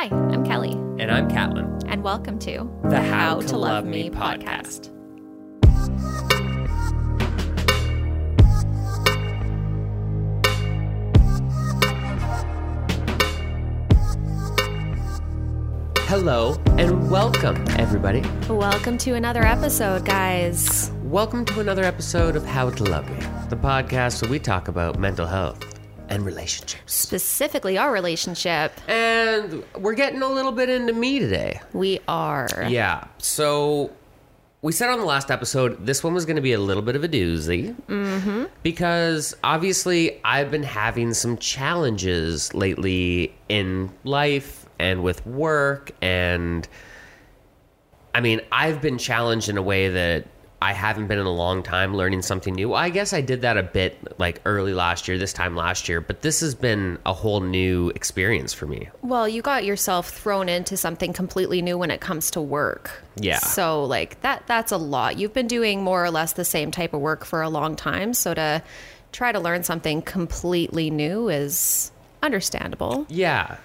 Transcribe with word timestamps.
Hi, 0.00 0.04
I'm 0.04 0.46
Kelly, 0.46 0.74
And 1.00 1.10
I'm 1.10 1.28
Catlin. 1.28 1.80
and 1.88 2.04
welcome 2.04 2.38
to 2.38 2.70
The 2.84 3.02
How 3.02 3.40
to 3.40 3.58
Love 3.58 3.84
Me 3.84 4.08
podcast. 4.08 4.90
Hello 16.06 16.54
and 16.78 17.10
welcome, 17.10 17.56
everybody. 17.70 18.22
Welcome 18.48 18.98
to 18.98 19.14
another 19.16 19.42
episode, 19.42 20.04
guys. 20.04 20.92
Welcome 21.02 21.44
to 21.46 21.58
another 21.58 21.82
episode 21.82 22.36
of 22.36 22.46
How 22.46 22.70
to 22.70 22.84
Love 22.84 23.10
Me, 23.10 23.16
the 23.48 23.56
podcast 23.56 24.22
where 24.22 24.30
we 24.30 24.38
talk 24.38 24.68
about 24.68 24.96
mental 24.96 25.26
health 25.26 25.77
and 26.08 26.24
relationships. 26.24 26.92
Specifically, 26.92 27.78
our 27.78 27.92
relationship. 27.92 28.72
And 28.88 29.64
we're 29.76 29.94
getting 29.94 30.22
a 30.22 30.28
little 30.28 30.52
bit 30.52 30.68
into 30.68 30.92
me 30.92 31.18
today. 31.18 31.60
We 31.72 32.00
are. 32.08 32.48
Yeah. 32.68 33.06
So 33.18 33.92
we 34.60 34.72
said 34.72 34.88
on 34.88 34.98
the 34.98 35.04
last 35.04 35.30
episode 35.30 35.86
this 35.86 36.02
one 36.02 36.14
was 36.14 36.24
going 36.24 36.36
to 36.36 36.42
be 36.42 36.52
a 36.52 36.60
little 36.60 36.82
bit 36.82 36.96
of 36.96 37.04
a 37.04 37.08
doozy. 37.08 37.74
Mm-hmm. 37.86 38.44
Because 38.62 39.36
obviously 39.44 40.20
I've 40.24 40.50
been 40.50 40.62
having 40.62 41.14
some 41.14 41.36
challenges 41.38 42.52
lately 42.54 43.34
in 43.48 43.92
life 44.04 44.68
and 44.78 45.02
with 45.02 45.26
work. 45.26 45.92
And 46.00 46.66
I 48.14 48.20
mean, 48.20 48.40
I've 48.50 48.80
been 48.80 48.98
challenged 48.98 49.48
in 49.48 49.58
a 49.58 49.62
way 49.62 49.90
that 49.90 50.26
I 50.60 50.72
haven't 50.72 51.06
been 51.06 51.18
in 51.18 51.26
a 51.26 51.32
long 51.32 51.62
time 51.62 51.96
learning 51.96 52.22
something 52.22 52.54
new. 52.54 52.74
I 52.74 52.90
guess 52.90 53.12
I 53.12 53.20
did 53.20 53.42
that 53.42 53.56
a 53.56 53.62
bit 53.62 54.18
like 54.18 54.40
early 54.44 54.74
last 54.74 55.06
year, 55.06 55.16
this 55.16 55.32
time 55.32 55.54
last 55.54 55.88
year, 55.88 56.00
but 56.00 56.22
this 56.22 56.40
has 56.40 56.54
been 56.54 56.98
a 57.06 57.12
whole 57.12 57.40
new 57.40 57.90
experience 57.90 58.52
for 58.52 58.66
me. 58.66 58.88
Well, 59.02 59.28
you 59.28 59.40
got 59.40 59.64
yourself 59.64 60.10
thrown 60.10 60.48
into 60.48 60.76
something 60.76 61.12
completely 61.12 61.62
new 61.62 61.78
when 61.78 61.92
it 61.92 62.00
comes 62.00 62.30
to 62.32 62.40
work. 62.40 63.02
Yeah. 63.16 63.38
So, 63.38 63.84
like 63.84 64.20
that 64.22 64.44
that's 64.46 64.72
a 64.72 64.76
lot. 64.76 65.16
You've 65.16 65.34
been 65.34 65.48
doing 65.48 65.84
more 65.84 66.04
or 66.04 66.10
less 66.10 66.32
the 66.32 66.44
same 66.44 66.72
type 66.72 66.92
of 66.92 67.00
work 67.00 67.24
for 67.24 67.40
a 67.40 67.48
long 67.48 67.76
time, 67.76 68.12
so 68.12 68.34
to 68.34 68.62
try 69.12 69.30
to 69.30 69.40
learn 69.40 69.62
something 69.62 70.02
completely 70.02 70.90
new 70.90 71.28
is 71.28 71.92
understandable. 72.22 73.06
Yeah. 73.08 73.58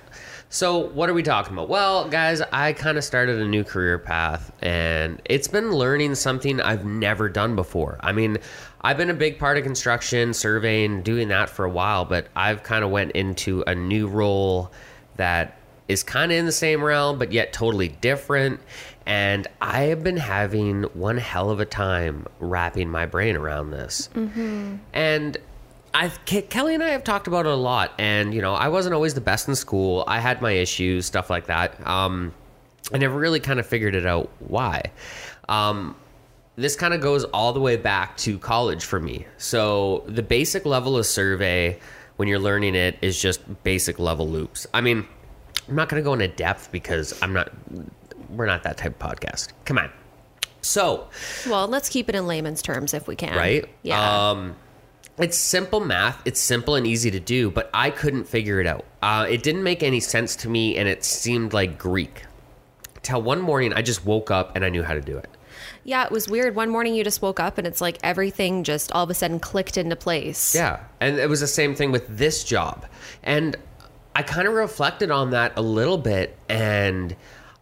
So, 0.53 0.77
what 0.77 1.09
are 1.09 1.15
we 1.15 1.23
talking 1.23 1.53
about? 1.53 1.67
Well, 1.67 2.07
guys, 2.07 2.39
I 2.39 2.73
kind 2.73 2.99
of 2.99 3.03
started 3.03 3.39
a 3.39 3.47
new 3.47 3.63
career 3.63 3.97
path 3.97 4.51
and 4.61 5.19
it's 5.25 5.47
been 5.47 5.71
learning 5.71 6.13
something 6.13 6.61
I've 6.61 6.85
never 6.85 7.27
done 7.27 7.55
before. 7.55 7.97
I 8.01 8.11
mean, 8.11 8.37
I've 8.79 8.95
been 8.95 9.09
a 9.09 9.15
big 9.15 9.39
part 9.39 9.57
of 9.57 9.63
construction, 9.63 10.31
surveying, 10.31 11.01
doing 11.01 11.29
that 11.29 11.49
for 11.49 11.65
a 11.65 11.71
while, 11.71 12.05
but 12.05 12.27
I've 12.35 12.61
kind 12.61 12.83
of 12.83 12.91
went 12.91 13.13
into 13.13 13.63
a 13.65 13.73
new 13.73 14.07
role 14.07 14.71
that 15.15 15.57
is 15.87 16.03
kind 16.03 16.31
of 16.31 16.37
in 16.37 16.45
the 16.45 16.51
same 16.51 16.83
realm 16.83 17.17
but 17.17 17.31
yet 17.31 17.51
totally 17.51 17.89
different 17.89 18.59
and 19.07 19.47
I 19.59 19.85
have 19.85 20.03
been 20.03 20.17
having 20.17 20.83
one 20.83 21.17
hell 21.17 21.49
of 21.49 21.61
a 21.61 21.65
time 21.65 22.27
wrapping 22.39 22.89
my 22.89 23.07
brain 23.07 23.35
around 23.35 23.71
this. 23.71 24.07
Mm-hmm. 24.13 24.75
And 24.93 25.37
I 25.93 26.09
Ke- 26.09 26.49
Kelly 26.49 26.73
and 26.73 26.83
I 26.83 26.89
have 26.89 27.03
talked 27.03 27.27
about 27.27 27.45
it 27.45 27.51
a 27.51 27.55
lot, 27.55 27.93
and 27.99 28.33
you 28.33 28.41
know, 28.41 28.53
I 28.53 28.69
wasn't 28.69 28.95
always 28.95 29.13
the 29.13 29.21
best 29.21 29.47
in 29.47 29.55
school. 29.55 30.03
I 30.07 30.19
had 30.19 30.41
my 30.41 30.51
issues, 30.51 31.05
stuff 31.05 31.29
like 31.29 31.45
that. 31.47 31.85
Um, 31.85 32.33
I 32.93 32.97
never 32.97 33.17
really 33.17 33.39
kind 33.39 33.59
of 33.59 33.65
figured 33.65 33.95
it 33.95 34.05
out 34.05 34.29
why. 34.39 34.91
Um, 35.49 35.95
this 36.55 36.75
kind 36.75 36.93
of 36.93 37.01
goes 37.01 37.23
all 37.25 37.53
the 37.53 37.59
way 37.59 37.75
back 37.77 38.17
to 38.17 38.37
college 38.39 38.85
for 38.85 38.99
me. 38.99 39.25
So 39.37 40.03
the 40.07 40.21
basic 40.23 40.65
level 40.65 40.97
of 40.97 41.05
survey 41.05 41.79
when 42.17 42.27
you're 42.27 42.39
learning 42.39 42.75
it 42.75 42.97
is 43.01 43.19
just 43.19 43.41
basic 43.63 43.97
level 43.99 44.27
loops. 44.27 44.67
I 44.73 44.81
mean, 44.81 45.07
I'm 45.67 45.75
not 45.75 45.89
going 45.89 46.01
to 46.01 46.03
go 46.03 46.13
into 46.13 46.27
depth 46.27 46.71
because 46.71 47.19
I'm 47.21 47.33
not. 47.33 47.51
We're 48.29 48.45
not 48.47 48.63
that 48.63 48.77
type 48.77 49.01
of 49.01 49.09
podcast. 49.19 49.49
Come 49.65 49.77
on. 49.77 49.91
So, 50.61 51.07
Well, 51.47 51.67
let's 51.67 51.89
keep 51.89 52.09
it 52.09 52.15
in 52.15 52.25
layman's 52.25 52.61
terms 52.61 52.93
if 52.93 53.07
we 53.07 53.15
can. 53.15 53.35
right? 53.35 53.65
Yeah. 53.83 54.29
Um, 54.31 54.55
it's 55.17 55.37
simple 55.37 55.79
math. 55.79 56.21
It's 56.25 56.39
simple 56.39 56.75
and 56.75 56.87
easy 56.87 57.11
to 57.11 57.19
do, 57.19 57.51
but 57.51 57.69
I 57.73 57.89
couldn't 57.91 58.25
figure 58.25 58.59
it 58.59 58.67
out. 58.67 58.85
Uh, 59.01 59.27
it 59.29 59.43
didn't 59.43 59.63
make 59.63 59.83
any 59.83 59.99
sense 59.99 60.35
to 60.37 60.49
me, 60.49 60.77
and 60.77 60.87
it 60.89 61.03
seemed 61.03 61.53
like 61.53 61.77
Greek. 61.77 62.23
Till 63.03 63.21
one 63.21 63.41
morning, 63.41 63.73
I 63.73 63.81
just 63.81 64.05
woke 64.05 64.31
up 64.31 64.55
and 64.55 64.63
I 64.63 64.69
knew 64.69 64.81
how 64.81 64.93
to 64.93 65.01
do 65.01 65.17
it. 65.17 65.29
Yeah, 65.83 66.05
it 66.05 66.11
was 66.11 66.29
weird. 66.29 66.55
One 66.55 66.69
morning 66.69 66.95
you 66.95 67.03
just 67.03 67.21
woke 67.21 67.39
up 67.39 67.57
and 67.57 67.67
it's 67.67 67.81
like 67.81 67.97
everything 68.03 68.63
just 68.63 68.91
all 68.93 69.03
of 69.03 69.09
a 69.09 69.13
sudden 69.13 69.39
clicked 69.39 69.77
into 69.77 69.95
place. 69.95 70.55
Yeah, 70.55 70.79
and 71.01 71.19
it 71.19 71.29
was 71.29 71.41
the 71.41 71.47
same 71.47 71.75
thing 71.75 71.91
with 71.91 72.17
this 72.17 72.43
job, 72.43 72.85
and 73.21 73.57
I 74.15 74.23
kind 74.23 74.47
of 74.47 74.53
reflected 74.53 75.11
on 75.11 75.31
that 75.31 75.53
a 75.57 75.61
little 75.61 75.97
bit, 75.97 76.37
and 76.47 77.15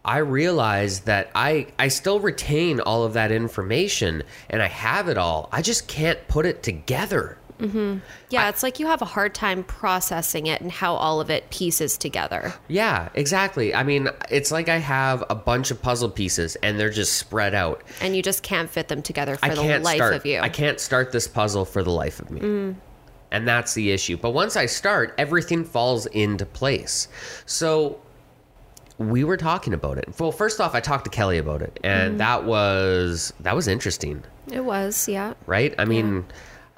I 0.04 0.18
realized 0.18 1.06
that 1.06 1.30
I 1.34 1.68
I 1.78 1.88
still 1.88 2.20
retain 2.20 2.80
all 2.80 3.04
of 3.04 3.14
that 3.14 3.32
information, 3.32 4.22
and 4.48 4.62
I 4.62 4.68
have 4.68 5.08
it 5.08 5.18
all. 5.18 5.48
I 5.50 5.62
just 5.62 5.88
can't 5.88 6.26
put 6.28 6.46
it 6.46 6.62
together. 6.62 7.38
Mm-hmm. 7.62 7.98
Yeah, 8.30 8.48
it's 8.48 8.62
like 8.62 8.80
you 8.80 8.86
have 8.86 9.02
a 9.02 9.06
hard 9.06 9.34
time 9.34 9.62
processing 9.64 10.46
it 10.46 10.60
and 10.60 10.70
how 10.70 10.94
all 10.94 11.20
of 11.20 11.30
it 11.30 11.48
pieces 11.50 11.96
together. 11.96 12.52
Yeah, 12.68 13.08
exactly. 13.14 13.74
I 13.74 13.84
mean, 13.84 14.08
it's 14.30 14.50
like 14.50 14.68
I 14.68 14.78
have 14.78 15.24
a 15.30 15.34
bunch 15.34 15.70
of 15.70 15.80
puzzle 15.80 16.10
pieces 16.10 16.56
and 16.56 16.78
they're 16.78 16.90
just 16.90 17.16
spread 17.18 17.54
out. 17.54 17.82
And 18.00 18.16
you 18.16 18.22
just 18.22 18.42
can't 18.42 18.68
fit 18.68 18.88
them 18.88 19.02
together 19.02 19.36
for 19.36 19.46
I 19.46 19.54
the 19.54 19.78
life 19.78 19.96
start. 19.96 20.14
of 20.14 20.26
you. 20.26 20.40
I 20.40 20.48
can't 20.48 20.80
start 20.80 21.12
this 21.12 21.28
puzzle 21.28 21.64
for 21.64 21.82
the 21.82 21.90
life 21.90 22.20
of 22.20 22.30
me. 22.30 22.40
Mm. 22.40 22.74
And 23.30 23.48
that's 23.48 23.74
the 23.74 23.92
issue. 23.92 24.16
But 24.16 24.30
once 24.30 24.56
I 24.56 24.66
start, 24.66 25.14
everything 25.16 25.64
falls 25.64 26.06
into 26.06 26.44
place. 26.44 27.08
So 27.46 28.00
we 28.98 29.24
were 29.24 29.36
talking 29.36 29.72
about 29.72 29.98
it. 29.98 30.08
Well, 30.18 30.32
first 30.32 30.60
off, 30.60 30.74
I 30.74 30.80
talked 30.80 31.04
to 31.04 31.10
Kelly 31.10 31.38
about 31.38 31.62
it, 31.62 31.78
and 31.82 32.10
mm-hmm. 32.10 32.18
that 32.18 32.44
was 32.44 33.32
that 33.40 33.54
was 33.54 33.68
interesting, 33.68 34.22
It 34.50 34.64
was, 34.64 35.08
yeah. 35.08 35.34
right? 35.46 35.74
I 35.78 35.84
mean, 35.84 36.26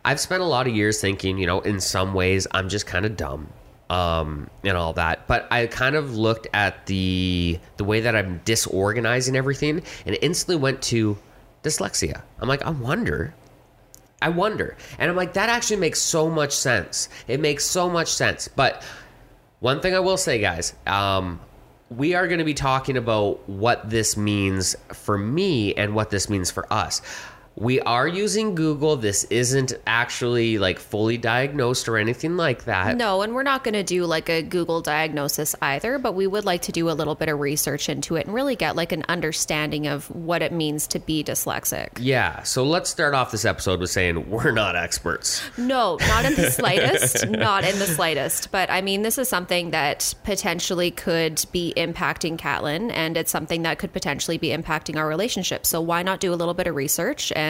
I've 0.05 0.21
spent 0.21 0.43
a 0.43 0.47
lot 0.47 0.67
of 0.67 0.75
years 0.75 1.01
thinking, 1.01 1.39
you 1.39 1.47
know, 1.47 1.61
in 1.61 1.81
some 1.81 2.15
ways 2.15 2.47
I'm 2.51 2.69
just 2.69 2.87
kind 2.87 3.07
of 3.07 3.17
dumb 3.17 3.49
um 3.91 4.49
and 4.63 4.77
all 4.77 4.93
that. 4.95 5.27
But 5.27 5.47
i 5.51 5.67
kind 5.67 5.95
of 5.95 6.17
looked 6.17 6.47
at 6.53 6.87
the 6.87 7.59
the 7.77 7.85
way 7.85 8.01
that 8.01 8.17
i'm 8.17 8.41
disorganizing 8.45 9.37
everything 9.37 9.83
and 10.07 10.17
instantly 10.23 10.57
went 10.57 10.83
to 10.83 11.19
dyslexia. 11.63 12.23
I'm 12.41 12.49
like 12.49 12.63
i 12.63 12.71
wonder 12.71 13.35
i 14.23 14.31
wonder. 14.31 14.77
And 14.99 15.11
i'm 15.11 15.17
like 15.17 15.35
that 15.35 15.49
actually 15.49 15.77
makes 15.77 16.01
so 16.01 16.31
much 16.31 16.53
sense. 16.53 17.09
It 17.29 17.41
makes 17.41 17.65
so 17.65 17.89
much 17.91 18.09
sense. 18.09 18.49
But 18.49 18.83
one 19.61 19.81
thing 19.81 19.95
i 19.95 20.01
will 20.01 20.17
say 20.17 20.39
guys 20.41 20.75
um 20.87 21.41
we 21.91 22.15
are 22.15 22.27
going 22.27 22.39
to 22.39 22.45
be 22.45 22.55
talking 22.55 22.97
about 22.97 23.47
what 23.49 23.89
this 23.89 24.17
means 24.17 24.75
for 24.93 25.17
me 25.19 25.75
and 25.75 25.95
what 25.95 26.11
this 26.11 26.29
means 26.31 26.51
for 26.51 26.71
us 26.73 27.03
we 27.57 27.81
are 27.81 28.09
using 28.09 28.55
google 28.55 28.97
this 28.97 29.25
isn't 29.25 29.73
actually 29.87 30.59
like 30.59 30.79
fully 30.79 31.17
diagnosed 31.17 31.89
or 31.89 31.97
anything 31.97 32.37
like 32.37 32.65
that 32.65 32.97
No, 32.97 33.23
and 33.23 33.35
we're 33.35 33.43
not 33.43 33.65
going 33.65 33.75
to 33.75 33.83
do 33.83 34.05
like 34.07 34.29
a 34.29 34.43
Google 34.43 34.81
diagnosis 34.81 35.55
either, 35.63 35.99
but 35.99 36.15
we 36.15 36.27
would 36.27 36.45
like 36.45 36.63
to 36.63 36.73
do 36.73 36.91
a 36.91 36.93
little 36.93 37.15
bit 37.15 37.29
of 37.29 37.39
research 37.41 37.89
into 37.89 38.17
it 38.17 38.27
and 38.27 38.35
really 38.35 38.57
get 38.57 38.77
like 38.77 38.93
an 38.93 39.05
understanding 39.09 39.87
of 39.87 40.11
what 40.15 40.43
it 40.43 40.53
means 40.53 40.87
to 40.89 40.99
be 40.99 41.23
dyslexic. 41.25 41.89
Yeah, 42.01 42.43
so 42.43 42.65
let's 42.65 42.91
start 42.91 43.15
off 43.15 43.31
this 43.31 43.45
episode 43.45 43.81
with 43.81 43.91
saying 43.91 44.29
we're 44.31 44.53
not 44.53 44.77
experts. 44.77 45.43
No, 45.59 45.97
not 46.09 46.25
in 46.25 46.35
the 46.35 46.51
slightest. 46.59 47.27
not 47.29 47.65
in 47.65 47.79
the 47.79 47.87
slightest. 47.87 48.51
But 48.51 48.71
I 48.71 48.81
mean, 48.81 49.03
this 49.03 49.19
is 49.19 49.29
something 49.29 49.71
that 49.71 50.15
potentially 50.25 50.91
could 50.91 51.45
be 51.53 51.73
impacting 51.77 52.39
Catlin, 52.39 52.91
and 52.91 53.17
it's 53.17 53.31
something 53.31 53.63
that 53.63 53.79
could 53.79 53.93
potentially 53.93 54.39
be 54.39 54.49
impacting 54.51 54.97
our 54.97 55.09
relationship. 55.09 55.67
So 55.67 55.81
why 55.81 56.03
not 56.03 56.21
do 56.21 56.33
a 56.33 56.37
little 56.37 56.55
bit 56.55 56.67
of 56.67 56.75
research 56.75 57.33
and 57.35 57.44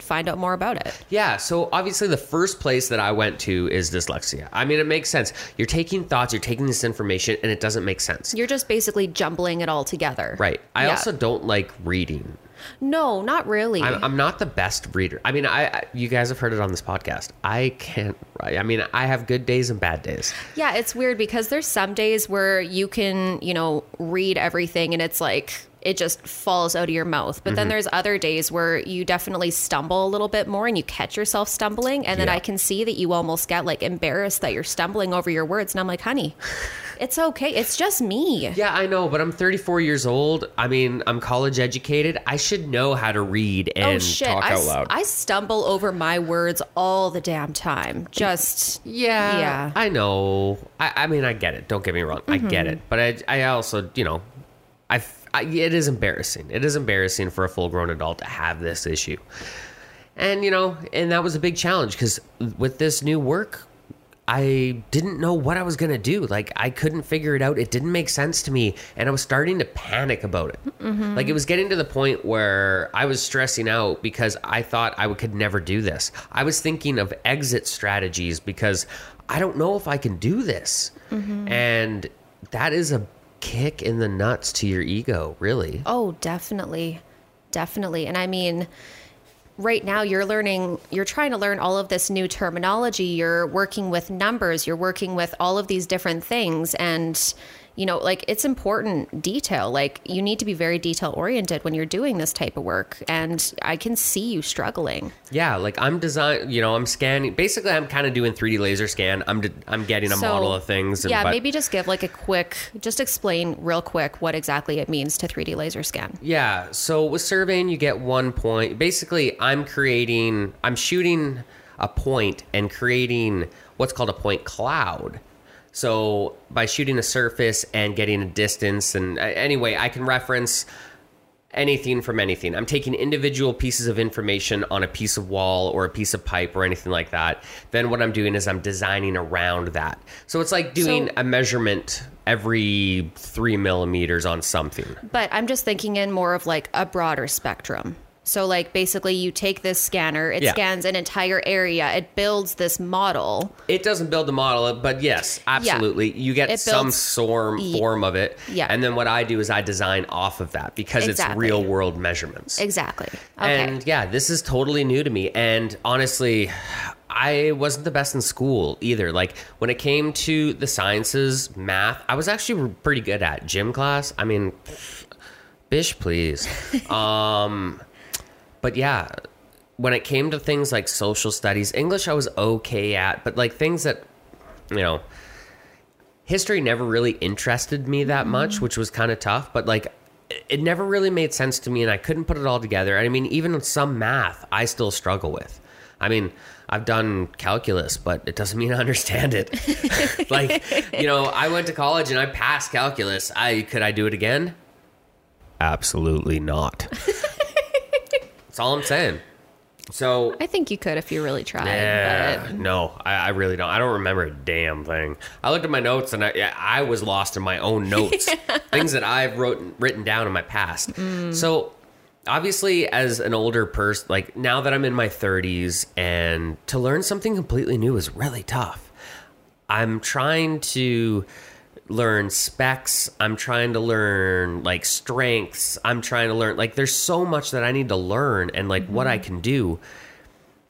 find 0.00 0.28
out 0.28 0.38
more 0.38 0.52
about 0.52 0.76
it? 0.86 1.04
Yeah, 1.10 1.36
so 1.36 1.68
obviously 1.72 2.08
the 2.08 2.16
first 2.16 2.60
place 2.60 2.88
that 2.88 3.00
I 3.00 3.12
went 3.12 3.38
to 3.40 3.68
is 3.70 3.90
dyslexia. 3.90 4.48
I 4.52 4.64
mean, 4.64 4.78
it 4.80 4.86
makes 4.86 5.08
sense. 5.10 5.32
You're 5.56 5.66
taking 5.66 6.04
thoughts, 6.04 6.32
you're 6.32 6.40
taking 6.40 6.66
this 6.66 6.84
information, 6.84 7.36
and 7.42 7.50
it 7.52 7.60
doesn't 7.60 7.84
make 7.84 8.00
sense. 8.00 8.34
You're 8.34 8.46
just 8.46 8.68
basically 8.68 9.06
jumbling 9.06 9.60
it 9.60 9.68
all 9.68 9.84
together. 9.84 10.36
Right. 10.38 10.60
I 10.74 10.84
Yeah. 10.84 10.90
also 10.90 11.12
don't 11.12 11.44
like 11.44 11.70
reading. 11.84 12.36
No, 12.80 13.22
not 13.22 13.46
really. 13.46 13.80
I'm, 13.82 14.02
I'm 14.02 14.16
not 14.16 14.40
the 14.40 14.46
best 14.46 14.88
reader. 14.92 15.20
I 15.24 15.30
mean, 15.30 15.46
I, 15.46 15.66
I 15.66 15.84
you 15.94 16.08
guys 16.08 16.28
have 16.28 16.40
heard 16.40 16.52
it 16.52 16.58
on 16.60 16.70
this 16.72 16.82
podcast. 16.82 17.28
I 17.44 17.72
can't 17.78 18.16
write. 18.42 18.58
I 18.58 18.64
mean, 18.64 18.82
I 18.92 19.06
have 19.06 19.28
good 19.28 19.46
days 19.46 19.70
and 19.70 19.78
bad 19.78 20.02
days. 20.02 20.34
Yeah, 20.56 20.74
it's 20.74 20.92
weird 20.92 21.18
because 21.18 21.48
there's 21.48 21.68
some 21.68 21.94
days 21.94 22.28
where 22.28 22.60
you 22.60 22.88
can, 22.88 23.38
you 23.42 23.54
know, 23.54 23.84
read 24.00 24.36
everything 24.38 24.92
and 24.92 25.00
it's 25.00 25.20
like 25.20 25.54
it 25.88 25.96
just 25.96 26.20
falls 26.26 26.76
out 26.76 26.84
of 26.84 26.90
your 26.90 27.04
mouth. 27.06 27.42
But 27.42 27.50
Mm-hmm. 27.50 27.56
then 27.56 27.68
there's 27.68 27.88
other 27.92 28.18
days 28.18 28.52
where 28.52 28.78
you 28.78 29.04
definitely 29.04 29.50
stumble 29.50 30.06
a 30.06 30.10
little 30.10 30.28
bit 30.28 30.46
more 30.46 30.66
and 30.66 30.76
you 30.76 30.84
catch 30.84 31.16
yourself 31.16 31.48
stumbling. 31.48 32.06
And 32.06 32.20
then 32.20 32.28
Yeah. 32.28 32.34
I 32.34 32.38
can 32.40 32.58
see 32.58 32.84
that 32.84 32.96
you 32.98 33.12
almost 33.14 33.48
get 33.48 33.64
like 33.64 33.82
embarrassed 33.82 34.42
that 34.42 34.52
you're 34.52 34.64
stumbling 34.64 35.14
over 35.14 35.30
your 35.30 35.46
words. 35.46 35.72
And 35.72 35.80
I'm 35.80 35.86
like, 35.86 36.02
honey, 36.02 36.34
it's 37.00 37.18
okay. 37.18 37.48
It's 37.54 37.76
just 37.76 38.02
me. 38.02 38.48
Yeah, 38.54 38.74
I 38.74 38.86
know, 38.86 39.08
but 39.08 39.20
I'm 39.22 39.32
34 39.32 39.80
years 39.80 40.04
old. 40.04 40.44
I 40.58 40.68
mean, 40.68 41.02
I'm 41.06 41.20
college 41.20 41.58
educated. 41.58 42.18
I 42.26 42.36
should 42.36 42.68
know 42.68 42.94
how 42.94 43.12
to 43.12 43.22
read 43.22 43.72
and 43.74 43.96
oh 43.96 43.98
shit. 43.98 44.28
talk 44.28 44.44
I, 44.44 44.52
out 44.54 44.64
loud. 44.64 44.86
I 44.90 45.02
stumble 45.04 45.64
over 45.64 45.90
my 45.92 46.18
words 46.18 46.60
all 46.76 47.10
the 47.10 47.20
damn 47.22 47.52
time. 47.54 48.08
Just 48.10 48.84
yeah, 48.84 49.38
Yeah. 49.38 49.72
I 49.74 49.88
know. 49.88 50.58
I, 50.78 50.92
I 50.96 51.06
mean, 51.06 51.24
I 51.24 51.32
get 51.32 51.54
it. 51.54 51.66
Don't 51.68 51.82
get 51.82 51.94
me 51.94 52.02
wrong. 52.02 52.20
I 52.28 52.36
get 52.36 52.66
Mm-hmm. 52.66 52.74
it. 52.74 52.80
But 52.90 52.98
I, 53.00 53.16
I 53.28 53.42
also, 53.44 53.88
you 53.94 54.04
know, 54.04 54.20
I, 54.90 54.98
I- 55.38 55.42
it 55.42 55.74
is 55.74 55.88
embarrassing. 55.88 56.46
It 56.50 56.64
is 56.64 56.76
embarrassing 56.76 57.30
for 57.30 57.44
a 57.44 57.48
full 57.48 57.68
grown 57.68 57.90
adult 57.90 58.18
to 58.18 58.24
have 58.24 58.60
this 58.60 58.86
issue. 58.86 59.16
And, 60.16 60.44
you 60.44 60.50
know, 60.50 60.76
and 60.92 61.12
that 61.12 61.22
was 61.22 61.34
a 61.34 61.40
big 61.40 61.56
challenge 61.56 61.92
because 61.92 62.20
with 62.58 62.78
this 62.78 63.02
new 63.02 63.20
work, 63.20 63.66
I 64.26 64.82
didn't 64.90 65.18
know 65.18 65.32
what 65.32 65.56
I 65.56 65.62
was 65.62 65.76
going 65.76 65.90
to 65.90 65.96
do. 65.96 66.26
Like, 66.26 66.52
I 66.54 66.68
couldn't 66.68 67.02
figure 67.02 67.34
it 67.34 67.40
out. 67.40 67.58
It 67.58 67.70
didn't 67.70 67.92
make 67.92 68.10
sense 68.10 68.42
to 68.42 68.50
me. 68.50 68.74
And 68.94 69.08
I 69.08 69.12
was 69.12 69.22
starting 69.22 69.58
to 69.60 69.64
panic 69.64 70.22
about 70.22 70.50
it. 70.50 70.60
Mm-hmm. 70.80 71.14
Like, 71.14 71.28
it 71.28 71.32
was 71.32 71.46
getting 71.46 71.70
to 71.70 71.76
the 71.76 71.84
point 71.84 72.26
where 72.26 72.90
I 72.92 73.06
was 73.06 73.22
stressing 73.22 73.70
out 73.70 74.02
because 74.02 74.36
I 74.44 74.60
thought 74.60 74.94
I 74.98 75.10
could 75.14 75.34
never 75.34 75.60
do 75.60 75.80
this. 75.80 76.12
I 76.30 76.44
was 76.44 76.60
thinking 76.60 76.98
of 76.98 77.14
exit 77.24 77.66
strategies 77.66 78.38
because 78.38 78.86
I 79.30 79.38
don't 79.38 79.56
know 79.56 79.76
if 79.76 79.88
I 79.88 79.96
can 79.96 80.18
do 80.18 80.42
this. 80.42 80.90
Mm-hmm. 81.10 81.48
And 81.48 82.06
that 82.50 82.74
is 82.74 82.92
a 82.92 83.06
kick 83.40 83.82
in 83.82 83.98
the 83.98 84.08
nuts 84.08 84.52
to 84.54 84.66
your 84.66 84.82
ego, 84.82 85.36
really. 85.38 85.82
Oh, 85.86 86.12
definitely. 86.20 87.00
Definitely. 87.50 88.06
And 88.06 88.16
I 88.16 88.26
mean, 88.26 88.68
right 89.56 89.84
now 89.84 90.02
you're 90.02 90.26
learning, 90.26 90.78
you're 90.90 91.04
trying 91.04 91.30
to 91.32 91.36
learn 91.36 91.58
all 91.58 91.78
of 91.78 91.88
this 91.88 92.10
new 92.10 92.28
terminology. 92.28 93.04
You're 93.04 93.46
working 93.46 93.90
with 93.90 94.10
numbers, 94.10 94.66
you're 94.66 94.76
working 94.76 95.14
with 95.14 95.34
all 95.40 95.58
of 95.58 95.66
these 95.66 95.86
different 95.86 96.24
things. 96.24 96.74
And, 96.74 97.34
you 97.78 97.86
know, 97.86 97.98
like 97.98 98.24
it's 98.26 98.44
important 98.44 99.22
detail. 99.22 99.70
Like 99.70 100.00
you 100.04 100.20
need 100.20 100.40
to 100.40 100.44
be 100.44 100.52
very 100.52 100.80
detail 100.80 101.14
oriented 101.16 101.62
when 101.62 101.74
you're 101.74 101.86
doing 101.86 102.18
this 102.18 102.32
type 102.32 102.56
of 102.56 102.64
work. 102.64 103.00
And 103.06 103.54
I 103.62 103.76
can 103.76 103.94
see 103.94 104.32
you 104.32 104.42
struggling. 104.42 105.12
Yeah, 105.30 105.54
like 105.54 105.76
I'm 105.80 106.00
design, 106.00 106.50
you 106.50 106.60
know, 106.60 106.74
I'm 106.74 106.86
scanning. 106.86 107.34
Basically, 107.34 107.70
I'm 107.70 107.86
kind 107.86 108.04
of 108.08 108.14
doing 108.14 108.32
3D 108.32 108.58
laser 108.58 108.88
scan. 108.88 109.22
I'm 109.28 109.40
d- 109.42 109.52
I'm 109.68 109.84
getting 109.84 110.10
a 110.10 110.16
So, 110.16 110.28
model 110.28 110.52
of 110.52 110.64
things. 110.64 111.04
and- 111.04 111.10
yeah, 111.12 111.22
but- 111.22 111.30
maybe 111.30 111.52
just 111.52 111.70
give 111.70 111.86
like 111.86 112.02
a 112.02 112.08
quick, 112.08 112.56
just 112.80 112.98
explain 112.98 113.54
real 113.60 113.80
quick 113.80 114.20
what 114.20 114.34
exactly 114.34 114.80
it 114.80 114.88
means 114.88 115.16
to 115.18 115.28
3D 115.28 115.54
laser 115.54 115.84
scan. 115.84 116.18
Yeah. 116.20 116.66
So 116.72 117.04
with 117.04 117.22
surveying, 117.22 117.68
you 117.68 117.76
get 117.76 118.00
one 118.00 118.32
point. 118.32 118.76
Basically, 118.76 119.40
I'm 119.40 119.64
creating, 119.64 120.52
I'm 120.64 120.74
shooting 120.74 121.44
a 121.78 121.86
point 121.86 122.42
and 122.52 122.68
creating 122.72 123.46
what's 123.76 123.92
called 123.92 124.08
a 124.10 124.12
point 124.14 124.42
cloud. 124.44 125.20
So 125.78 126.34
by 126.50 126.66
shooting 126.66 126.98
a 126.98 127.04
surface 127.04 127.64
and 127.72 127.94
getting 127.94 128.20
a 128.20 128.26
distance, 128.26 128.96
and 128.96 129.16
uh, 129.16 129.22
anyway, 129.22 129.76
I 129.76 129.88
can 129.88 130.04
reference 130.04 130.66
anything 131.52 132.02
from 132.02 132.18
anything. 132.18 132.56
I'm 132.56 132.66
taking 132.66 132.94
individual 132.94 133.54
pieces 133.54 133.86
of 133.86 133.96
information 133.96 134.64
on 134.72 134.82
a 134.82 134.88
piece 134.88 135.16
of 135.16 135.30
wall 135.30 135.68
or 135.68 135.84
a 135.84 135.88
piece 135.88 136.14
of 136.14 136.24
pipe 136.24 136.56
or 136.56 136.64
anything 136.64 136.90
like 136.90 137.10
that. 137.10 137.44
Then 137.70 137.90
what 137.90 138.02
I'm 138.02 138.10
doing 138.10 138.34
is 138.34 138.48
I'm 138.48 138.58
designing 138.58 139.16
around 139.16 139.68
that. 139.68 140.02
So 140.26 140.40
it's 140.40 140.50
like 140.50 140.74
doing 140.74 141.06
So- 141.06 141.12
a 141.16 141.22
measurement 141.22 142.02
every 142.26 143.12
three 143.14 143.56
millimeters 143.56 144.26
on 144.26 144.42
something. 144.42 144.96
But 145.12 145.28
I'm 145.32 145.46
just 145.46 145.64
thinking 145.64 145.94
in 145.94 146.10
more 146.10 146.34
of 146.34 146.44
like 146.44 146.70
a 146.74 146.86
broader 146.86 147.28
spectrum. 147.28 147.94
So 148.28 148.46
like 148.46 148.74
basically 148.74 149.14
you 149.14 149.32
take 149.32 149.62
this 149.62 149.80
scanner, 149.80 150.30
it 150.30 150.42
Yeah. 150.42 150.52
scans 150.52 150.84
an 150.84 150.94
entire 150.96 151.42
area, 151.46 151.90
it 151.96 152.14
builds 152.14 152.56
this 152.56 152.78
model. 152.78 153.54
It 153.68 153.82
doesn't 153.82 154.10
build 154.10 154.28
the 154.28 154.32
model, 154.32 154.74
but 154.74 155.02
yes, 155.02 155.40
absolutely. 155.46 156.12
You 156.12 156.34
get 156.34 156.50
It 156.50 156.60
some 156.60 156.86
builds- 156.88 157.14
form 157.14 157.72
form 157.72 158.04
of 158.04 158.14
it. 158.16 158.38
Yeah. 158.52 158.66
And 158.68 158.82
then 158.84 158.94
what 158.94 159.06
I 159.06 159.24
do 159.24 159.40
is 159.40 159.48
I 159.48 159.62
design 159.62 160.04
off 160.10 160.40
of 160.40 160.52
that 160.52 160.74
because 160.74 161.08
it's 161.08 161.22
real 161.36 161.64
world 161.64 161.96
measurements. 161.96 162.58
Exactly. 162.60 163.08
Okay. 163.40 163.56
And 163.62 163.86
yeah, 163.86 164.04
this 164.04 164.28
is 164.28 164.42
totally 164.42 164.84
new 164.84 165.02
to 165.02 165.08
me. 165.10 165.30
And 165.30 165.74
honestly, 165.84 166.50
I 167.08 167.52
wasn't 167.52 167.84
the 167.86 167.90
best 167.90 168.14
in 168.14 168.20
school 168.20 168.76
either. 168.82 169.10
Like 169.10 169.34
when 169.58 169.70
it 169.70 169.78
came 169.78 170.12
to 170.12 170.52
the 170.52 170.66
sciences, 170.66 171.56
math, 171.56 172.02
I 172.08 172.14
was 172.14 172.28
actually 172.28 172.68
pretty 172.82 173.00
good 173.00 173.22
at 173.22 173.46
gym 173.46 173.72
class. 173.72 174.12
I 174.18 174.24
mean, 174.24 174.52
bish, 175.70 175.98
please. 175.98 176.46
um, 176.90 177.80
but 178.60 178.76
yeah, 178.76 179.08
when 179.76 179.92
it 179.92 180.04
came 180.04 180.30
to 180.30 180.38
things 180.38 180.72
like 180.72 180.88
social 180.88 181.30
studies, 181.30 181.72
English 181.72 182.08
I 182.08 182.12
was 182.12 182.28
okay 182.36 182.96
at, 182.96 183.24
but 183.24 183.36
like 183.36 183.54
things 183.54 183.84
that, 183.84 184.02
you 184.70 184.76
know, 184.76 185.00
history 186.24 186.60
never 186.60 186.84
really 186.84 187.12
interested 187.12 187.88
me 187.88 188.04
that 188.04 188.22
mm-hmm. 188.22 188.32
much, 188.32 188.60
which 188.60 188.76
was 188.76 188.90
kind 188.90 189.10
of 189.10 189.18
tough. 189.20 189.52
But 189.52 189.66
like, 189.66 189.86
it- 190.30 190.44
it 190.48 190.60
never 190.60 190.84
really 190.84 191.10
made 191.10 191.32
sense 191.32 191.58
to 191.60 191.70
me, 191.70 191.82
and 191.82 191.90
I 191.90 191.96
couldn't 191.96 192.24
put 192.24 192.36
it 192.36 192.46
all 192.46 192.60
together. 192.60 192.98
I 192.98 193.08
mean, 193.08 193.26
even 193.26 193.58
some 193.60 193.98
math, 193.98 194.44
I 194.52 194.66
still 194.66 194.90
struggle 194.90 195.32
with. 195.32 195.60
I 196.00 196.08
mean, 196.08 196.32
I've 196.68 196.84
done 196.84 197.28
calculus, 197.38 197.96
but 197.96 198.22
it 198.26 198.36
doesn't 198.36 198.58
mean 198.58 198.72
I 198.72 198.78
understand 198.78 199.34
it. 199.34 200.30
like, 200.30 200.62
you 200.92 201.06
know, 201.06 201.24
I 201.24 201.48
went 201.48 201.66
to 201.68 201.72
college 201.72 202.10
and 202.10 202.20
I 202.20 202.26
passed 202.26 202.72
calculus. 202.72 203.32
I 203.34 203.62
could 203.62 203.82
I 203.82 203.90
do 203.90 204.06
it 204.06 204.14
again? 204.14 204.54
Absolutely 205.60 206.38
not. 206.38 206.86
That's 208.58 208.66
all 208.66 208.74
I'm 208.74 208.82
saying. 208.82 209.20
So 209.92 210.34
I 210.40 210.48
think 210.48 210.72
you 210.72 210.78
could 210.78 210.98
if 210.98 211.12
you 211.12 211.22
really 211.22 211.44
tried. 211.44 211.66
yeah, 211.66 212.46
But 212.46 212.54
no, 212.56 213.00
I, 213.04 213.12
I 213.14 213.28
really 213.28 213.54
don't. 213.54 213.70
I 213.70 213.78
don't 213.78 213.92
remember 213.92 214.24
a 214.24 214.32
damn 214.32 214.84
thing. 214.84 215.16
I 215.44 215.52
looked 215.52 215.64
at 215.64 215.70
my 215.70 215.78
notes 215.78 216.12
and 216.12 216.24
I, 216.24 216.32
yeah, 216.34 216.52
I 216.58 216.82
was 216.82 217.00
lost 217.00 217.36
in 217.36 217.44
my 217.44 217.58
own 217.60 217.88
notes, 217.96 218.28
things 218.72 218.92
that 218.92 219.04
I've 219.04 219.38
wrote 219.38 219.76
written 219.78 220.02
down 220.02 220.26
in 220.26 220.32
my 220.32 220.42
past. 220.42 220.90
Mm. 220.94 221.32
So 221.32 221.72
obviously, 222.26 222.88
as 222.88 223.20
an 223.20 223.32
older 223.32 223.64
person, 223.64 224.06
like 224.08 224.36
now 224.36 224.60
that 224.62 224.74
I'm 224.74 224.84
in 224.84 224.92
my 224.92 225.08
30s, 225.08 225.86
and 225.96 226.56
to 226.66 226.80
learn 226.80 227.04
something 227.04 227.36
completely 227.36 227.78
new 227.78 227.96
is 227.96 228.12
really 228.12 228.42
tough. 228.42 228.90
I'm 229.68 230.00
trying 230.00 230.58
to 230.60 231.24
learn 231.88 232.30
specs. 232.30 233.10
I'm 233.18 233.36
trying 233.36 233.72
to 233.72 233.80
learn 233.80 234.62
like 234.62 234.84
strengths. 234.84 235.78
I'm 235.84 236.00
trying 236.00 236.28
to 236.28 236.34
learn 236.34 236.56
like 236.56 236.74
there's 236.74 236.94
so 236.94 237.24
much 237.24 237.50
that 237.52 237.64
I 237.64 237.72
need 237.72 237.88
to 237.88 237.96
learn 237.96 238.50
and 238.54 238.68
like 238.68 238.86
what 238.86 239.06
I 239.06 239.16
mm-hmm. 239.16 239.24
can 239.24 239.40
do 239.40 239.78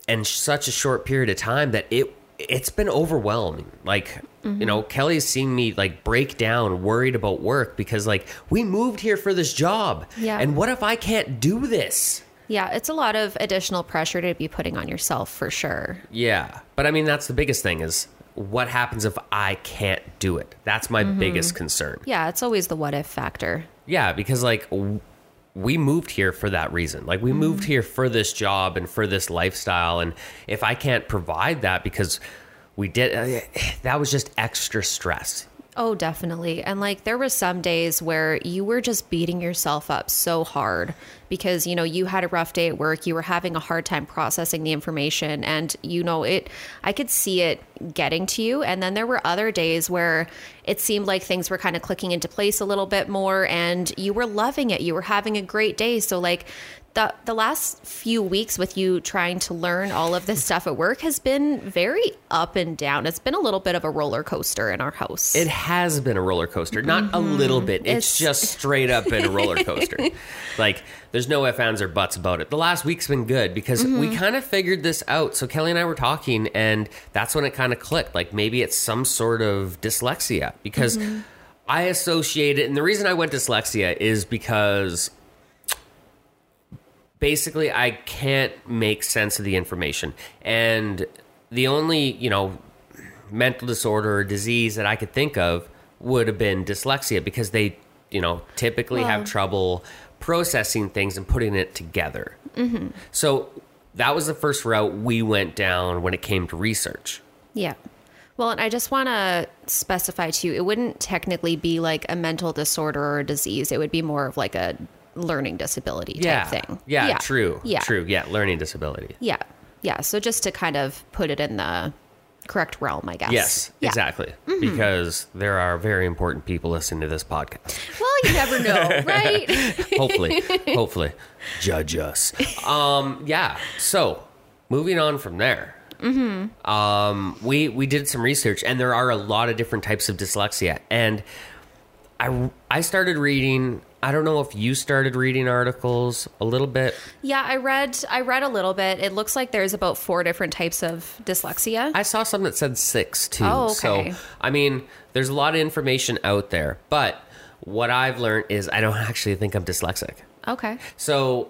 in 0.06 0.24
such 0.24 0.68
a 0.68 0.72
short 0.72 1.04
period 1.04 1.28
of 1.30 1.36
time 1.36 1.72
that 1.72 1.86
it 1.90 2.14
it's 2.38 2.70
been 2.70 2.88
overwhelming. 2.88 3.70
Like, 3.84 4.20
you 4.44 4.50
mm-hmm. 4.50 4.64
know, 4.64 4.82
Kelly's 4.82 5.26
seen 5.26 5.52
me 5.52 5.72
like 5.72 6.04
break 6.04 6.38
down, 6.38 6.84
worried 6.84 7.16
about 7.16 7.40
work 7.40 7.76
because 7.76 8.06
like 8.06 8.26
we 8.48 8.62
moved 8.62 9.00
here 9.00 9.16
for 9.16 9.34
this 9.34 9.52
job. 9.52 10.06
Yeah. 10.16 10.38
And 10.38 10.56
what 10.56 10.68
if 10.68 10.82
I 10.82 10.94
can't 10.94 11.40
do 11.40 11.66
this? 11.66 12.22
yeah, 12.48 12.70
it's 12.70 12.88
a 12.88 12.94
lot 12.94 13.14
of 13.14 13.36
additional 13.40 13.82
pressure 13.82 14.20
to 14.22 14.34
be 14.34 14.48
putting 14.48 14.76
on 14.76 14.88
yourself 14.88 15.30
for 15.30 15.50
sure. 15.50 15.98
Yeah. 16.10 16.60
But 16.74 16.86
I 16.86 16.90
mean 16.90 17.04
that's 17.04 17.26
the 17.26 17.34
biggest 17.34 17.62
thing 17.62 17.80
is 17.80 18.08
what 18.38 18.69
happens 18.69 19.05
if 19.05 19.19
I 19.32 19.56
can't 19.56 20.02
do 20.20 20.38
it? 20.38 20.55
That's 20.64 20.90
my 20.90 21.02
biggest 21.02 21.55
concern. 21.56 22.00
Yeah, 22.05 22.29
it's 22.29 22.43
always 22.43 22.69
the 22.69 22.76
what 22.76 22.94
if 22.94 23.06
factor. 23.06 23.64
Yeah, 23.85 24.12
because 24.12 24.43
like 24.43 24.70
w- 24.70 25.00
we 25.54 25.76
moved 25.76 26.11
here 26.11 26.30
for 26.33 26.49
that 26.50 26.73
reason. 26.73 27.04
Like 27.04 27.21
we 27.21 27.33
moved 27.33 27.64
here 27.64 27.83
for 27.83 28.09
this 28.09 28.33
job 28.33 28.76
and 28.76 28.88
for 28.88 29.07
this 29.07 29.28
lifestyle 29.28 29.99
and 29.99 30.14
if 30.47 30.62
I 30.62 30.75
can't 30.75 31.09
provide 31.09 31.62
that 31.62 31.83
because 31.83 32.21
we 32.76 32.87
did 32.87 33.14
uh, 33.14 33.40
that 33.83 33.99
was 33.99 34.11
just 34.11 34.30
extra 34.38 34.85
stress. 34.85 35.49
Oh, 35.80 35.94
definitely. 35.94 36.61
And 36.64 36.80
like 36.80 37.04
there 37.04 37.16
were 37.16 37.28
some 37.28 37.62
days 37.62 38.02
where 38.02 38.40
you 38.44 38.64
were 38.64 38.80
just 38.80 39.11
beating 39.11 39.40
yourself 39.40 39.92
up 39.92 40.11
so 40.11 40.42
hard 40.42 40.92
because, 41.28 41.68
you 41.68 41.76
know, 41.76 41.85
you 41.85 42.06
had 42.06 42.25
a 42.25 42.28
rough 42.28 42.52
day 42.52 42.66
at 42.66 42.78
work, 42.78 43.06
you 43.06 43.14
were 43.14 43.23
having 43.23 43.54
a 43.54 43.61
hard 43.61 43.87
time 43.87 44.04
processing 44.04 44.64
the 44.64 44.73
information 44.73 45.44
and 45.44 45.76
you 45.82 46.02
know, 46.02 46.25
it 46.25 46.50
I 46.82 46.92
could 46.92 47.11
see 47.11 47.42
it 47.42 47.62
getting 47.94 48.26
to 48.26 48.42
you 48.42 48.64
and 48.64 48.82
then 48.82 48.94
there 48.94 49.06
were 49.06 49.25
other 49.25 49.52
days 49.52 49.88
where 49.88 50.26
it 50.64 50.80
seemed 50.80 51.06
like 51.06 51.23
things 51.23 51.49
were 51.49 51.58
kind 51.58 51.76
of 51.76 51.82
clicking 51.82 52.11
into 52.11 52.26
place 52.26 52.61
a 52.61 52.64
little 52.64 52.87
bit 52.87 53.08
more 53.08 53.47
and 53.47 53.92
you 53.97 54.12
were 54.12 54.26
loving 54.26 54.70
it. 54.70 54.80
You 54.80 54.94
were 54.94 55.02
having 55.02 55.37
a 55.37 55.42
great 55.42 55.76
day. 55.76 56.00
So 56.00 56.18
like 56.18 56.44
the 56.99 57.14
the 57.26 57.35
last 57.35 57.85
few 57.85 58.21
weeks 58.21 58.59
with 58.59 58.76
you 58.76 59.00
trying 59.00 59.38
to 59.38 59.55
learn 59.55 59.93
all 59.93 60.17
of 60.17 60.26
this 60.26 60.45
stuff 60.45 60.67
at 60.67 60.76
work 60.76 61.00
has 61.02 61.21
been 61.21 61.61
very 61.61 62.11
up 62.28 62.57
and 62.57 62.76
down. 62.76 63.07
It's 63.07 63.21
been 63.21 63.35
a 63.35 63.38
little 63.38 63.61
bit 63.61 63.76
of 63.76 63.85
a 63.85 63.90
roller 63.90 64.25
coaster 64.25 64.69
in 64.73 64.81
our 64.81 64.90
house. 64.90 65.37
It 65.37 65.47
has 65.47 66.00
been 66.00 66.17
a 66.17 66.21
roller 66.21 66.49
coaster, 66.49 66.83
not 66.83 67.14
a 67.14 67.21
little 67.21 67.61
bit. 67.61 67.83
It's, 67.87 67.88
Mm-hmm. 67.88 67.97
It's- 67.99 68.19
just 68.19 68.43
straight 68.59 68.90
up 68.90 69.05
been 69.09 69.25
a 69.26 69.31
roller 69.31 69.62
coaster. 69.62 69.97
like 70.59 70.83
there's 71.12 71.28
no 71.28 71.47
ifs 71.47 71.61
ands 71.61 71.81
or 71.81 71.87
buts 71.87 72.17
about 72.17 72.40
it. 72.40 72.50
The 72.50 72.59
last 72.59 72.85
week's 72.85 73.07
been 73.07 73.26
good 73.26 73.55
because 73.55 73.85
Mm-hmm. 73.85 74.00
we 74.00 74.17
kind 74.17 74.35
of 74.35 74.45
figured 74.45 74.83
this 74.83 75.05
out. 75.07 75.37
So 75.37 75.47
Kelly 75.47 75.71
and 75.71 75.78
I 75.78 75.85
were 75.85 75.95
talking, 75.95 76.49
and 76.49 76.88
that's 77.12 77.33
when 77.35 77.45
it 77.45 77.55
kind 77.55 77.73
of 77.73 77.78
clicked. 77.78 78.12
Like 78.14 78.33
maybe 78.33 78.61
it's 78.62 78.76
some 78.76 79.05
sort 79.05 79.40
of 79.40 79.81
dyslexia 79.81 80.55
because. 80.64 80.99
Mm-hmm. 80.99 81.21
I 81.71 81.83
associate 81.83 82.59
it, 82.59 82.67
and 82.67 82.75
the 82.75 82.83
reason 82.83 83.07
I 83.07 83.12
went 83.12 83.31
dyslexia 83.33 83.95
is 83.99 84.25
because 84.25 85.11
basically 87.20 87.72
I 87.72 87.92
can't 87.92 88.52
make 88.68 89.02
sense 89.02 89.38
of 89.38 89.44
the 89.44 89.56
information. 89.56 90.14
And 90.42 91.06
the 91.50 91.66
only, 91.66 92.12
you 92.12 92.30
know, 92.30 92.58
mental 93.30 93.66
disorder 93.66 94.18
or 94.18 94.25
disease 94.25 94.76
that 94.76 94.87
I 94.87 94.96
could 94.96 95.12
think 95.12 95.37
of 95.37 95.68
would 96.00 96.28
have 96.28 96.38
been 96.38 96.64
dyslexia 96.64 97.22
because 97.22 97.50
they, 97.50 97.76
you 98.10 98.20
know, 98.20 98.42
typically 98.56 99.02
have 99.02 99.25
trouble 99.25 99.84
processing 100.20 100.88
things 100.90 101.16
and 101.16 101.26
putting 101.26 101.54
it 101.54 101.75
together. 101.75 102.37
Mm-hmm. 102.56 102.88
So 103.12 103.50
that 103.94 104.14
was 104.14 104.26
the 104.26 104.34
first 104.34 104.64
route 104.64 104.94
we 104.94 105.22
went 105.22 105.56
down 105.56 106.02
when 106.02 106.14
it 106.14 106.22
came 106.22 106.46
to 106.48 106.56
research. 106.56 107.20
Yeah. 107.54 107.75
Well, 108.37 108.50
and 108.50 108.60
I 108.60 108.68
just 108.68 108.92
want 108.92 109.08
to 109.08 109.48
specify 109.66 110.30
too, 110.30 110.52
it 110.52 110.64
wouldn't 110.64 111.00
technically 111.00 111.56
be 111.56 111.80
like 111.80 112.06
a 112.08 112.14
mental 112.14 112.52
disorder 112.52 113.02
or 113.02 113.18
a 113.18 113.25
disease. 113.25 113.72
It 113.72 113.78
would 113.78 113.90
be 113.90 114.02
more 114.02 114.26
of 114.26 114.37
like 114.37 114.54
a 114.54 114.76
learning 115.18 115.56
disability 115.56 116.14
type 116.14 116.25
Yeah. 116.25 116.44
thing. 116.46 116.78
Yeah, 116.87 117.08
yeah, 117.08 117.18
true. 117.18 117.60
Yeah. 117.64 117.80
True. 117.80 118.04
Yeah, 118.08 118.25
learning 118.28 118.58
disability. 118.58 119.16
Yeah. 119.20 119.37
Yeah. 119.82 120.00
So 120.00 120.18
just 120.20 120.42
to 120.44 120.50
kind 120.50 120.76
of 120.76 121.04
put 121.12 121.30
it 121.30 121.40
in 121.40 121.56
the 121.56 121.92
correct 122.46 122.80
realm, 122.80 123.08
I 123.08 123.16
guess. 123.16 123.30
Yes, 123.32 123.70
Yeah. 123.80 123.88
exactly. 123.88 124.32
Mm-hmm. 124.46 124.60
Because 124.60 125.26
there 125.34 125.58
are 125.58 125.76
very 125.76 126.06
important 126.06 126.46
people 126.46 126.70
listening 126.70 127.00
to 127.02 127.08
this 127.08 127.22
podcast. 127.25 127.78
Well, 128.00 128.10
you 128.25 128.32
never 128.32 128.58
know, 128.60 129.02
right? 129.06 129.50
Hopefully, 129.98 130.42
hopefully, 130.75 131.12
judge 131.60 131.94
us. 131.96 132.32
Um, 132.66 133.22
yeah. 133.26 133.58
So, 133.78 134.22
moving 134.70 134.98
on 134.98 135.18
from 135.18 135.37
there. 135.38 135.75
Mm-hmm. 136.00 136.70
Um, 136.70 137.37
we 137.42 137.68
we 137.68 137.87
did 137.87 138.08
some 138.08 138.22
research, 138.22 138.62
and 138.64 138.78
there 138.80 138.94
are 138.94 139.10
a 139.10 139.16
lot 139.16 139.48
of 139.48 139.56
different 139.56 139.82
types 139.84 140.08
of 140.08 140.16
dyslexia. 140.16 140.78
And 140.90 141.22
I 142.20 142.50
I 142.70 142.80
started 142.82 143.18
reading. 143.18 143.82
I 144.02 144.12
don't 144.12 144.25
know 144.25 144.40
if 144.40 144.55
you 144.55 144.75
started 144.76 145.17
reading 145.17 145.49
articles 145.49 146.28
a 146.40 146.45
little 146.45 146.67
bit. 146.69 146.95
yeah, 147.23 147.43
I 147.45 147.57
read 147.57 147.99
I 148.09 148.21
read 148.21 148.43
a 148.45 148.49
little 148.49 148.75
bit. 148.75 149.00
It 149.00 149.12
looks 149.12 149.35
like 149.35 149.50
there's 149.50 149.75
about 149.75 149.99
four 149.99 150.23
different 150.23 150.52
types 150.52 150.83
of 150.83 151.21
dyslexia. 151.25 151.90
I 151.95 152.02
saw 152.02 152.23
some 152.23 152.45
that 152.45 152.57
said 152.57 152.78
six 152.78 153.28
too. 153.28 153.45
Oh, 153.45 153.64
okay. 153.67 154.12
So 154.12 154.19
I 154.40 154.50
mean, 154.50 154.85
there's 155.14 155.28
a 155.28 155.35
lot 155.35 155.55
of 155.55 155.61
information 155.61 156.19
out 156.23 156.50
there, 156.50 156.78
but 156.90 157.21
what 157.61 157.90
I've 157.90 158.21
learned 158.21 158.45
is 158.50 158.69
I 158.73 158.81
don't 158.81 158.97
actually 158.97 159.35
think 159.35 159.55
I'm 159.55 159.64
dyslexic. 159.64 160.14
okay. 160.47 160.78
So 160.97 161.49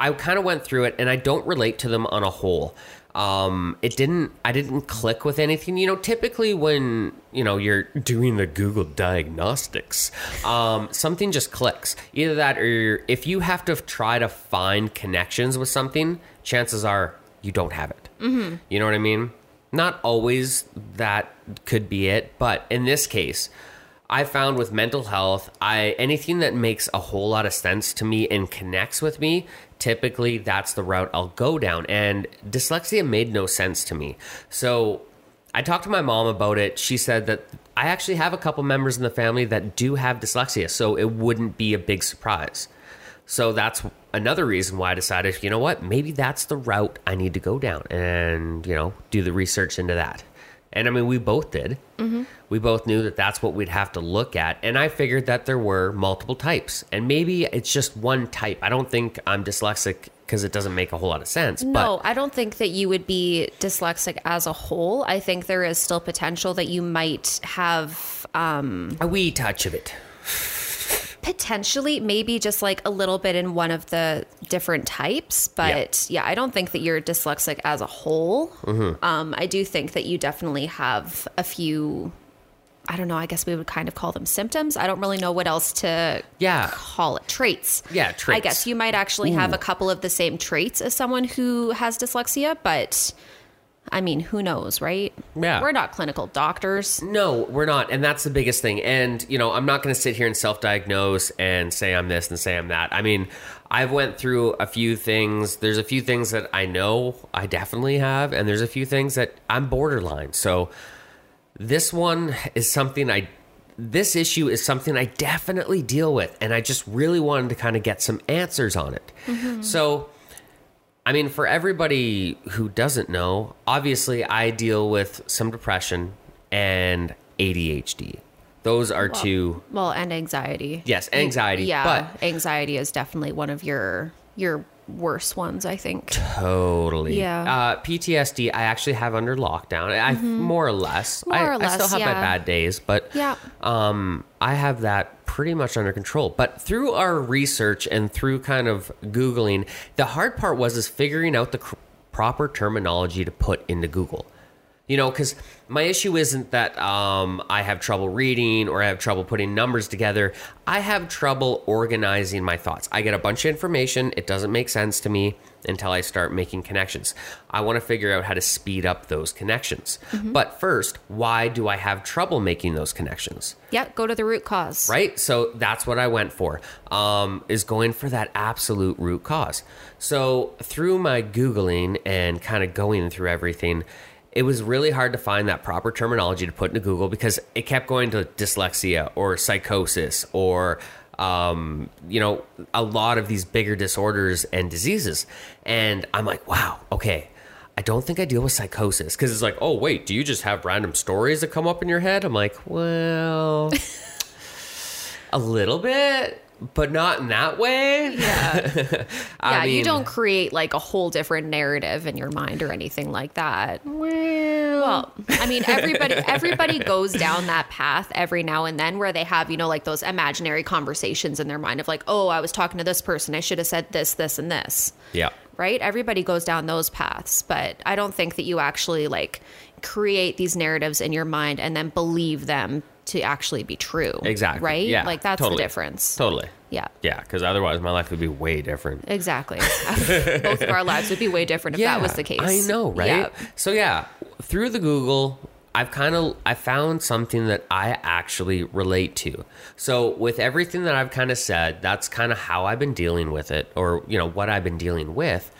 I 0.00 0.12
kind 0.12 0.38
of 0.38 0.44
went 0.44 0.64
through 0.64 0.84
it 0.84 0.94
and 0.98 1.08
I 1.10 1.16
don't 1.16 1.46
relate 1.46 1.78
to 1.80 1.88
them 1.88 2.06
on 2.06 2.22
a 2.22 2.30
whole. 2.30 2.74
Um, 3.16 3.78
it 3.80 3.96
didn't, 3.96 4.32
I 4.44 4.52
didn't 4.52 4.82
click 4.82 5.24
with 5.24 5.38
anything. 5.38 5.78
You 5.78 5.86
know, 5.86 5.96
typically 5.96 6.52
when, 6.52 7.12
you 7.32 7.42
know, 7.42 7.56
you're 7.56 7.84
doing 7.84 8.36
the 8.36 8.46
Google 8.46 8.84
diagnostics, 8.84 10.12
um, 10.44 10.88
something 10.92 11.32
just 11.32 11.50
clicks. 11.50 11.96
Either 12.12 12.34
that 12.34 12.58
or 12.58 12.66
you're, 12.66 13.00
if 13.08 13.26
you 13.26 13.40
have 13.40 13.64
to 13.64 13.76
try 13.76 14.18
to 14.18 14.28
find 14.28 14.94
connections 14.94 15.56
with 15.56 15.70
something, 15.70 16.20
chances 16.42 16.84
are 16.84 17.14
you 17.40 17.52
don't 17.52 17.72
have 17.72 17.90
it. 17.90 18.08
Mm-hmm. 18.20 18.56
You 18.68 18.78
know 18.78 18.84
what 18.84 18.94
I 18.94 18.98
mean? 18.98 19.32
Not 19.72 19.98
always 20.02 20.64
that 20.96 21.32
could 21.64 21.88
be 21.88 22.08
it, 22.08 22.34
but 22.38 22.66
in 22.68 22.84
this 22.84 23.06
case, 23.06 23.48
I 24.08 24.24
found 24.24 24.56
with 24.56 24.72
mental 24.72 25.04
health, 25.04 25.50
I 25.60 25.96
anything 25.98 26.38
that 26.38 26.54
makes 26.54 26.88
a 26.94 26.98
whole 26.98 27.28
lot 27.30 27.44
of 27.44 27.52
sense 27.52 27.92
to 27.94 28.04
me 28.04 28.28
and 28.28 28.48
connects 28.48 29.02
with 29.02 29.20
me, 29.20 29.46
typically 29.78 30.38
that's 30.38 30.72
the 30.72 30.82
route 30.82 31.10
I'll 31.12 31.28
go 31.28 31.58
down. 31.58 31.86
And 31.86 32.26
dyslexia 32.48 33.06
made 33.06 33.32
no 33.32 33.46
sense 33.46 33.84
to 33.84 33.94
me. 33.94 34.16
So 34.50 35.02
I 35.54 35.62
talked 35.62 35.84
to 35.84 35.90
my 35.90 36.02
mom 36.02 36.26
about 36.26 36.58
it. 36.58 36.78
She 36.78 36.96
said 36.96 37.26
that 37.26 37.46
I 37.76 37.86
actually 37.86 38.16
have 38.16 38.32
a 38.32 38.38
couple 38.38 38.62
members 38.62 38.96
in 38.96 39.02
the 39.02 39.10
family 39.10 39.44
that 39.46 39.76
do 39.76 39.96
have 39.96 40.20
dyslexia, 40.20 40.70
so 40.70 40.96
it 40.96 41.12
wouldn't 41.12 41.58
be 41.58 41.74
a 41.74 41.78
big 41.78 42.02
surprise. 42.02 42.68
So 43.26 43.52
that's 43.52 43.82
another 44.12 44.46
reason 44.46 44.78
why 44.78 44.92
I 44.92 44.94
decided, 44.94 45.42
you 45.42 45.50
know 45.50 45.58
what, 45.58 45.82
maybe 45.82 46.12
that's 46.12 46.44
the 46.44 46.56
route 46.56 46.98
I 47.06 47.16
need 47.16 47.34
to 47.34 47.40
go 47.40 47.58
down 47.58 47.82
and, 47.90 48.66
you 48.66 48.74
know, 48.74 48.94
do 49.10 49.22
the 49.22 49.32
research 49.32 49.78
into 49.78 49.94
that. 49.94 50.22
And 50.76 50.86
I 50.86 50.90
mean, 50.90 51.06
we 51.06 51.16
both 51.16 51.50
did. 51.50 51.78
Mm-hmm. 51.96 52.24
We 52.50 52.58
both 52.58 52.86
knew 52.86 53.02
that 53.04 53.16
that's 53.16 53.42
what 53.42 53.54
we'd 53.54 53.70
have 53.70 53.92
to 53.92 54.00
look 54.00 54.36
at. 54.36 54.58
And 54.62 54.78
I 54.78 54.88
figured 54.88 55.24
that 55.26 55.46
there 55.46 55.58
were 55.58 55.90
multiple 55.92 56.34
types. 56.34 56.84
And 56.92 57.08
maybe 57.08 57.46
it's 57.46 57.72
just 57.72 57.96
one 57.96 58.26
type. 58.26 58.58
I 58.60 58.68
don't 58.68 58.90
think 58.90 59.18
I'm 59.26 59.42
dyslexic 59.42 60.08
because 60.26 60.44
it 60.44 60.52
doesn't 60.52 60.74
make 60.74 60.92
a 60.92 60.98
whole 60.98 61.08
lot 61.08 61.22
of 61.22 61.28
sense. 61.28 61.62
No, 61.62 62.00
I 62.04 62.12
don't 62.12 62.32
think 62.32 62.58
that 62.58 62.68
you 62.68 62.90
would 62.90 63.06
be 63.06 63.48
dyslexic 63.58 64.18
as 64.26 64.46
a 64.46 64.52
whole. 64.52 65.02
I 65.04 65.18
think 65.18 65.46
there 65.46 65.64
is 65.64 65.78
still 65.78 66.00
potential 66.00 66.52
that 66.54 66.66
you 66.66 66.82
might 66.82 67.40
have 67.42 68.26
But 68.34 68.64
a 69.00 69.06
wee 69.06 69.30
touch 69.30 69.64
of 69.64 69.72
it. 69.72 69.94
Potentially 71.26 71.98
maybe 71.98 72.38
just 72.38 72.62
like 72.62 72.80
a 72.86 72.90
little 72.90 73.18
bit 73.18 73.34
in 73.34 73.52
one 73.52 73.72
of 73.72 73.84
the 73.86 74.24
different 74.48 74.86
types 74.86 75.48
but 75.48 76.06
yeah, 76.08 76.24
i 76.24 76.36
don't 76.36 76.54
think 76.54 76.70
that 76.70 76.78
you're 76.78 77.00
dyslexic 77.00 77.58
as 77.64 77.80
a 77.80 77.86
whole 77.86 78.46
Mm-hmm. 78.62 79.04
um, 79.04 79.34
i 79.36 79.46
do 79.46 79.64
think 79.64 79.92
that 79.94 80.04
you 80.04 80.18
definitely 80.18 80.66
have 80.66 81.26
a 81.36 81.42
few 81.42 82.12
i 82.88 82.96
don't 82.96 83.08
know 83.08 83.16
i 83.16 83.26
guess 83.26 83.44
we 83.44 83.56
would 83.56 83.66
kind 83.66 83.88
of 83.88 83.96
call 83.96 84.12
them 84.12 84.24
symptoms 84.24 84.76
i 84.76 84.86
don't 84.86 85.00
really 85.00 85.18
know 85.18 85.32
what 85.32 85.48
else 85.48 85.72
to 85.72 86.22
Yeah. 86.38 86.70
call 86.72 87.16
it 87.16 87.26
traits 87.26 87.82
Yeah, 87.90 88.12
traits. 88.12 88.36
i 88.36 88.40
guess 88.40 88.64
you 88.68 88.76
might 88.76 88.94
actually 88.94 89.32
have 89.32 89.52
a 89.52 89.58
couple 89.58 89.90
of 89.90 90.02
the 90.02 90.10
same 90.10 90.38
traits 90.38 90.80
as 90.80 90.94
someone 90.94 91.24
who 91.24 91.70
has 91.72 91.98
dyslexia 91.98 92.56
but 92.62 93.12
i 93.92 94.00
mean 94.00 94.20
who 94.20 94.42
knows 94.42 94.80
right 94.80 95.12
Yeah. 95.34 95.60
we're 95.60 95.72
not 95.72 95.92
clinical 95.92 96.26
doctors 96.28 97.02
No, 97.02 97.42
we're 97.44 97.66
not. 97.66 97.90
And 97.92 98.02
that's 98.02 98.24
the 98.24 98.30
biggest 98.30 98.62
thing. 98.62 98.82
And, 98.82 99.24
you 99.28 99.38
know, 99.38 99.52
I'm 99.52 99.64
not 99.66 99.82
going 99.82 99.94
to 99.94 100.00
sit 100.00 100.16
here 100.16 100.26
and 100.26 100.36
self-diagnose 100.36 101.30
and 101.38 101.72
say 101.72 101.94
I'm 101.94 102.08
this 102.08 102.28
and 102.30 102.38
say 102.38 102.56
I'm 102.56 102.68
that. 102.68 102.92
I 102.92 103.02
mean, 103.02 103.28
I've 103.70 103.92
went 103.92 104.18
through 104.18 104.52
a 104.54 104.66
few 104.66 104.96
things. 104.96 105.56
There's 105.56 105.78
a 105.78 105.84
few 105.84 106.00
things 106.02 106.30
that 106.30 106.48
I 106.52 106.66
know 106.66 107.14
I 107.34 107.46
definitely 107.46 107.98
have, 107.98 108.32
and 108.32 108.48
there's 108.48 108.60
a 108.62 108.66
few 108.66 108.86
things 108.86 109.14
that 109.14 109.34
I'm 109.48 109.68
borderline. 109.68 110.32
So 110.32 110.70
this 111.58 111.92
one 111.92 112.34
is 112.54 112.70
something 112.70 113.10
I 113.10 113.28
this 113.78 114.16
issue 114.16 114.48
is 114.48 114.64
something 114.64 114.96
I 114.96 115.04
definitely 115.04 115.82
deal 115.82 116.14
with, 116.14 116.36
and 116.40 116.52
I 116.54 116.60
just 116.60 116.86
really 116.86 117.20
wanted 117.20 117.50
to 117.50 117.54
kind 117.56 117.76
of 117.76 117.82
get 117.82 118.00
some 118.02 118.20
answers 118.28 118.74
on 118.76 118.94
it. 118.94 119.12
Mm-hmm. 119.26 119.62
So 119.62 120.08
I 121.06 121.12
mean, 121.12 121.28
for 121.28 121.46
everybody 121.46 122.36
who 122.50 122.68
doesn't 122.68 123.08
know, 123.08 123.54
obviously 123.66 124.24
I 124.24 124.50
deal 124.50 124.90
with 124.90 125.22
some 125.28 125.50
depression 125.52 126.12
and 126.50 127.14
ADHD. 127.38 128.18
Those 128.64 128.90
are 128.90 129.08
two. 129.08 129.62
well 129.70 129.92
and 129.92 130.12
anxiety 130.12 130.82
Yes, 130.84 131.08
anxiety. 131.12 131.62
Yeah, 131.64 131.84
But 131.84 132.22
anxiety 132.24 132.76
is 132.76 132.90
definitely 132.90 133.30
one 133.32 133.48
of 133.50 133.62
your 133.62 134.12
your 134.34 134.64
worst 134.88 135.36
ones, 135.36 135.64
I 135.64 135.76
think. 135.76 136.10
totally. 136.10 137.18
Yeah. 137.18 137.42
Uh, 137.42 137.80
PTSD, 137.82 138.50
I 138.52 138.62
actually 138.62 138.92
have 138.94 139.14
under 139.14 139.36
lockdown. 139.36 139.96
I 139.98 140.12
more 140.14 140.66
or 140.66 140.72
less. 140.72 141.20
Mm-hmm. 141.22 141.30
More 141.30 141.38
I, 141.38 141.56
or 141.56 141.62
I 141.62 141.68
still 141.68 141.78
less, 141.86 141.92
have 141.92 142.00
my 142.00 142.12
bad 142.14 142.44
days, 142.44 142.78
but 142.80 143.10
Yeah. 143.14 143.36
um, 143.62 144.24
I 144.40 144.54
have 144.54 144.80
that 144.82 145.15
pretty 145.26 145.54
much 145.54 145.76
under 145.76 145.92
control. 145.92 146.30
But 146.30 146.60
through 146.60 146.92
our 146.92 147.20
research 147.20 147.86
and 147.90 148.10
through 148.10 148.40
kind 148.40 148.68
of 148.68 148.90
googling, 149.02 149.68
the 149.96 150.06
hard 150.06 150.36
part 150.36 150.56
was 150.56 150.76
is 150.76 150.88
figuring 150.88 151.36
out 151.36 151.52
the 151.52 151.58
cr- 151.58 151.76
proper 152.12 152.48
terminology 152.48 153.24
to 153.24 153.30
put 153.30 153.68
into 153.68 153.88
Google. 153.88 154.24
You 154.88 154.96
know, 154.96 155.10
because 155.10 155.34
my 155.68 155.82
issue 155.82 156.16
isn't 156.16 156.52
that 156.52 156.78
um, 156.78 157.42
I 157.50 157.62
have 157.62 157.80
trouble 157.80 158.08
reading 158.08 158.68
or 158.68 158.82
I 158.82 158.86
have 158.86 159.00
trouble 159.00 159.24
putting 159.24 159.52
numbers 159.52 159.88
together. 159.88 160.32
I 160.64 160.78
have 160.78 161.08
trouble 161.08 161.64
organizing 161.66 162.44
my 162.44 162.56
thoughts. 162.56 162.88
I 162.92 163.02
get 163.02 163.12
a 163.12 163.18
bunch 163.18 163.44
of 163.44 163.48
information, 163.50 164.12
it 164.16 164.28
doesn't 164.28 164.52
make 164.52 164.68
sense 164.68 165.00
to 165.00 165.08
me 165.08 165.36
until 165.68 165.90
I 165.90 166.02
start 166.02 166.32
making 166.32 166.62
connections. 166.62 167.16
I 167.50 167.62
want 167.62 167.74
to 167.76 167.80
figure 167.80 168.12
out 168.12 168.22
how 168.22 168.34
to 168.34 168.40
speed 168.40 168.86
up 168.86 169.08
those 169.08 169.32
connections. 169.32 169.98
But 170.22 170.60
first, 170.60 170.98
why 171.08 171.48
do 171.48 171.66
I 171.66 171.76
have 171.76 172.04
trouble 172.04 172.38
making 172.38 172.74
those 172.74 172.92
connections? 172.92 173.56
Yeah, 173.72 173.88
go 173.96 174.06
to 174.06 174.14
the 174.14 174.24
root 174.24 174.44
cause. 174.44 174.88
right 174.88 175.18
so 175.18 175.50
that's 175.56 175.86
what 175.86 175.98
i 175.98 176.06
went 176.06 176.32
for 176.32 176.60
um, 176.90 177.44
is 177.48 177.64
going 177.64 177.92
for 177.92 178.08
that 178.08 178.30
absolute 178.34 178.96
root 178.98 179.22
cause 179.24 179.62
so 179.98 180.54
through 180.62 180.98
my 180.98 181.20
googling 181.20 181.98
and 182.06 182.40
kind 182.40 182.62
of 182.62 182.72
going 182.74 183.10
through 183.10 183.28
everything 183.28 183.82
it 184.36 184.42
was 184.42 184.62
really 184.62 184.90
hard 184.90 185.12
to 185.12 185.18
find 185.18 185.48
that 185.48 185.62
proper 185.62 185.90
terminology 185.90 186.44
to 186.44 186.52
put 186.52 186.70
into 186.70 186.80
google 186.80 187.08
because 187.08 187.40
it 187.54 187.62
kept 187.62 187.86
going 187.86 188.10
to 188.10 188.24
dyslexia 188.36 189.10
or 189.14 189.36
psychosis 189.38 190.26
or 190.32 190.78
um, 191.18 191.88
you 192.08 192.20
know 192.20 192.44
a 192.74 192.82
lot 192.82 193.16
of 193.16 193.26
these 193.26 193.46
bigger 193.46 193.74
disorders 193.74 194.44
and 194.44 194.70
diseases. 194.70 195.26
And 195.64 196.06
i'm 196.12 196.26
like 196.26 196.46
wow 196.46 196.78
okay. 196.92 197.30
I 197.78 197.82
don't 197.82 198.02
think 198.02 198.18
I 198.18 198.24
deal 198.24 198.40
with 198.40 198.52
psychosis 198.52 199.16
because 199.16 199.30
it's 199.30 199.42
like, 199.42 199.58
oh, 199.60 199.74
wait, 199.76 200.06
do 200.06 200.14
you 200.14 200.24
just 200.24 200.44
have 200.44 200.64
random 200.64 200.94
stories 200.94 201.42
that 201.42 201.48
come 201.48 201.66
up 201.66 201.82
in 201.82 201.90
your 201.90 202.00
head? 202.00 202.24
I'm 202.24 202.32
like, 202.32 202.56
well, 202.64 203.70
a 205.30 205.38
little 205.38 205.78
bit, 205.78 206.42
but 206.74 206.90
not 206.90 207.18
in 207.20 207.28
that 207.28 207.58
way. 207.58 208.14
Yeah. 208.14 209.04
I 209.40 209.52
yeah, 209.52 209.64
you 209.64 209.84
don't 209.84 210.06
create 210.06 210.52
like 210.52 210.74
a 210.74 210.78
whole 210.78 211.10
different 211.10 211.48
narrative 211.48 212.06
in 212.06 212.16
your 212.16 212.30
mind 212.30 212.62
or 212.62 212.72
anything 212.72 213.10
like 213.12 213.34
that. 213.34 213.84
Well, 213.84 214.80
Well, 214.80 215.12
I 215.28 215.46
mean, 215.46 215.64
everybody 215.66 216.14
everybody 216.14 216.78
goes 216.78 217.12
down 217.12 217.46
that 217.46 217.68
path 217.70 218.10
every 218.14 218.42
now 218.42 218.64
and 218.64 218.78
then 218.78 218.98
where 218.98 219.12
they 219.12 219.24
have, 219.24 219.50
you 219.50 219.56
know, 219.56 219.68
like 219.68 219.84
those 219.84 220.02
imaginary 220.02 220.62
conversations 220.62 221.40
in 221.40 221.48
their 221.48 221.58
mind 221.58 221.80
of 221.80 221.88
like, 221.88 222.04
oh, 222.06 222.28
I 222.28 222.40
was 222.40 222.52
talking 222.52 222.78
to 222.78 222.84
this 222.84 223.02
person, 223.02 223.34
I 223.34 223.40
should 223.40 223.58
have 223.58 223.66
said 223.66 223.90
this, 223.92 224.14
this, 224.14 224.38
and 224.38 224.50
this. 224.50 224.92
yeah. 225.12 225.30
Right? 225.58 225.80
Everybody 225.80 226.22
goes 226.22 226.44
down 226.44 226.66
those 226.66 226.90
paths, 226.90 227.40
but 227.40 227.80
I 227.86 227.96
don't 227.96 228.14
think 228.14 228.34
that 228.36 228.42
you 228.42 228.58
actually 228.58 229.08
like 229.08 229.40
create 229.82 230.36
these 230.36 230.54
narratives 230.54 231.00
in 231.00 231.14
your 231.14 231.24
mind 231.24 231.60
and 231.60 231.74
then 231.74 231.88
believe 231.88 232.44
them 232.44 232.82
to 233.06 233.20
actually 233.20 233.62
be 233.62 233.76
true. 233.76 234.12
Exactly. 234.24 234.64
Right? 234.64 234.86
Yeah. 234.86 235.04
Like 235.04 235.22
that's 235.22 235.40
totally. 235.40 235.56
the 235.56 235.62
difference. 235.62 236.16
Totally. 236.16 236.48
Yeah. 236.70 236.88
Yeah, 237.02 237.20
because 237.20 237.42
otherwise 237.42 237.80
my 237.80 237.90
life 237.90 238.10
would 238.10 238.20
be 238.20 238.28
way 238.28 238.62
different. 238.62 239.04
Exactly. 239.08 239.58
Both 240.38 240.62
of 240.62 240.70
our 240.70 240.84
lives 240.84 241.10
would 241.10 241.18
be 241.18 241.28
way 241.28 241.44
different 241.44 241.76
if 241.76 241.84
that 241.84 242.00
was 242.00 242.14
the 242.14 242.24
case. 242.24 242.40
I 242.42 242.66
know, 242.66 242.90
right? 242.90 243.06
Yeah. 243.08 243.28
So 243.54 243.72
yeah, 243.72 244.06
through 244.42 244.70
the 244.70 244.80
Google, 244.80 245.38
I've 245.74 245.90
kind 245.90 246.14
of 246.14 246.36
I 246.46 246.54
found 246.54 247.02
something 247.02 247.46
that 247.46 247.64
I 247.70 247.98
actually 248.02 248.64
relate 248.64 249.14
to. 249.16 249.44
So 249.76 250.08
with 250.16 250.38
everything 250.38 250.84
that 250.84 250.94
I've 250.94 251.10
kind 251.10 251.30
of 251.30 251.38
said, 251.38 251.82
that's 251.82 252.08
kind 252.08 252.32
of 252.32 252.38
how 252.38 252.64
I've 252.64 252.78
been 252.78 252.94
dealing 252.94 253.30
with 253.30 253.50
it 253.50 253.70
or, 253.76 254.02
you 254.08 254.18
know, 254.18 254.28
what 254.28 254.48
I've 254.48 254.64
been 254.64 254.78
dealing 254.78 255.14
with. 255.14 255.54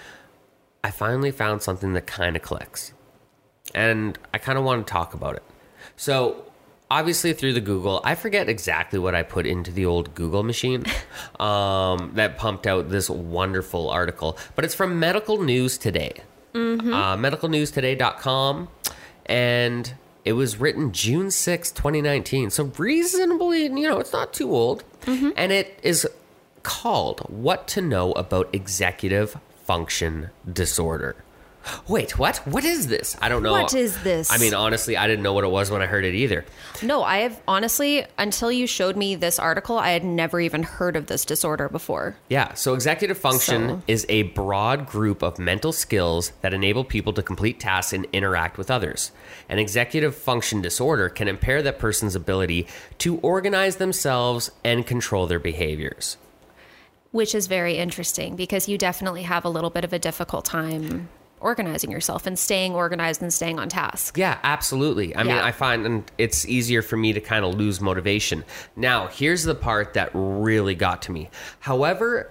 I 0.83 0.91
finally 0.91 1.33
found 1.33 1.63
something 1.63 1.93
that 1.93 2.07
kind 2.07 2.35
of 2.35 2.43
clicks. 2.43 2.93
And 3.75 4.19
I 4.33 4.39
kind 4.39 4.57
of 4.59 4.65
want 4.65 4.87
to 4.87 4.91
talk 4.91 5.15
about 5.15 5.37
it. 5.37 5.43
So, 5.97 6.46
obviously 6.91 7.33
through 7.33 7.53
the 7.55 7.61
Google, 7.61 8.01
I 8.05 8.15
forget 8.15 8.49
exactly 8.49 8.99
what 8.99 9.15
I 9.15 9.23
put 9.23 9.47
into 9.47 9.71
the 9.71 9.87
old 9.87 10.15
Google 10.15 10.43
machine 10.43 10.85
um, 11.41 12.13
that 12.15 12.39
pumped 12.39 12.67
out 12.67 12.91
this 12.91 13.11
wonderful 13.11 13.91
article, 13.91 14.39
but 14.55 14.65
it's 14.65 14.75
from 14.75 14.99
Medical 14.99 15.43
News 15.43 15.79
Today, 15.79 16.23
uh, 16.55 17.17
medicalnewstoday.com, 17.17 18.69
and 19.27 19.95
it 20.25 20.33
was 20.33 20.59
written 20.59 20.93
June 20.93 21.31
6, 21.31 21.71
2019. 21.71 22.51
So, 22.51 22.65
reasonably, 22.79 23.65
you 23.65 23.89
know, 23.89 23.99
it's 24.01 24.13
not 24.13 24.33
too 24.33 24.51
old. 24.51 24.83
And 25.37 25.53
it 25.53 25.79
is 25.85 26.07
called 26.65 27.21
What 27.29 27.69
to 27.69 27.81
Know 27.81 28.11
About 28.13 28.49
Executive 28.53 29.39
Function 29.65 30.31
Disorder. 30.53 31.15
Wait, 31.89 32.19
what? 32.19 32.39
What 32.47 32.65
is 32.65 32.87
this? 32.87 33.17
I 33.21 33.29
don't 33.29 33.43
know. 33.43 33.53
What 33.53 33.75
is 33.75 34.03
this? 34.03 34.31
I 34.31 34.39
mean, 34.39 34.55
honestly, 34.55 34.97
I 34.97 35.07
didn't 35.07 35.23
know 35.23 35.33
what 35.33 35.45
it 35.45 35.51
was 35.51 35.71
when 35.71 35.83
I 35.83 35.87
heard 35.87 36.05
it 36.05 36.15
either. 36.15 36.45
No, 36.83 37.03
I 37.03 37.19
have 37.19 37.41
honestly, 37.49 38.05
until 38.19 38.53
you 38.53 38.67
showed 38.67 38.97
me 38.97 39.15
this 39.15 39.39
article, 39.39 39.79
I 39.79 39.91
had 39.91 40.05
never 40.05 40.41
even 40.41 40.63
heard 40.63 40.97
of 40.97 41.07
this 41.07 41.25
disorder 41.25 41.69
before. 41.69 42.17
Yeah, 42.29 42.55
so 42.55 42.75
executive 42.75 43.19
function 43.19 43.69
So- 43.69 43.83
is 43.87 44.07
a 44.09 44.23
broad 44.23 44.87
group 44.87 45.23
of 45.23 45.39
mental 45.39 45.73
skills 45.73 46.33
that 46.43 46.55
enable 46.55 46.85
people 46.85 47.13
to 47.15 47.23
complete 47.23 47.61
tasks 47.61 47.93
and 47.93 48.07
interact 48.13 48.59
with 48.59 48.71
others. 48.71 49.11
An 49.49 49.59
executive 49.59 50.15
function 50.15 50.61
disorder 50.61 51.09
can 51.09 51.29
impair 51.29 51.63
that 51.63 51.79
person's 51.79 52.15
ability 52.15 52.67
to 52.99 53.19
organize 53.19 53.77
themselves 53.77 54.51
and 54.65 54.87
control 54.87 55.27
their 55.27 55.39
behaviors. 55.41 56.17
Which 57.13 57.35
is 57.35 57.47
very 57.47 57.77
interesting 57.79 58.37
because 58.37 58.69
you 58.69 58.77
definitely 58.77 59.23
have 59.23 59.45
a 59.45 59.49
little 59.49 59.71
bit 59.71 59.85
of 59.85 59.93
a 59.93 59.99
difficult 59.99 60.45
time 60.45 61.09
organizing 61.41 61.91
yourself 61.91 62.27
and 62.27 62.39
staying 62.39 62.75
organized 62.75 63.23
and 63.23 63.33
staying 63.33 63.59
on 63.59 63.69
task. 63.69 64.17
Yeah, 64.17 64.39
absolutely. 64.43 65.15
I 65.15 65.23
mean, 65.23 65.37
I 65.37 65.53
find 65.53 66.11
it's 66.19 66.47
easier 66.47 66.83
for 66.83 66.97
me 66.97 67.13
to 67.13 67.21
kind 67.21 67.45
of 67.45 67.55
lose 67.55 67.81
motivation. 67.81 68.45
Now, 68.75 69.09
here's 69.09 69.45
the 69.45 69.55
part 69.55 69.95
that 69.95 70.11
really 70.15 70.75
got 70.75 71.03
to 71.03 71.13
me. 71.13 71.31
However, 71.61 72.31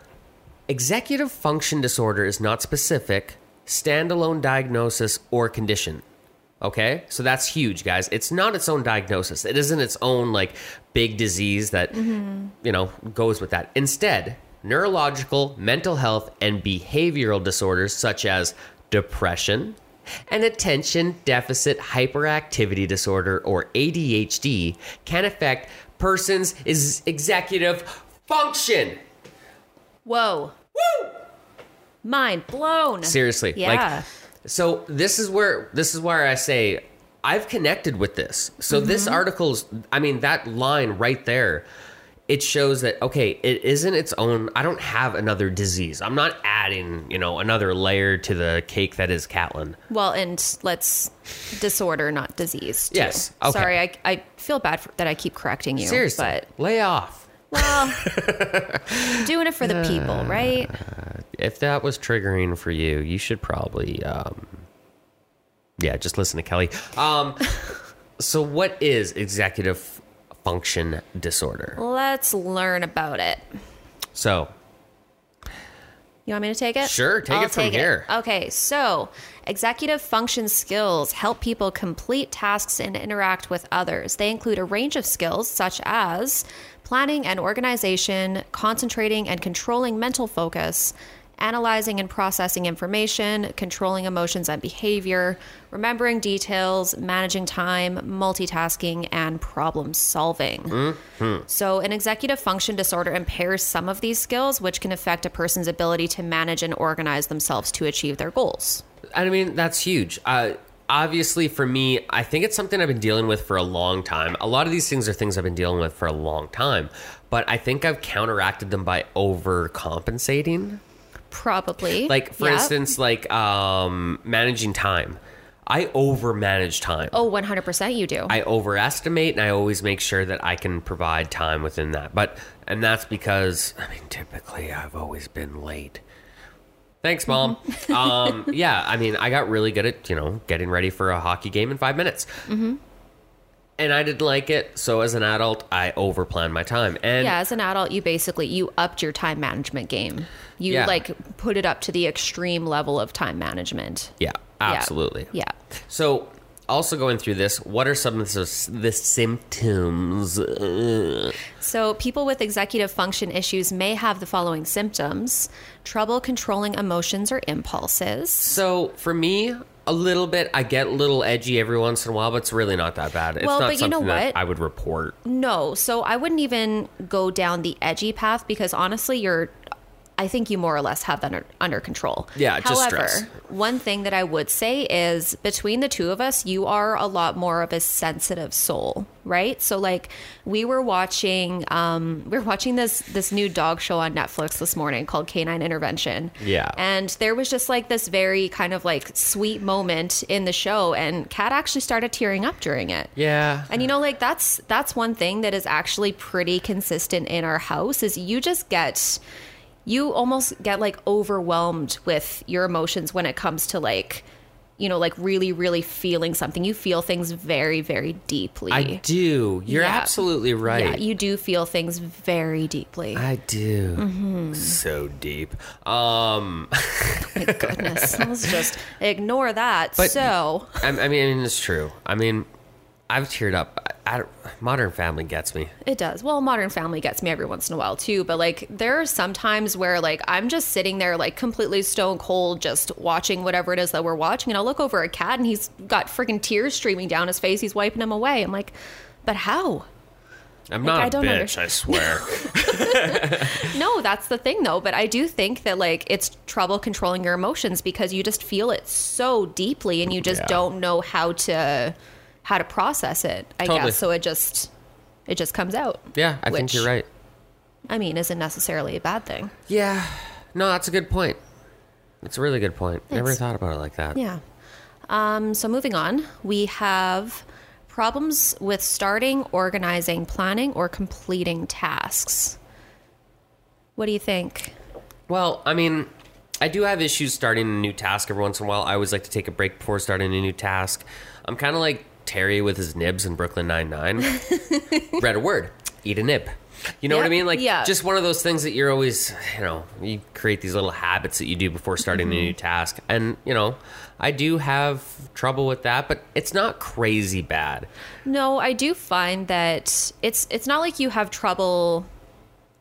executive 0.68 1.32
function 1.32 1.82
disorder 1.82 2.26
is 2.26 2.40
not 2.40 2.62
specific, 2.62 3.36
standalone 3.66 4.42
diagnosis 4.42 5.20
or 5.32 5.50
condition. 5.50 6.02
Okay? 6.62 7.04
So 7.10 7.22
that's 7.22 7.48
huge, 7.48 7.84
guys. 7.84 8.10
It's 8.12 8.32
not 8.32 8.56
its 8.56 8.68
own 8.68 8.82
diagnosis. 8.82 9.46
It 9.46 9.58
isn't 9.58 9.80
its 9.80 9.98
own 10.02 10.32
like 10.32 10.56
big 10.94 11.18
disease 11.18 11.72
that 11.72 11.94
you 11.96 12.72
know 12.72 12.92
goes 13.14 13.42
with 13.42 13.52
that. 13.52 13.70
Instead, 13.76 14.38
neurological, 14.64 15.56
mental 15.60 15.98
health 15.98 16.32
and 16.42 16.64
behavioral 16.64 17.44
disorders 17.44 17.96
such 17.96 18.26
as 18.26 18.56
depression, 18.96 19.75
and 20.30 20.44
attention 20.46 21.16
deficit 21.25 21.78
hyperactivity 21.80 22.88
disorder 22.88 23.40
or 23.40 23.66
ADHD 23.75 24.78
can 25.04 25.25
affect 25.25 25.70
persons' 25.98 26.56
is 26.64 27.02
executive 27.06 27.82
function. 28.28 28.98
Whoa. 30.06 30.52
Woo! 30.74 31.10
Mind 32.04 32.48
blown. 32.48 33.04
Seriously. 33.04 33.54
Yeah. 33.58 33.70
Like 33.74 34.04
so 34.46 34.86
this 34.88 35.18
is 35.20 35.30
where 35.30 35.70
this 35.74 35.94
is 35.96 36.00
where 36.02 36.28
I 36.28 36.36
say 36.36 36.84
I've 37.24 37.48
connected 37.50 37.96
with 37.98 38.16
this. 38.16 38.52
So 38.60 38.78
Mm-hmm. 38.80 38.88
this 38.88 39.08
article's 39.08 39.66
I 39.92 40.00
mean 40.00 40.20
that 40.22 40.48
line 40.48 40.92
right 40.92 41.25
there 41.25 41.66
it 42.27 42.41
shows 42.41 42.82
that 42.82 43.00
okay, 43.01 43.39
it 43.44 43.63
isn't 43.63 43.94
its 43.94 44.13
own 44.13 44.50
I 44.55 44.63
don't 44.63 44.82
have 44.82 45.15
another 45.15 45.50
disease. 45.50 46.02
I'm 46.02 46.15
not 46.15 46.36
adding, 46.43 47.06
you 47.10 47.19
know, 47.19 47.39
another 47.39 47.73
layer 47.76 48.17
to 48.17 48.34
the 48.34 48.63
cake 48.67 48.95
that 48.95 49.12
is 49.12 49.28
Catlin. 49.28 49.78
Well, 49.91 50.12
and 50.12 50.58
let's 50.63 51.12
disorder, 51.60 52.12
not 52.12 52.36
disease. 52.36 52.89
too. 52.89 52.97
Yes, 52.97 53.32
okay. 53.41 53.52
Sorry, 53.52 53.80
I, 53.80 53.91
I 54.04 54.23
feel 54.38 54.60
bad 54.60 54.80
for, 54.80 54.91
that 54.97 55.08
I 55.08 55.13
keep 55.13 55.36
correcting 55.36 55.78
you. 55.78 55.88
Seriously. 55.88 56.26
But, 56.26 56.47
lay 56.58 56.82
off. 56.82 57.28
well, 57.52 57.88
doing 59.26 59.47
it 59.47 59.54
for 59.54 59.67
the 59.67 59.86
people, 59.88 60.26
right? 60.26 60.69
If 61.38 61.60
that 61.60 61.84
was 61.84 61.97
triggering 62.00 62.58
for 62.58 62.71
you, 62.71 63.00
you 63.00 63.17
should 63.19 63.41
probably 63.41 64.04
um 64.04 64.47
yeah, 65.78 65.97
just 65.97 66.17
listen 66.17 66.38
to 66.38 66.43
Kelly. 66.43 66.69
Um 66.97 67.36
so 68.19 68.41
what 68.41 68.82
is 68.82 69.12
executive 69.12 70.02
function 70.45 71.01
disorder? 71.19 71.75
Let's 71.77 72.34
learn 72.34 72.84
about 72.84 73.19
it. 73.19 73.39
So, 74.13 74.47
You 76.27 76.34
want 76.34 76.43
me 76.43 76.47
to 76.47 76.55
take 76.55 76.75
it? 76.77 76.89
Sure, 76.89 77.19
take 77.21 77.43
it 77.43 77.51
from 77.51 77.69
here. 77.71 78.05
Okay, 78.10 78.49
so 78.49 79.10
executive 79.45 80.01
function 80.01 80.47
skills 80.47 81.12
help 81.12 81.39
people 81.41 81.69
complete 81.71 82.31
tasks 82.31 82.79
and 82.79 82.95
interact 82.95 83.49
with 83.49 83.67
others. 83.71 84.15
They 84.15 84.31
include 84.31 84.58
a 84.58 84.63
range 84.63 84.95
of 84.95 85.05
skills 85.05 85.47
such 85.47 85.81
as 85.84 86.45
planning 86.84 87.25
and 87.27 87.39
organization, 87.39 88.43
concentrating 88.51 89.27
and 89.27 89.41
controlling 89.41 89.99
mental 89.99 90.25
focus, 90.27 90.93
analyzing 91.38 92.00
and 92.00 92.10
processing 92.10 92.65
information, 92.65 93.54
controlling 93.56 94.06
emotions 94.06 94.50
and 94.50 94.62
behavior, 94.62 95.38
remembering 95.71 96.19
details, 96.19 96.98
managing 96.98 97.45
time, 97.45 97.98
multitasking, 97.98 99.08
and 99.12 99.41
problem 99.41 99.93
solving. 99.93 100.63
Mm-hmm. 100.63 101.43
So, 101.48 101.80
an 101.80 101.91
executive 101.91 102.39
function 102.39 102.76
disorder 102.76 103.13
impairs 103.13 103.63
some 103.63 103.89
of 103.89 104.02
these 104.02 104.19
skills, 104.19 104.62
which 104.62 104.82
can 104.82 104.91
affect 104.91 105.26
a 105.26 105.30
person's 105.30 105.67
ability 105.67 106.08
to 106.10 106.24
manage 106.24 106.63
and 106.63 106.74
organize 106.78 107.28
themselves 107.28 107.71
to 107.74 107.86
achieve 107.86 108.17
their 108.17 108.32
goals. 108.32 108.84
I 109.13 109.30
mean, 109.30 109.56
that's 109.56 109.80
huge. 109.80 110.19
Uh, 110.26 110.54
obviously, 110.89 111.48
for 111.48 111.65
me, 111.65 112.06
I 112.10 112.24
think 112.24 112.45
it's 112.45 112.56
something 112.56 112.82
I've 112.82 112.88
been 112.88 113.00
dealing 113.00 113.28
with 113.28 113.41
for 113.41 113.58
a 113.58 113.63
long 113.63 114.04
time. 114.04 114.36
A 114.39 114.48
lot 114.48 114.65
of 114.65 114.71
these 114.71 114.89
things 114.89 115.08
are 115.10 115.13
things 115.13 115.38
I've 115.38 115.43
been 115.43 115.56
dealing 115.56 115.80
with 115.80 115.93
for 115.93 116.08
a 116.08 116.13
long 116.13 116.48
time, 116.50 116.89
but 117.30 117.48
I 117.48 117.58
think 117.58 117.86
I've 117.86 118.02
counteracted 118.02 118.71
them 118.71 118.84
by 118.84 119.06
overcompensating. 119.15 120.80
Probably. 121.36 122.08
Like, 122.08 122.34
for 122.34 122.48
instance, 122.48 122.98
like 122.98 123.32
um, 123.32 124.19
managing 124.24 124.74
time. 124.74 125.19
I 125.67 125.86
overmanage 125.86 126.82
time. 126.82 127.10
Oh, 127.12 127.30
100% 127.30 127.95
you 127.95 128.08
do. 128.08 128.26
I 128.30 128.43
overestimate 128.43 129.36
and 129.36 129.41
I 129.41 129.50
always 129.50 129.82
make 129.84 130.00
sure 130.00 130.24
that 130.24 130.43
I 130.43 130.56
can 130.56 130.80
provide 130.80 131.32
time 131.32 131.62
within 131.62 131.91
that. 131.91 132.13
But 132.13 132.38
and 132.67 132.84
that's 132.84 133.06
because 133.06 133.74
I 133.78 133.91
mean 133.91 134.08
typically 134.10 134.71
I've 134.71 134.95
always 134.95 135.28
been 135.28 135.62
late. 135.62 136.02
Thanks, 137.02 137.28
mom. 137.28 137.58
um, 137.89 138.45
yeah, 138.54 138.84
I 138.86 138.98
mean 138.98 139.15
I 139.15 139.30
got 139.30 139.50
really 139.50 139.71
good 139.71 139.86
at 139.86 140.10
you 140.10 140.15
know 140.15 140.39
getting 140.48 140.69
ready 140.69 140.89
for 140.89 141.12
a 141.12 141.19
hockey 141.19 141.50
game 141.50 141.71
in 141.71 141.78
five 141.78 141.98
minutes. 141.98 142.26
Mm-hmm. 142.48 142.76
And 143.78 143.92
I 143.92 144.04
didn't 144.04 144.22
like 144.22 144.50
it, 144.50 144.80
so 144.80 145.02
as 145.02 145.16
an 145.16 145.24
adult, 145.24 145.66
I 145.70 145.92
overplanned 145.98 146.52
my 146.52 146.64
time. 146.64 146.98
And 147.04 147.26
yeah, 147.26 147.40
as 147.40 147.52
an 147.52 147.60
adult, 147.60 147.92
you 147.92 148.02
basically 148.02 148.48
you 148.48 148.72
upped 148.78 149.02
your 149.02 149.12
time 149.12 149.40
management 149.42 149.90
game. 149.90 150.26
You 150.58 150.74
Yeah. 150.74 150.86
like 150.86 151.12
put 151.36 151.58
it 151.58 151.66
up 151.66 151.82
to 151.82 151.92
the 151.92 152.08
extreme 152.08 152.66
level 152.66 152.98
of 153.00 153.12
time 153.12 153.38
management. 153.38 154.12
yeah, 154.18 154.32
Yeah. 154.62 154.72
absolutely. 154.74 155.28
Yeah. 155.34 155.44
So, 155.90 156.30
also 156.70 156.98
going 156.98 157.18
through 157.18 157.36
this, 157.36 157.58
what 157.58 157.86
are 157.88 157.94
some 157.96 158.22
of 158.22 158.32
the, 158.32 158.70
the 158.72 158.92
symptoms? 158.94 160.40
So, 161.60 161.94
people 161.96 162.26
with 162.26 162.42
executive 162.42 162.92
function 162.92 163.30
issues 163.30 163.72
may 163.74 163.96
have 163.96 164.20
the 164.20 164.26
following 164.26 164.66
symptoms 164.66 165.50
trouble 165.84 166.22
controlling 166.22 166.76
emotions 166.76 167.32
or 167.32 167.42
impulses. 167.48 168.30
So 168.32 168.94
for 168.96 169.14
me, 169.14 169.54
a 169.88 169.93
little 169.93 170.28
bit. 170.28 170.50
I 170.54 170.63
get 170.63 170.88
a 170.88 170.91
little 170.91 171.24
edgy 171.24 171.60
every 171.60 171.78
once 171.78 172.06
in 172.06 172.12
a 172.12 172.15
while, 172.15 172.32
but 172.32 172.38
it's 172.38 172.54
really 172.54 172.76
not 172.76 172.95
that 172.95 173.13
bad. 173.13 173.38
It's 173.38 173.45
Well, 173.45 173.60
not 173.60 173.67
but 173.67 173.82
you 173.82 173.88
know 173.88 174.00
what? 174.00 174.36
I 174.36 174.43
would 174.43 174.60
report. 174.60 175.15
No, 175.26 175.74
so 175.76 176.02
I 176.02 176.15
wouldn't 176.15 176.41
even 176.41 176.89
go 177.08 177.32
down 177.32 177.62
the 177.62 177.78
edgy 177.82 178.12
path 178.12 178.48
because 178.48 178.74
honestly, 178.74 179.19
you're 179.19 179.50
I 180.17 180.28
think 180.28 180.49
you 180.49 180.58
more 180.58 180.75
or 180.75 180.82
less 180.82 181.04
have 181.04 181.21
that 181.21 181.28
under, 181.34 181.45
under 181.60 181.80
control. 181.80 182.30
Yeah, 182.36 182.60
just 182.62 182.91
However, 182.91 183.08
stress. 183.08 183.23
one 183.49 183.80
thing 183.80 184.04
that 184.04 184.13
I 184.13 184.23
would 184.23 184.49
say 184.49 184.84
is 184.84 185.36
between 185.43 185.82
the 185.82 185.89
two 185.89 186.10
of 186.12 186.21
us, 186.21 186.45
you 186.45 186.65
are 186.65 186.95
a 186.95 187.06
lot 187.06 187.36
more 187.36 187.62
of 187.62 187.73
a 187.73 187.80
sensitive 187.82 188.54
soul, 188.54 189.06
right? 189.25 189.62
So 189.62 189.78
like 189.78 190.10
we 190.45 190.63
were 190.63 190.82
watching 190.82 191.65
um 191.69 192.23
we 192.30 192.38
were 192.38 192.43
watching 192.43 192.75
this 192.75 192.99
this 193.01 193.32
new 193.32 193.49
dog 193.49 193.82
show 193.82 193.99
on 193.99 194.13
Netflix 194.13 194.58
this 194.58 194.75
morning 194.75 195.06
called 195.06 195.28
Canine 195.28 195.62
Intervention. 195.62 196.32
Yeah. 196.41 196.71
And 196.78 197.10
there 197.19 197.36
was 197.36 197.49
just 197.49 197.67
like 197.67 197.89
this 197.89 198.08
very 198.08 198.47
kind 198.49 198.73
of 198.73 198.86
like 198.86 199.15
sweet 199.17 199.62
moment 199.62 200.23
in 200.23 200.45
the 200.45 200.54
show 200.54 200.93
and 200.93 201.30
Kat 201.30 201.51
actually 201.51 201.82
started 201.82 202.13
tearing 202.13 202.45
up 202.45 202.60
during 202.62 202.89
it. 202.89 203.10
Yeah. 203.15 203.65
And 203.69 203.82
you 203.82 203.88
know, 203.89 203.99
like 203.99 204.19
that's 204.19 204.62
that's 204.67 204.95
one 204.95 205.13
thing 205.13 205.41
that 205.41 205.54
is 205.54 205.65
actually 205.65 206.13
pretty 206.13 206.62
consistent 206.62 207.28
in 207.28 207.43
our 207.43 207.60
house 207.60 208.01
is 208.01 208.17
you 208.17 208.39
just 208.39 208.69
get 208.69 209.19
you 209.86 210.12
almost 210.13 210.62
get 210.63 210.80
like 210.80 210.98
overwhelmed 211.08 211.98
with 212.06 212.43
your 212.48 212.65
emotions 212.65 213.13
when 213.13 213.26
it 213.26 213.36
comes 213.36 213.67
to 213.67 213.80
like 213.80 214.24
you 214.78 214.89
know 214.89 214.98
like 214.98 215.13
really 215.17 215.54
really 215.54 215.82
feeling 215.82 216.34
something 216.34 216.65
you 216.65 216.74
feel 216.74 217.02
things 217.02 217.32
very 217.32 217.80
very 217.80 218.12
deeply 218.28 218.71
I 218.74 219.00
do. 219.04 219.63
You're 219.65 219.84
Yeah. 219.84 219.89
absolutely 219.95 220.54
right. 220.54 220.84
yeah 220.84 220.95
you 220.98 221.15
do 221.15 221.38
feel 221.38 221.65
things 221.65 221.98
very 222.00 222.67
deeply 222.67 223.15
I 223.15 223.38
do. 223.48 223.95
Mm-hmm. 223.95 224.54
So 224.54 225.08
deep. 225.08 225.56
Um, 225.88 226.67
my 227.38 227.45
goodness 227.60 228.19
let's 228.19 228.52
just 228.52 228.78
ignore 229.00 229.54
that 229.54 229.93
But- 229.95 230.12
so 230.12 230.67
I, 230.84 230.89
I 230.89 231.08
mean, 231.08 231.39
it's 231.39 231.60
true. 231.60 231.91
I 232.06 232.15
mean, 232.15 232.43
I've 233.10 233.30
teared 233.30 233.54
up. 233.54 233.94
Modern 234.62 234.91
Family 234.91 235.24
gets 235.24 235.56
me. 235.56 235.70
It 235.86 235.98
does. 235.98 236.24
Well, 236.24 236.39
Modern 236.41 236.70
Family 236.70 237.02
gets 237.02 237.24
me 237.24 237.30
every 237.32 237.46
once 237.46 237.70
in 237.70 237.74
a 237.74 237.78
while 237.78 237.96
too, 237.96 238.24
but 238.24 238.38
like 238.38 238.68
there 238.70 239.00
are 239.02 239.06
some 239.06 239.34
times 239.34 239.76
where 239.76 240.00
like 240.00 240.22
I'm 240.28 240.48
just 240.50 240.68
sitting 240.70 241.00
there 241.00 241.18
like 241.18 241.36
completely 241.36 241.82
stone 241.82 242.18
cold 242.18 242.62
just 242.62 242.91
watching 242.98 243.44
whatever 243.44 243.74
it 243.74 243.80
is 243.80 243.91
that 243.91 244.04
we're 244.04 244.15
watching 244.15 244.52
and 244.52 244.58
I'll 244.58 244.65
look 244.65 244.80
over 244.80 245.04
at 245.04 245.12
Cat 245.12 245.39
and 245.39 245.46
he's 245.46 245.70
got 245.88 246.08
freaking 246.08 246.41
tears 246.41 246.74
streaming 246.76 247.08
down 247.08 247.28
his 247.28 247.39
face. 247.39 247.62
He's 247.62 247.74
wiping 247.76 248.00
them 248.00 248.12
away. 248.12 248.44
I'm 248.44 248.52
like, 248.52 248.74
"But 249.26 249.36
how?" 249.36 249.86
I'm 250.72 250.84
Like, 250.84 250.86
not 250.86 251.02
I 251.02 251.08
a 251.08 251.10
don't 251.10 251.26
bitch, 251.26 251.58
I 251.60 251.68
swear. 251.68 252.20
No, 253.78 254.02
that's 254.02 254.28
the 254.30 254.38
thing 254.38 254.63
though, 254.63 254.80
but 254.80 254.94
I 254.94 255.06
do 255.06 255.28
think 255.28 255.63
that 255.63 255.78
like 255.78 256.06
it's 256.08 256.36
trouble 256.48 256.80
controlling 256.80 257.24
your 257.24 257.34
emotions 257.34 257.82
because 257.82 258.13
you 258.13 258.24
just 258.24 258.41
feel 258.44 258.72
it 258.72 258.88
so 258.88 259.46
deeply 259.48 260.02
and 260.02 260.13
you 260.13 260.22
just 260.22 260.41
Yeah. 260.41 260.48
don't 260.48 260.80
know 260.80 261.02
how 261.02 261.34
to 261.34 261.94
how 262.45 262.60
to 262.60 262.63
process 262.63 263.25
it. 263.25 263.51
I 263.60 263.65
Totally. 263.65 263.88
guess 263.88 263.97
so 263.97 264.12
it 264.12 264.21
just 264.21 264.71
it 265.25 265.36
just 265.36 265.55
comes 265.55 265.73
out. 265.73 265.99
yeah, 266.13 266.38
I 266.43 266.51
think 266.51 266.73
you're 266.75 266.86
right. 266.86 267.05
I 267.89 267.97
mean, 267.97 268.17
isn't 268.17 268.38
necessarily 268.38 268.95
a 268.95 269.01
bad 269.01 269.25
thing. 269.25 269.49
Yeah. 269.67 270.05
No, 270.53 270.67
that's 270.67 270.88
a 270.88 270.91
good 270.91 271.10
point. 271.10 271.38
It's 272.21 272.38
a 272.38 272.41
really 272.41 272.60
good 272.60 272.75
point. 272.75 273.01
Never 273.12 273.34
thought 273.34 273.55
about 273.55 273.75
it 273.75 273.79
like 273.79 273.95
that. 273.95 274.15
Yeah. 274.15 274.39
Um, 275.10 275.55
so 275.55 275.67
moving 275.67 275.95
on, 275.95 276.23
we 276.43 276.67
have 276.67 277.43
problems 277.88 278.55
with 278.60 278.81
starting, 278.81 279.43
organizing, 279.51 280.27
planning, 280.27 280.71
or 280.73 280.88
completing 280.88 281.65
tasks. 281.65 282.60
What 283.95 284.05
do 284.05 284.12
you 284.12 284.19
think? 284.19 284.75
Well, 285.27 285.63
I 285.65 285.73
mean, 285.73 286.08
I 286.62 286.67
do 286.67 286.84
have 286.84 287.01
issues 287.01 287.34
starting 287.34 287.67
a 287.67 287.79
new 287.79 287.93
task 287.93 288.29
every 288.29 288.43
once 288.43 288.60
in 288.60 288.67
a 288.67 288.69
while. 288.69 288.84
I 288.84 288.93
always 288.93 289.12
like 289.12 289.23
to 289.23 289.31
take 289.31 289.47
a 289.47 289.51
break 289.51 289.79
before 289.79 289.97
starting 289.97 290.34
a 290.34 290.41
new 290.41 290.53
task. 290.53 291.03
I'm 291.45 291.55
kind 291.55 291.75
of 291.75 291.79
like 291.79 292.05
Terry 292.26 292.62
with 292.62 292.78
his 292.78 292.96
nibs 292.96 293.26
in 293.26 293.36
Brooklyn 293.36 293.68
Nine 293.68 293.90
Nine. 293.90 294.18
Read 295.22 295.36
a 295.36 295.40
word, 295.40 295.70
eat 296.04 296.20
a 296.20 296.24
nib. 296.24 296.48
You 297.02 297.10
know 297.10 297.18
what 297.18 297.26
I 297.26 297.30
mean? 297.30 297.48
Like, 297.48 297.60
yeah. 297.62 297.84
just 297.84 298.04
one 298.04 298.16
of 298.16 298.22
those 298.22 298.44
things 298.44 298.62
that 298.64 298.72
you're 298.74 298.92
always, 298.92 299.34
you 299.56 299.62
know, 299.62 299.86
you 300.04 300.22
create 300.36 300.62
these 300.62 300.76
little 300.76 300.92
habits 300.92 301.40
that 301.40 301.48
you 301.48 301.56
do 301.56 301.72
before 301.72 301.98
starting 301.98 302.28
Mm-hmm. 302.28 302.38
a 302.38 302.42
new 302.42 302.54
task. 302.54 303.00
And, 303.10 303.38
you 303.44 303.56
know, 303.56 303.76
I 304.20 304.30
do 304.32 304.60
have 304.60 305.04
trouble 305.34 305.66
with 305.66 305.82
that, 305.84 306.08
but 306.08 306.24
it's 306.36 306.54
not 306.54 306.80
crazy 306.80 307.42
bad. 307.42 307.88
No, 308.24 308.60
I 308.60 308.74
do 308.74 308.94
find 308.94 309.48
that 309.48 310.12
it's 310.22 310.48
it's 310.50 310.68
not 310.68 310.80
like 310.80 311.00
you 311.00 311.10
have 311.10 311.32
trouble 311.32 312.06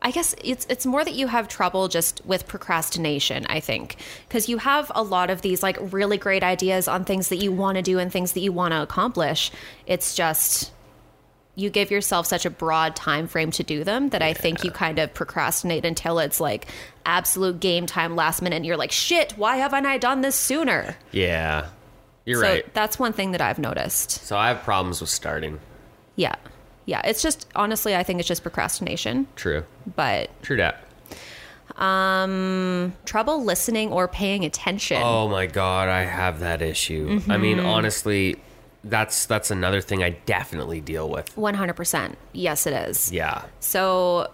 I 0.05 0.11
guess 0.11 0.35
it's 0.43 0.67
it's 0.69 0.85
more 0.85 1.03
that 1.03 1.15
you 1.15 1.25
have 1.25 1.47
trouble 1.47 1.87
just 1.87 2.23
with 2.27 2.47
procrastination, 2.47 3.47
I 3.49 3.59
think, 3.59 3.95
because 4.27 4.47
you 4.47 4.59
have 4.59 4.91
a 4.93 5.01
lot 5.01 5.31
of 5.31 5.41
these 5.41 5.63
like 5.63 5.77
really 5.81 6.19
great 6.19 6.43
ideas 6.43 6.87
on 6.87 7.05
things 7.05 7.29
that 7.29 7.37
you 7.37 7.51
want 7.51 7.77
to 7.77 7.81
do 7.81 7.97
and 7.97 8.11
things 8.11 8.33
that 8.33 8.41
you 8.41 8.51
want 8.51 8.73
to 8.73 8.83
accomplish. 8.83 9.51
It's 9.87 10.13
just 10.13 10.71
you 11.55 11.71
give 11.71 11.89
yourself 11.89 12.27
such 12.27 12.45
a 12.45 12.51
broad 12.51 12.95
time 12.95 13.27
frame 13.27 13.49
to 13.49 13.63
do 13.63 13.83
them 13.83 14.09
that 14.09 14.21
I 14.21 14.33
think 14.33 14.63
you 14.63 14.69
kind 14.69 14.99
of 14.99 15.11
procrastinate 15.11 15.85
until 15.85 16.19
it's 16.19 16.39
like 16.39 16.67
absolute 17.07 17.59
game 17.59 17.87
time 17.87 18.15
last 18.15 18.43
minute 18.43 18.57
and 18.57 18.65
you're 18.65 18.77
like, 18.77 18.91
"Shit, 18.91 19.31
why 19.39 19.57
haven't 19.57 19.87
I 19.87 19.97
done 19.97 20.21
this 20.21 20.35
sooner?" 20.35 20.95
Yeah. 21.13 21.69
You're 22.25 22.43
so 22.43 22.47
right. 22.47 22.73
that's 22.75 22.99
one 22.99 23.13
thing 23.13 23.31
that 23.31 23.41
I've 23.41 23.57
noticed. 23.57 24.11
So 24.11 24.37
I 24.37 24.49
have 24.49 24.61
problems 24.61 25.01
with 25.01 25.09
starting. 25.09 25.59
Yeah. 26.15 26.35
Yeah, 26.85 27.01
it's 27.03 27.21
just 27.21 27.47
honestly 27.55 27.95
I 27.95 28.03
think 28.03 28.19
it's 28.19 28.27
just 28.27 28.43
procrastination, 28.43 29.27
True. 29.35 29.63
but 29.95 30.29
True 30.43 30.57
that. 30.57 30.83
trouble 33.05 33.43
listening 33.43 33.91
or 33.91 34.07
paying 34.07 34.45
attention. 34.45 35.01
Oh 35.03 35.27
my 35.27 35.45
god, 35.47 35.89
I 35.89 36.03
have 36.03 36.39
that 36.39 36.61
issue. 36.61 37.21
I 37.29 37.37
mean, 37.37 37.57
Mm-hmm. 37.57 37.65
honestly, 37.65 38.35
that's 38.83 39.25
that's 39.25 39.49
another 39.51 39.81
thing 39.81 40.03
I 40.03 40.11
definitely 40.25 40.79
deal 40.81 41.09
with. 41.09 41.33
100%. 41.35 42.15
Yes, 42.33 42.67
it 42.67 42.73
is. 42.73 43.11
Yeah. 43.11 43.43
So, 43.59 44.29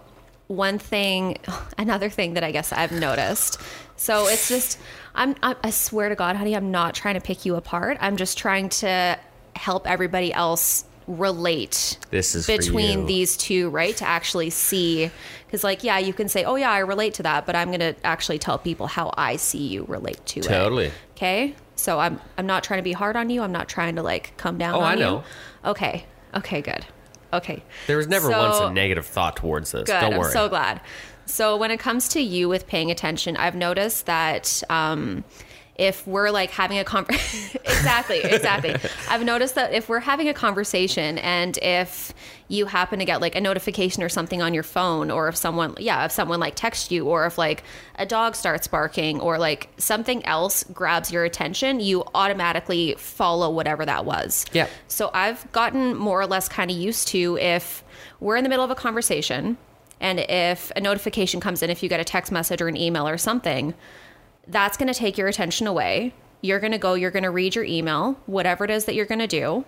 one 0.48 0.78
thing, 0.78 1.38
another 1.78 2.10
thing 2.10 2.34
that 2.34 2.44
I 2.44 2.50
guess 2.52 2.72
I've 2.72 2.92
noticed. 2.92 3.58
So, 3.96 4.26
it's 4.26 4.48
just, 4.48 4.78
I'm, 5.14 5.36
I, 5.42 5.54
I 5.64 5.70
swear 5.70 6.08
to 6.10 6.14
God, 6.14 6.36
honey, 6.36 6.54
I'm 6.54 6.70
not 6.70 6.94
trying 6.94 7.14
to 7.14 7.20
pick 7.20 7.46
you 7.46 7.54
apart. 7.54 7.96
I'm 8.00 8.16
just 8.16 8.36
trying 8.36 8.68
to 8.70 9.18
help 9.56 9.86
everybody 9.88 10.32
else 10.34 10.84
relate 11.06 11.98
This 12.10 12.34
is 12.34 12.46
between 12.46 13.06
these 13.06 13.36
two, 13.36 13.70
right? 13.70 13.96
To 13.96 14.04
actually 14.06 14.50
see, 14.50 15.10
because, 15.46 15.64
like, 15.64 15.82
yeah, 15.84 15.98
you 15.98 16.12
can 16.12 16.28
say, 16.28 16.44
oh, 16.44 16.56
yeah, 16.56 16.70
I 16.70 16.78
relate 16.78 17.14
to 17.14 17.22
that, 17.24 17.46
but 17.46 17.56
I'm 17.56 17.68
going 17.68 17.80
to 17.80 17.94
actually 18.04 18.38
tell 18.38 18.58
people 18.58 18.86
how 18.86 19.12
I 19.16 19.36
see 19.36 19.66
you 19.66 19.84
relate 19.88 20.24
to 20.26 20.40
it. 20.40 20.44
Totally. 20.44 20.90
Okay. 21.12 21.54
So 21.76 21.98
I'm 21.98 22.20
I'm 22.38 22.46
not 22.46 22.62
trying 22.64 22.78
to 22.78 22.84
be 22.84 22.92
hard 22.92 23.16
on 23.16 23.28
you. 23.30 23.42
I'm 23.42 23.50
not 23.52 23.68
trying 23.68 23.96
to 23.96 24.02
like 24.02 24.36
come 24.36 24.58
down 24.58 24.74
Oh, 24.74 24.80
on 24.80 24.84
I 24.84 24.92
you. 24.94 25.00
know. 25.00 25.24
Okay. 25.64 26.04
Okay, 26.34 26.60
good. 26.62 26.84
Okay. 27.32 27.62
There 27.86 27.96
was 27.96 28.06
never 28.08 28.30
So- 28.30 28.38
once 28.38 28.60
a 28.60 28.70
negative 28.72 29.06
thought 29.06 29.36
towards 29.36 29.72
this. 29.72 29.84
Good. 29.84 30.00
Don't 30.00 30.12
I'm 30.14 30.18
worry. 30.20 30.32
so 30.32 30.48
glad. 30.48 30.80
So 31.26 31.56
when 31.56 31.70
it 31.70 31.78
comes 31.80 32.08
to 32.10 32.20
you 32.20 32.48
with 32.48 32.66
paying 32.66 32.90
attention, 32.90 33.36
I've 33.36 33.54
noticed 33.56 34.06
that 34.06 34.62
um 34.70 35.24
if 35.76 36.06
we're 36.06 36.30
like 36.30 36.50
having 36.50 36.78
a 36.78 36.84
conversation 36.84 37.60
exactly 37.64 38.18
exactly 38.18 38.74
i've 39.08 39.24
noticed 39.24 39.54
that 39.54 39.72
if 39.72 39.88
we're 39.88 40.00
having 40.00 40.28
a 40.28 40.34
conversation 40.34 41.16
and 41.18 41.56
if 41.62 42.12
you 42.48 42.66
happen 42.66 42.98
to 42.98 43.04
get 43.06 43.22
like 43.22 43.34
a 43.34 43.40
notification 43.40 44.02
or 44.02 44.08
something 44.10 44.42
on 44.42 44.52
your 44.52 44.62
phone 44.62 45.10
or 45.10 45.28
if 45.28 45.36
someone 45.36 45.74
yeah 45.78 46.04
if 46.04 46.12
someone 46.12 46.38
like 46.38 46.54
texts 46.54 46.90
you 46.90 47.06
or 47.08 47.24
if 47.24 47.38
like 47.38 47.64
a 47.96 48.04
dog 48.04 48.36
starts 48.36 48.66
barking 48.68 49.18
or 49.20 49.38
like 49.38 49.70
something 49.78 50.24
else 50.26 50.62
grabs 50.74 51.10
your 51.10 51.24
attention 51.24 51.80
you 51.80 52.04
automatically 52.14 52.94
follow 52.98 53.48
whatever 53.50 53.86
that 53.86 54.04
was 54.04 54.44
Yeah. 54.52 54.66
so 54.88 55.10
I've 55.14 55.50
gotten 55.52 55.96
more 55.96 56.20
or 56.20 56.26
less 56.26 56.48
kind 56.48 56.70
of 56.70 56.76
used 56.76 57.08
to 57.08 57.38
if 57.38 57.82
we're 58.20 58.36
in 58.36 58.44
the 58.44 58.50
middle 58.50 58.64
of 58.64 58.70
a 58.70 58.74
conversation 58.74 59.56
and 60.00 60.18
if 60.18 60.72
a 60.74 60.80
notification 60.80 61.38
comes 61.38 61.62
in, 61.62 61.70
if 61.70 61.80
you 61.80 61.88
get 61.88 62.00
a 62.00 62.04
text 62.04 62.32
message 62.32 62.60
or 62.60 62.66
an 62.66 62.76
email 62.76 63.06
or 63.06 63.16
something, 63.16 63.72
that's 64.46 64.76
going 64.76 64.92
to 64.92 64.98
take 64.98 65.18
your 65.18 65.28
attention 65.28 65.66
away. 65.66 66.14
You're 66.40 66.60
going 66.60 66.72
to 66.72 66.78
go, 66.78 66.94
you're 66.94 67.10
going 67.10 67.22
to 67.22 67.30
read 67.30 67.54
your 67.54 67.64
email, 67.64 68.18
whatever 68.26 68.64
it 68.64 68.70
is 68.70 68.86
that 68.86 68.94
you're 68.94 69.06
going 69.06 69.20
to 69.20 69.26
do. 69.26 69.64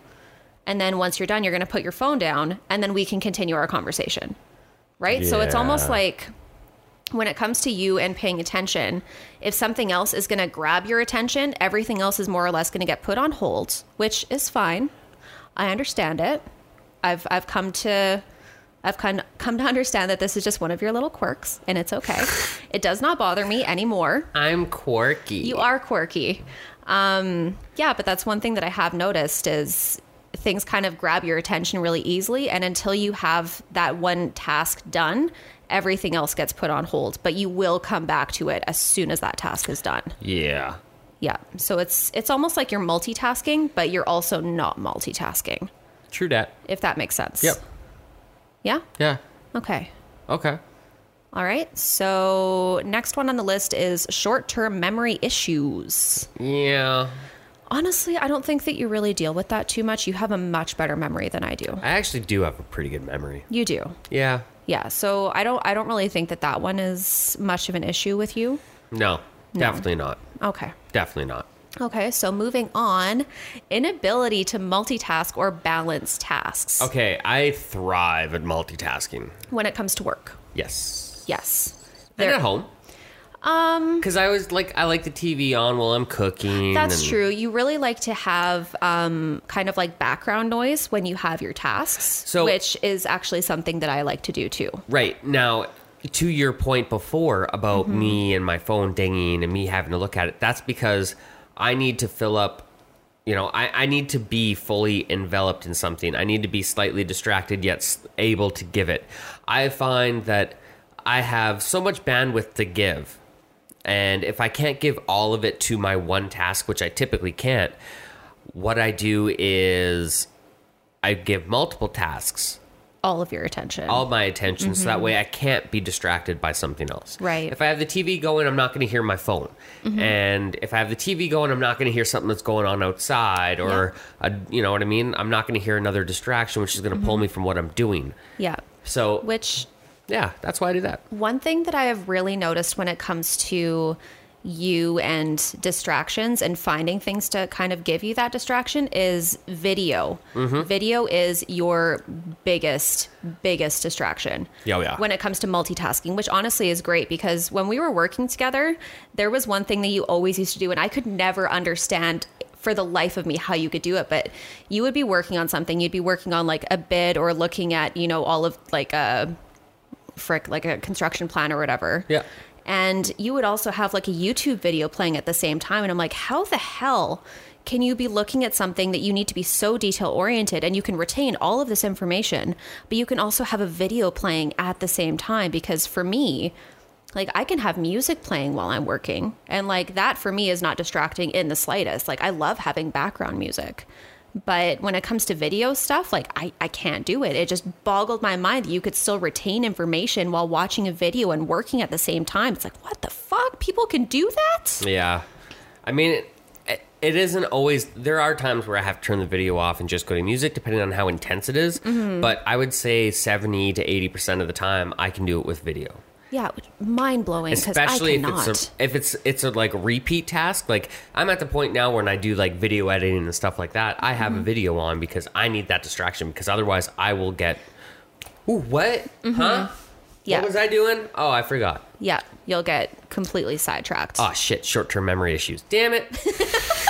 And 0.67 0.81
then 0.81 0.99
once 0.99 1.21
you're 1.21 1.27
done, 1.27 1.45
you're 1.45 1.53
going 1.53 1.61
to 1.61 1.67
put 1.67 1.83
your 1.83 1.93
phone 1.93 2.19
down 2.19 2.59
and 2.69 2.83
then 2.83 2.95
we 2.95 3.05
can 3.05 3.21
continue 3.21 3.55
our 3.55 3.67
conversation. 3.67 4.35
Right? 4.99 5.25
So 5.27 5.41
it's 5.41 5.55
almost 5.55 5.91
like 5.91 6.29
when 7.13 7.27
it 7.27 7.37
comes 7.37 7.61
to 7.63 7.71
you 7.71 7.99
and 7.99 8.17
paying 8.17 8.41
attention, 8.41 9.03
if 9.41 9.53
something 9.55 9.93
else 9.93 10.15
is 10.15 10.27
going 10.27 10.39
to 10.39 10.47
grab 10.47 10.87
your 10.87 11.01
attention, 11.01 11.55
everything 11.61 12.01
else 12.01 12.19
is 12.19 12.29
more 12.29 12.47
or 12.47 12.51
less 12.51 12.71
going 12.71 12.81
to 12.81 12.87
get 12.87 13.03
put 13.03 13.19
on 13.19 13.33
hold, 13.33 13.85
which 13.99 14.25
is 14.31 14.49
fine. 14.49 14.91
I 15.57 15.71
understand 15.71 16.21
it. 16.21 16.43
I've 17.03 17.27
I've 17.31 17.47
come 17.47 17.71
to 17.73 18.23
I've 18.85 18.99
come 18.99 19.23
come 19.38 19.59
to 19.59 19.64
understand 19.64 20.11
that 20.11 20.20
this 20.20 20.37
is 20.37 20.44
just 20.44 20.61
one 20.61 20.70
of 20.70 20.83
your 20.83 20.92
little 20.92 21.11
quirks 21.11 21.59
and 21.66 21.79
it's 21.79 21.92
okay. 21.92 22.23
it 22.70 22.83
does 22.83 23.01
not 23.01 23.18
bother 23.18 23.47
me 23.47 23.64
anymore. 23.64 24.29
I'm 24.35 24.66
quirky. 24.66 25.37
You 25.37 25.57
are 25.57 25.79
quirky. 25.79 26.44
Um, 26.87 27.57
yeah, 27.77 27.94
but 27.94 28.05
that's 28.05 28.27
one 28.27 28.40
thing 28.40 28.55
that 28.55 28.62
I 28.64 28.68
have 28.68 28.92
noticed 28.92 29.47
is 29.47 30.01
things 30.37 30.64
kind 30.64 30.85
of 30.85 30.99
grab 30.99 31.25
your 31.25 31.38
attention 31.38 31.81
really 31.81 32.03
easily 32.03 32.51
and 32.51 32.62
until 32.62 32.94
you 32.94 33.12
have 33.12 33.62
that 33.73 33.97
one 33.97 34.33
task 34.33 34.83
done, 34.90 35.31
everything 35.70 36.14
else 36.14 36.35
gets 36.35 36.53
put 36.53 36.68
on 36.68 36.85
hold, 36.85 37.18
but 37.23 37.33
you 37.35 37.49
will 37.49 37.81
come 37.81 38.05
back 38.05 38.33
to 38.33 38.51
it 38.51 38.62
as 38.66 38.77
soon 38.79 39.11
as 39.11 39.20
that 39.20 39.38
task 39.38 39.68
is 39.70 39.81
done. 39.81 40.03
Yeah. 40.20 40.77
Yeah. 41.20 41.37
So 41.57 41.79
it's 41.79 42.11
it's 42.12 42.29
almost 42.29 42.59
like 42.59 42.70
you're 42.70 42.83
multitasking, 42.83 43.70
but 43.75 43.88
you're 43.88 44.07
also 44.07 44.40
not 44.40 44.79
multitasking, 44.79 45.70
True 46.11 46.29
that. 46.29 46.53
if 46.68 46.83
that 46.83 46.99
makes 46.99 47.14
sense. 47.14 47.42
Yep. 47.42 47.57
Yeah? 48.64 48.81
Yeah. 48.98 49.18
Okay. 49.55 49.90
Okay. 50.29 50.59
All 51.33 51.44
right. 51.44 51.77
So, 51.79 52.81
next 52.85 53.16
one 53.16 53.29
on 53.29 53.37
the 53.37 53.42
list 53.42 53.74
is 53.74 54.07
short 54.11 54.48
term 54.48 54.81
memory 54.81 55.18
issues. 55.22 56.29
Yeah. 56.40 57.09
Honestly, 57.68 58.16
I 58.16 58.27
don't 58.27 58.44
think 58.44 58.64
that 58.64 58.77
you 58.77 58.88
really 58.88 59.14
deal 59.14 59.35
with 59.35 59.48
that 59.48 59.68
too 59.68 59.85
much. 59.85 60.07
You 60.07 60.14
have 60.14 60.33
a 60.33 60.38
much 60.38 60.77
better 60.77 60.96
memory 60.96 61.29
than 61.29 61.44
I 61.44 61.55
do. 61.55 61.79
I 61.83 61.90
actually 61.90 62.20
do 62.20 62.42
have 62.42 62.59
a 62.59 62.62
pretty 62.64 62.88
good 62.88 63.05
memory. 63.05 63.44
You 63.50 63.64
do. 63.64 63.90
Yeah. 64.11 64.40
Yeah. 64.66 64.88
So, 64.88 65.31
I 65.35 65.44
don't 65.44 65.61
I 65.64 65.74
don't 65.74 65.87
really 65.87 66.09
think 66.09 66.31
that 66.31 66.40
that 66.40 66.61
one 66.61 66.79
is 66.79 67.37
much 67.38 67.68
of 67.68 67.74
an 67.74 67.85
issue 67.85 68.16
with 68.16 68.37
you. 68.37 68.59
No, 68.90 69.20
definitely 69.53 69.96
not. 69.96 70.18
Okay. 70.40 70.72
Definitely 70.92 71.27
not. 71.27 71.46
Okay, 71.81 72.11
so 72.13 72.31
moving 72.31 72.71
on, 72.75 73.27
inability 73.71 74.45
to 74.45 74.59
multitask 74.59 75.37
or 75.37 75.51
balance 75.51 76.19
tasks 76.19 76.81
Okay, 76.81 77.21
I 77.25 77.51
thrive 77.51 78.35
at 78.35 78.43
multitasking. 78.45 79.31
when 79.51 79.67
it 79.67 79.75
comes 79.75 79.95
to 79.97 80.03
work. 80.05 80.33
Yes. 80.55 81.25
Yes. 81.27 81.75
And 82.17 82.29
There- 82.29 82.35
at 82.35 82.41
home. 82.41 82.65
Um, 83.43 83.97
because 84.01 84.17
I 84.17 84.25
always 84.25 84.51
like 84.53 84.73
I 84.75 84.85
like 84.85 85.03
the 85.05 85.11
TV 85.11 85.55
on 85.55 85.77
while 85.77 85.93
I'm 85.93 86.07
cooking. 86.07 86.73
That's 86.73 87.01
and- 87.01 87.09
true. 87.11 87.29
You 87.29 87.51
really 87.51 87.77
like 87.77 88.01
to 88.01 88.15
have 88.15 88.75
um, 88.81 89.43
kind 89.49 89.69
of 89.69 89.77
like 89.77 89.99
background 89.99 90.49
noise 90.49 90.87
when 90.91 91.05
you 91.05 91.15
have 91.17 91.43
your 91.43 91.53
tasks, 91.53 92.25
So- 92.27 92.47
which 92.47 92.75
is 92.83 93.05
actually 93.05 93.43
something 93.43 93.81
that 93.81 93.91
I 93.91 94.01
like 94.01 94.23
to 94.23 94.33
do 94.33 94.49
too. 94.49 94.71
Right 94.89 95.23
now, 95.27 95.67
to 96.13 96.27
your 96.27 96.55
point 96.55 96.89
before 96.89 97.49
about 97.53 97.87
Mm-hmm. 97.87 97.99
me 97.99 98.35
and 98.35 98.45
my 98.45 98.57
phone 98.59 98.95
dinging 98.95 99.43
and 99.45 99.53
me 99.53 99.67
having 99.67 99.91
to 99.91 99.99
look 99.99 100.17
at 100.17 100.29
it, 100.29 100.41
that's 100.41 100.63
because 100.63 101.15
I 101.57 101.75
need 101.75 101.99
to 102.01 102.09
fill 102.09 102.37
up. 102.37 102.69
You 103.27 103.35
know, 103.35 103.47
I, 103.47 103.83
I 103.83 103.87
need 103.87 104.11
to 104.11 104.19
be 104.19 104.55
fully 104.55 105.11
enveloped 105.11 105.64
in 105.64 105.75
something. 105.75 106.14
I 106.14 106.25
need 106.25 106.43
to 106.43 106.49
be 106.49 106.62
slightly 106.62 107.05
distracted 107.05 107.64
yet 107.64 107.97
able 108.19 108.51
to 108.51 108.64
give 108.64 108.88
it. 108.88 109.05
I 109.49 109.71
find 109.71 110.25
that 110.27 110.55
I 111.07 111.21
have 111.21 111.62
so 111.62 111.81
much 111.81 112.05
bandwidth 112.05 112.55
to 112.55 112.64
give. 112.64 113.19
And 113.85 114.25
if 114.25 114.40
I 114.40 114.49
can't 114.49 114.81
give 114.81 114.99
all 115.09 115.35
of 115.35 115.45
it 115.45 115.61
to 115.61 115.79
my 115.79 115.97
one 115.97 116.29
task, 116.29 116.69
which 116.69 116.83
I 116.83 116.88
typically 116.88 117.33
can't, 117.33 117.73
what 118.53 118.79
I 118.79 118.90
do 118.90 119.35
is 119.38 120.29
I 121.03 121.14
give 121.14 121.47
multiple 121.47 121.88
tasks 121.88 122.61
All 123.05 123.23
of 123.23 123.31
your 123.31 123.45
attention. 123.45 123.88
all 123.88 124.07
my 124.07 124.25
attention 124.25 124.75
so 124.75 124.87
that 124.87 125.01
way 125.01 125.19
I 125.19 125.25
can't 125.25 125.71
be 125.71 125.81
distracted 125.81 126.40
by 126.40 126.53
something 126.53 126.90
else. 126.90 127.17
Mm-hmm. 127.17 127.25
Right. 127.25 127.45
Mm-hmm. 127.45 127.53
If 127.53 127.62
I 127.62 127.67
have 127.67 127.79
the 127.79 127.87
TV 127.87 128.21
going, 128.21 128.47
I'm 128.49 128.57
not 128.57 128.73
going 128.73 128.85
to 128.85 128.90
hear 128.90 129.03
my 129.03 129.17
phone. 129.17 129.51
And 129.85 130.57
if 130.62 130.73
I 130.73 130.79
have 130.79 130.88
the 130.88 130.97
TV 130.97 131.31
going, 131.31 131.51
I'm 131.51 131.61
not 131.61 131.79
going 131.79 131.87
to 131.87 131.93
hear 131.93 132.05
something 132.07 132.29
that's 132.29 132.43
going 132.43 132.67
on 132.67 132.83
outside 132.83 133.61
or, 133.61 133.95
a, 134.21 134.33
you 134.51 134.62
know 134.62 134.73
what 134.73 134.81
I 134.83 134.87
mean? 134.87 135.14
I'm 135.19 135.29
not 135.31 135.47
going 135.47 135.61
to 135.61 135.64
hear 135.64 135.77
another 135.77 136.03
distraction, 136.05 136.62
which 136.62 136.75
is 136.75 136.81
going 136.81 136.90
to 136.93 136.97
Mm-hmm. 136.97 137.07
pull 137.07 137.19
me 137.19 137.29
from 137.29 137.45
what 137.45 137.59
I'm 137.59 137.69
doing. 137.69 138.14
yeah. 138.38 138.57
So, 138.85 139.21
Which 139.23 139.67
yeah, 140.09 140.33
that's 140.43 140.61
why 140.61 140.71
I 140.71 140.73
do 140.75 140.81
that. 140.83 141.01
One 141.11 141.38
thing 141.40 141.62
that 141.64 141.75
I 141.75 141.85
have 141.85 142.09
really 142.09 142.37
noticed 142.37 142.77
when 142.79 142.88
it 142.88 142.99
comes 142.99 143.37
to 143.49 143.97
you 144.45 144.99
and 144.99 145.55
distractions 145.61 146.43
and 146.43 146.59
finding 146.59 147.01
things 147.01 147.31
to 147.31 147.47
kind 147.47 147.73
of 147.73 147.83
give 147.83 148.05
you 148.05 148.15
that 148.15 148.31
distraction 148.31 148.89
is 148.89 149.39
video. 149.49 150.19
Mm-hmm. 150.35 150.63
Video 150.63 151.07
is 151.07 151.45
your 151.49 152.05
biggest, 152.45 153.09
biggest 153.43 153.83
distraction. 153.83 154.47
Yeah, 154.65 154.77
oh, 154.77 154.81
yeah. 154.81 154.97
When 154.99 155.11
it 155.11 155.19
comes 155.19 155.39
to 155.41 155.47
multitasking, 155.47 156.15
which 156.15 156.29
honestly 156.29 156.69
is 156.69 156.83
great 156.83 157.09
because 157.09 157.51
when 157.51 157.69
we 157.69 157.81
were 157.81 157.91
working 157.91 158.29
together, 158.29 158.77
there 159.15 159.31
was 159.31 159.47
one 159.47 159.65
thing 159.65 159.81
that 159.81 159.89
you 159.89 160.03
always 160.05 160.39
used 160.39 160.53
to 160.53 160.59
do, 160.59 160.71
and 160.71 160.79
I 160.79 160.89
could 160.89 161.07
never 161.07 161.51
understand 161.51 162.27
for 162.59 162.75
the 162.75 162.85
life 162.85 163.17
of 163.17 163.27
me 163.27 163.37
how 163.37 163.53
you 163.53 163.69
could 163.69 163.83
do 163.83 163.97
it 163.97 164.09
but 164.09 164.31
you 164.71 164.81
would 164.81 164.95
be 164.95 165.05
working 165.05 165.37
on 165.37 165.47
something 165.49 165.83
you'd 165.83 165.93
be 165.93 166.01
working 166.01 166.33
on 166.33 166.47
like 166.47 166.65
a 166.71 166.79
bid 166.79 167.19
or 167.19 167.35
looking 167.35 167.75
at 167.75 167.95
you 167.95 168.09
know 168.09 168.25
all 168.25 168.47
of 168.47 168.57
like 168.73 168.95
a 168.95 169.37
frick 170.17 170.49
like 170.49 170.65
a 170.65 170.79
construction 170.79 171.29
plan 171.29 171.53
or 171.53 171.59
whatever. 171.59 172.05
Yeah. 172.09 172.23
And 172.64 173.12
you 173.18 173.35
would 173.35 173.44
also 173.44 173.70
have 173.70 173.94
like 173.94 174.09
a 174.09 174.12
YouTube 174.12 174.59
video 174.59 174.88
playing 174.88 175.16
at 175.16 175.27
the 175.27 175.35
same 175.35 175.59
time. 175.59 175.85
And 175.85 175.90
I'm 175.90 175.98
like, 175.98 176.14
how 176.14 176.44
the 176.44 176.57
hell 176.57 177.22
can 177.64 177.83
you 177.83 177.94
be 177.94 178.09
looking 178.09 178.44
at 178.44 178.55
something 178.55 178.92
that 178.92 179.00
you 179.00 179.12
need 179.12 179.29
to 179.29 179.35
be 179.35 179.42
so 179.42 179.79
detail 179.79 180.09
oriented 180.09 180.64
and 180.64 180.77
you 180.77 180.83
can 180.83 180.96
retain 180.96 181.37
all 181.40 181.61
of 181.61 181.68
this 181.68 181.85
information, 181.85 182.55
but 182.88 182.98
you 182.98 183.07
can 183.07 183.18
also 183.18 183.44
have 183.44 183.61
a 183.61 183.66
video 183.66 184.11
playing 184.11 184.53
at 184.59 184.81
the 184.81 184.88
same 184.88 185.16
time? 185.16 185.50
Because 185.50 185.87
for 185.87 186.05
me, 186.05 186.53
like 187.14 187.31
I 187.35 187.44
can 187.44 187.61
have 187.61 187.79
music 187.79 188.22
playing 188.22 188.55
while 188.55 188.68
I'm 188.68 188.85
working. 188.85 189.37
And 189.46 189.66
like 189.68 189.94
that 189.94 190.18
for 190.18 190.33
me 190.33 190.50
is 190.50 190.62
not 190.62 190.77
distracting 190.77 191.31
in 191.31 191.48
the 191.48 191.57
slightest. 191.57 192.09
Like 192.09 192.20
I 192.20 192.31
love 192.31 192.59
having 192.59 192.90
background 192.90 193.38
music. 193.38 193.87
But 194.44 194.81
when 194.81 194.94
it 194.94 195.03
comes 195.03 195.25
to 195.27 195.35
video 195.35 195.75
stuff, 195.75 196.12
like 196.12 196.29
I, 196.37 196.53
I 196.61 196.68
can't 196.68 197.07
do 197.07 197.23
it. 197.23 197.37
It 197.37 197.49
just 197.49 197.85
boggled 197.85 198.20
my 198.20 198.37
mind 198.37 198.64
that 198.64 198.70
you 198.70 198.81
could 198.81 198.97
still 198.97 199.18
retain 199.18 199.64
information 199.64 200.33
while 200.33 200.49
watching 200.49 200.88
a 200.88 200.92
video 200.92 201.31
and 201.31 201.47
working 201.47 201.81
at 201.83 201.90
the 201.90 201.99
same 201.99 202.25
time. 202.25 202.55
It's 202.55 202.64
like, 202.64 202.83
what 202.85 203.01
the 203.01 203.11
fuck? 203.11 203.61
People 203.61 203.87
can 203.87 204.05
do 204.05 204.31
that? 204.35 204.83
Yeah. 204.85 205.23
I 205.85 205.92
mean, 205.92 206.25
it, 206.66 206.85
it 207.01 207.16
isn't 207.16 207.44
always. 207.47 207.85
There 207.90 208.20
are 208.20 208.35
times 208.35 208.66
where 208.66 208.77
I 208.77 208.83
have 208.83 209.01
to 209.01 209.07
turn 209.07 209.20
the 209.20 209.27
video 209.27 209.57
off 209.57 209.79
and 209.79 209.88
just 209.88 210.07
go 210.07 210.14
to 210.14 210.23
music, 210.23 210.55
depending 210.55 210.81
on 210.81 210.90
how 210.90 211.09
intense 211.09 211.49
it 211.49 211.57
is. 211.57 211.79
Mm-hmm. 211.81 212.20
But 212.20 212.42
I 212.47 212.57
would 212.57 212.75
say 212.75 213.11
70 213.11 213.75
to 213.75 213.87
80% 213.87 214.40
of 214.40 214.47
the 214.47 214.53
time, 214.53 214.94
I 214.99 215.11
can 215.11 215.27
do 215.27 215.38
it 215.38 215.47
with 215.47 215.61
video. 215.61 216.01
Yeah, 216.31 216.51
mind 216.81 217.25
blowing 217.25 217.53
especially 217.53 218.15
if 218.17 218.25
it's 218.49 218.71
a, 218.79 218.83
if 218.83 218.95
it's 218.97 219.17
it's 219.25 219.45
a 219.45 219.51
like 219.51 219.71
repeat 219.75 220.27
task 220.27 220.69
like 220.69 220.91
i'm 221.15 221.31
at 221.31 221.39
the 221.39 221.47
point 221.47 221.73
now 221.73 221.91
where 221.91 221.99
when 222.03 222.09
i 222.09 222.17
do 222.17 222.35
like 222.35 222.55
video 222.57 222.89
editing 222.89 223.19
and 223.19 223.35
stuff 223.35 223.57
like 223.59 223.75
that 223.75 223.97
i 224.01 224.13
have 224.15 224.33
a 224.33 224.37
Mm-hmm. 224.37 224.45
video 224.45 224.79
on 224.79 224.99
because 224.99 225.29
i 225.35 225.47
need 225.49 225.69
that 225.69 225.83
distraction 225.85 226.29
because 226.29 226.49
otherwise 226.49 226.91
i 226.99 227.13
will 227.13 227.31
get 227.31 227.59
Ooh, 228.49 228.59
what 228.59 229.01
huh 229.23 229.29
Mm-hmm. 229.69 229.75
Yeah. 230.25 230.39
what 230.41 230.47
was 230.49 230.57
i 230.57 230.67
doing 230.67 231.09
oh 231.15 231.31
i 231.31 231.43
forgot 231.43 231.87
yeah, 232.01 232.21
you'll 232.47 232.63
get 232.65 232.91
completely 233.11 233.57
sidetracked. 233.57 234.17
oh 234.19 234.33
shit 234.33 234.65
short-term 234.65 235.05
memory 235.05 235.35
issues 235.35 235.63
damn 235.69 235.93
it 235.95 236.09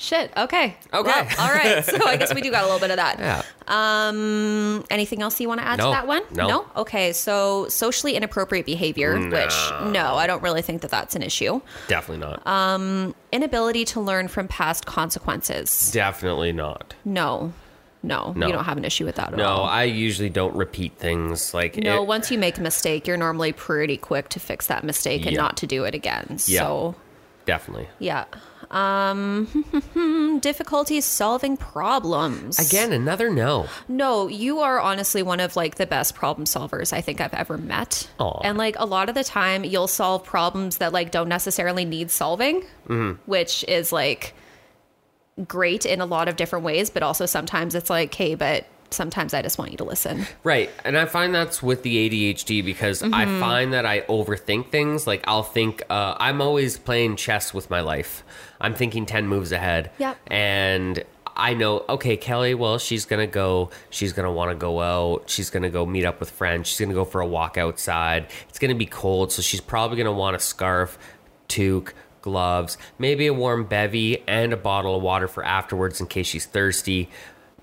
Shit. 0.00 0.30
Okay. 0.36 0.76
Okay. 0.94 1.10
Well, 1.10 1.28
all 1.40 1.52
right. 1.52 1.84
So 1.84 2.06
I 2.06 2.16
guess 2.16 2.32
we 2.32 2.40
do 2.40 2.50
got 2.52 2.62
a 2.62 2.66
little 2.66 2.78
bit 2.80 2.90
of 2.90 2.96
that. 2.96 3.18
yeah 3.18 3.42
Um, 3.66 4.84
anything 4.90 5.22
else 5.22 5.40
you 5.40 5.48
want 5.48 5.60
to 5.60 5.66
add 5.66 5.78
No. 5.78 5.86
to 5.86 5.90
that 5.90 6.06
one? 6.06 6.22
No. 6.32 6.46
no. 6.48 6.66
Okay. 6.76 7.12
So 7.12 7.68
socially 7.68 8.14
inappropriate 8.14 8.64
behavior, 8.66 9.18
which 9.18 9.54
no, 9.86 10.14
I 10.14 10.26
don't 10.26 10.42
really 10.42 10.62
think 10.62 10.82
that 10.82 10.90
that's 10.90 11.16
an 11.16 11.22
issue. 11.22 11.60
definitely 11.88 12.24
not 12.26 12.42
Uh, 12.46 13.12
Inability 13.32 13.84
to 13.86 14.00
learn 14.00 14.28
from 14.28 14.48
past 14.48 14.86
consequences. 14.86 15.90
definitely 15.92 16.52
not 16.52 16.94
No. 17.04 17.52
No, 18.00 18.32
No. 18.36 18.46
you 18.46 18.52
don't 18.52 18.64
have 18.64 18.76
an 18.78 18.84
issue 18.84 19.04
with 19.04 19.16
that 19.16 19.32
at 19.32 19.36
no 19.36 19.44
all. 19.48 19.64
i 19.64 19.82
usually 19.82 20.28
don't 20.30 20.54
repeat 20.54 20.92
things 20.98 21.52
like 21.52 21.76
No, 21.76 22.02
it- 22.02 22.06
once 22.06 22.30
you 22.30 22.38
make 22.38 22.56
a 22.56 22.60
mistake, 22.62 23.08
you're 23.08 23.16
normally 23.16 23.52
pretty 23.52 23.96
quick 23.96 24.28
to 24.30 24.38
fix 24.40 24.68
that 24.68 24.84
mistake 24.84 25.26
and 25.26 25.36
not 25.36 25.56
to 25.56 25.66
do 25.66 25.82
it 25.84 25.94
again. 25.96 26.38
Yeah. 26.46 26.60
So, 26.62 26.94
definitely 27.44 27.88
yeah. 27.98 28.24
Um, 28.70 30.38
difficulties 30.42 31.04
solving 31.04 31.56
problems. 31.56 32.58
again 32.58 32.92
another 32.92 33.30
no 33.30 33.66
No, 33.88 34.28
you 34.28 34.60
are 34.60 34.78
honestly 34.80 35.22
one 35.22 35.40
of 35.40 35.56
like 35.56 35.76
the 35.76 35.86
best 35.86 36.14
problem 36.14 36.44
solvers 36.44 36.92
I 36.92 37.00
think 37.00 37.20
I've 37.20 37.32
ever 37.34 37.56
met. 37.56 38.08
Aw. 38.18 38.40
And 38.44 38.58
like 38.58 38.76
a 38.78 38.84
lot 38.84 39.08
of 39.08 39.14
the 39.14 39.24
time 39.24 39.64
you'll 39.64 39.88
solve 39.88 40.22
problems 40.24 40.78
that 40.78 40.92
like 40.92 41.10
don't 41.10 41.28
necessarily 41.28 41.84
need 41.84 42.10
solving, 42.10 42.62
Mm-hmm. 42.88 43.20
which 43.24 43.64
is 43.68 43.90
like 43.92 44.34
great 45.46 45.86
in 45.86 46.00
a 46.00 46.06
lot 46.06 46.28
of 46.28 46.36
different 46.36 46.64
ways, 46.64 46.90
but 46.90 47.02
also 47.02 47.24
sometimes 47.26 47.74
it's 47.74 47.88
like, 47.90 48.12
hey, 48.14 48.34
but 48.34 48.66
sometimes 48.90 49.34
I 49.34 49.42
just 49.42 49.58
want 49.58 49.70
you 49.70 49.76
to 49.78 49.84
listen. 49.84 50.26
Right. 50.44 50.70
And 50.84 50.96
I 50.96 51.04
find 51.06 51.34
that's 51.34 51.62
with 51.62 51.82
the 51.82 52.08
ADHD 52.34 52.64
because 52.64 53.02
I 53.02 53.06
Mm-hmm. 53.26 53.40
find 53.40 53.72
that 53.72 53.84
I 53.86 54.00
overthink 54.02 54.70
things. 54.70 55.06
Like 55.06 55.24
I'll 55.26 55.42
think 55.42 55.82
uh, 55.90 56.14
I'm 56.18 56.40
always 56.40 56.78
playing 56.78 57.16
chess 57.16 57.52
with 57.52 57.68
my 57.70 57.80
life. 57.80 58.24
I'm 58.60 58.74
thinking 58.74 59.06
10 59.06 59.26
moves 59.28 59.52
ahead. 59.52 59.90
Yep. 59.98 60.16
And 60.28 61.04
I 61.36 61.54
know, 61.54 61.84
okay, 61.88 62.16
Kelly, 62.16 62.54
well, 62.54 62.78
she's 62.78 63.04
going 63.04 63.20
to 63.20 63.32
go, 63.32 63.70
she's 63.90 64.12
going 64.12 64.24
to 64.24 64.32
want 64.32 64.50
to 64.50 64.56
go 64.56 64.80
out. 64.80 65.30
She's 65.30 65.50
going 65.50 65.62
to 65.62 65.70
go 65.70 65.86
meet 65.86 66.04
up 66.04 66.18
with 66.18 66.30
friends. 66.30 66.66
She's 66.68 66.78
going 66.80 66.88
to 66.88 66.94
go 66.96 67.04
for 67.04 67.20
a 67.20 67.26
walk 67.26 67.56
outside. 67.56 68.26
It's 68.48 68.58
going 68.58 68.70
to 68.70 68.74
be 68.74 68.86
cold. 68.86 69.30
So 69.30 69.40
she's 69.42 69.60
probably 69.60 69.96
going 69.98 70.06
to 70.06 70.12
want 70.12 70.34
a 70.34 70.40
scarf, 70.40 70.98
toque, 71.48 71.92
gloves, 72.22 72.76
maybe 72.98 73.26
a 73.28 73.32
warm 73.34 73.64
bevy, 73.66 74.24
and 74.26 74.52
a 74.52 74.56
bottle 74.56 74.96
of 74.96 75.02
water 75.02 75.28
for 75.28 75.44
afterwards 75.44 76.00
in 76.00 76.08
case 76.08 76.26
she's 76.26 76.44
thirsty. 76.46 77.08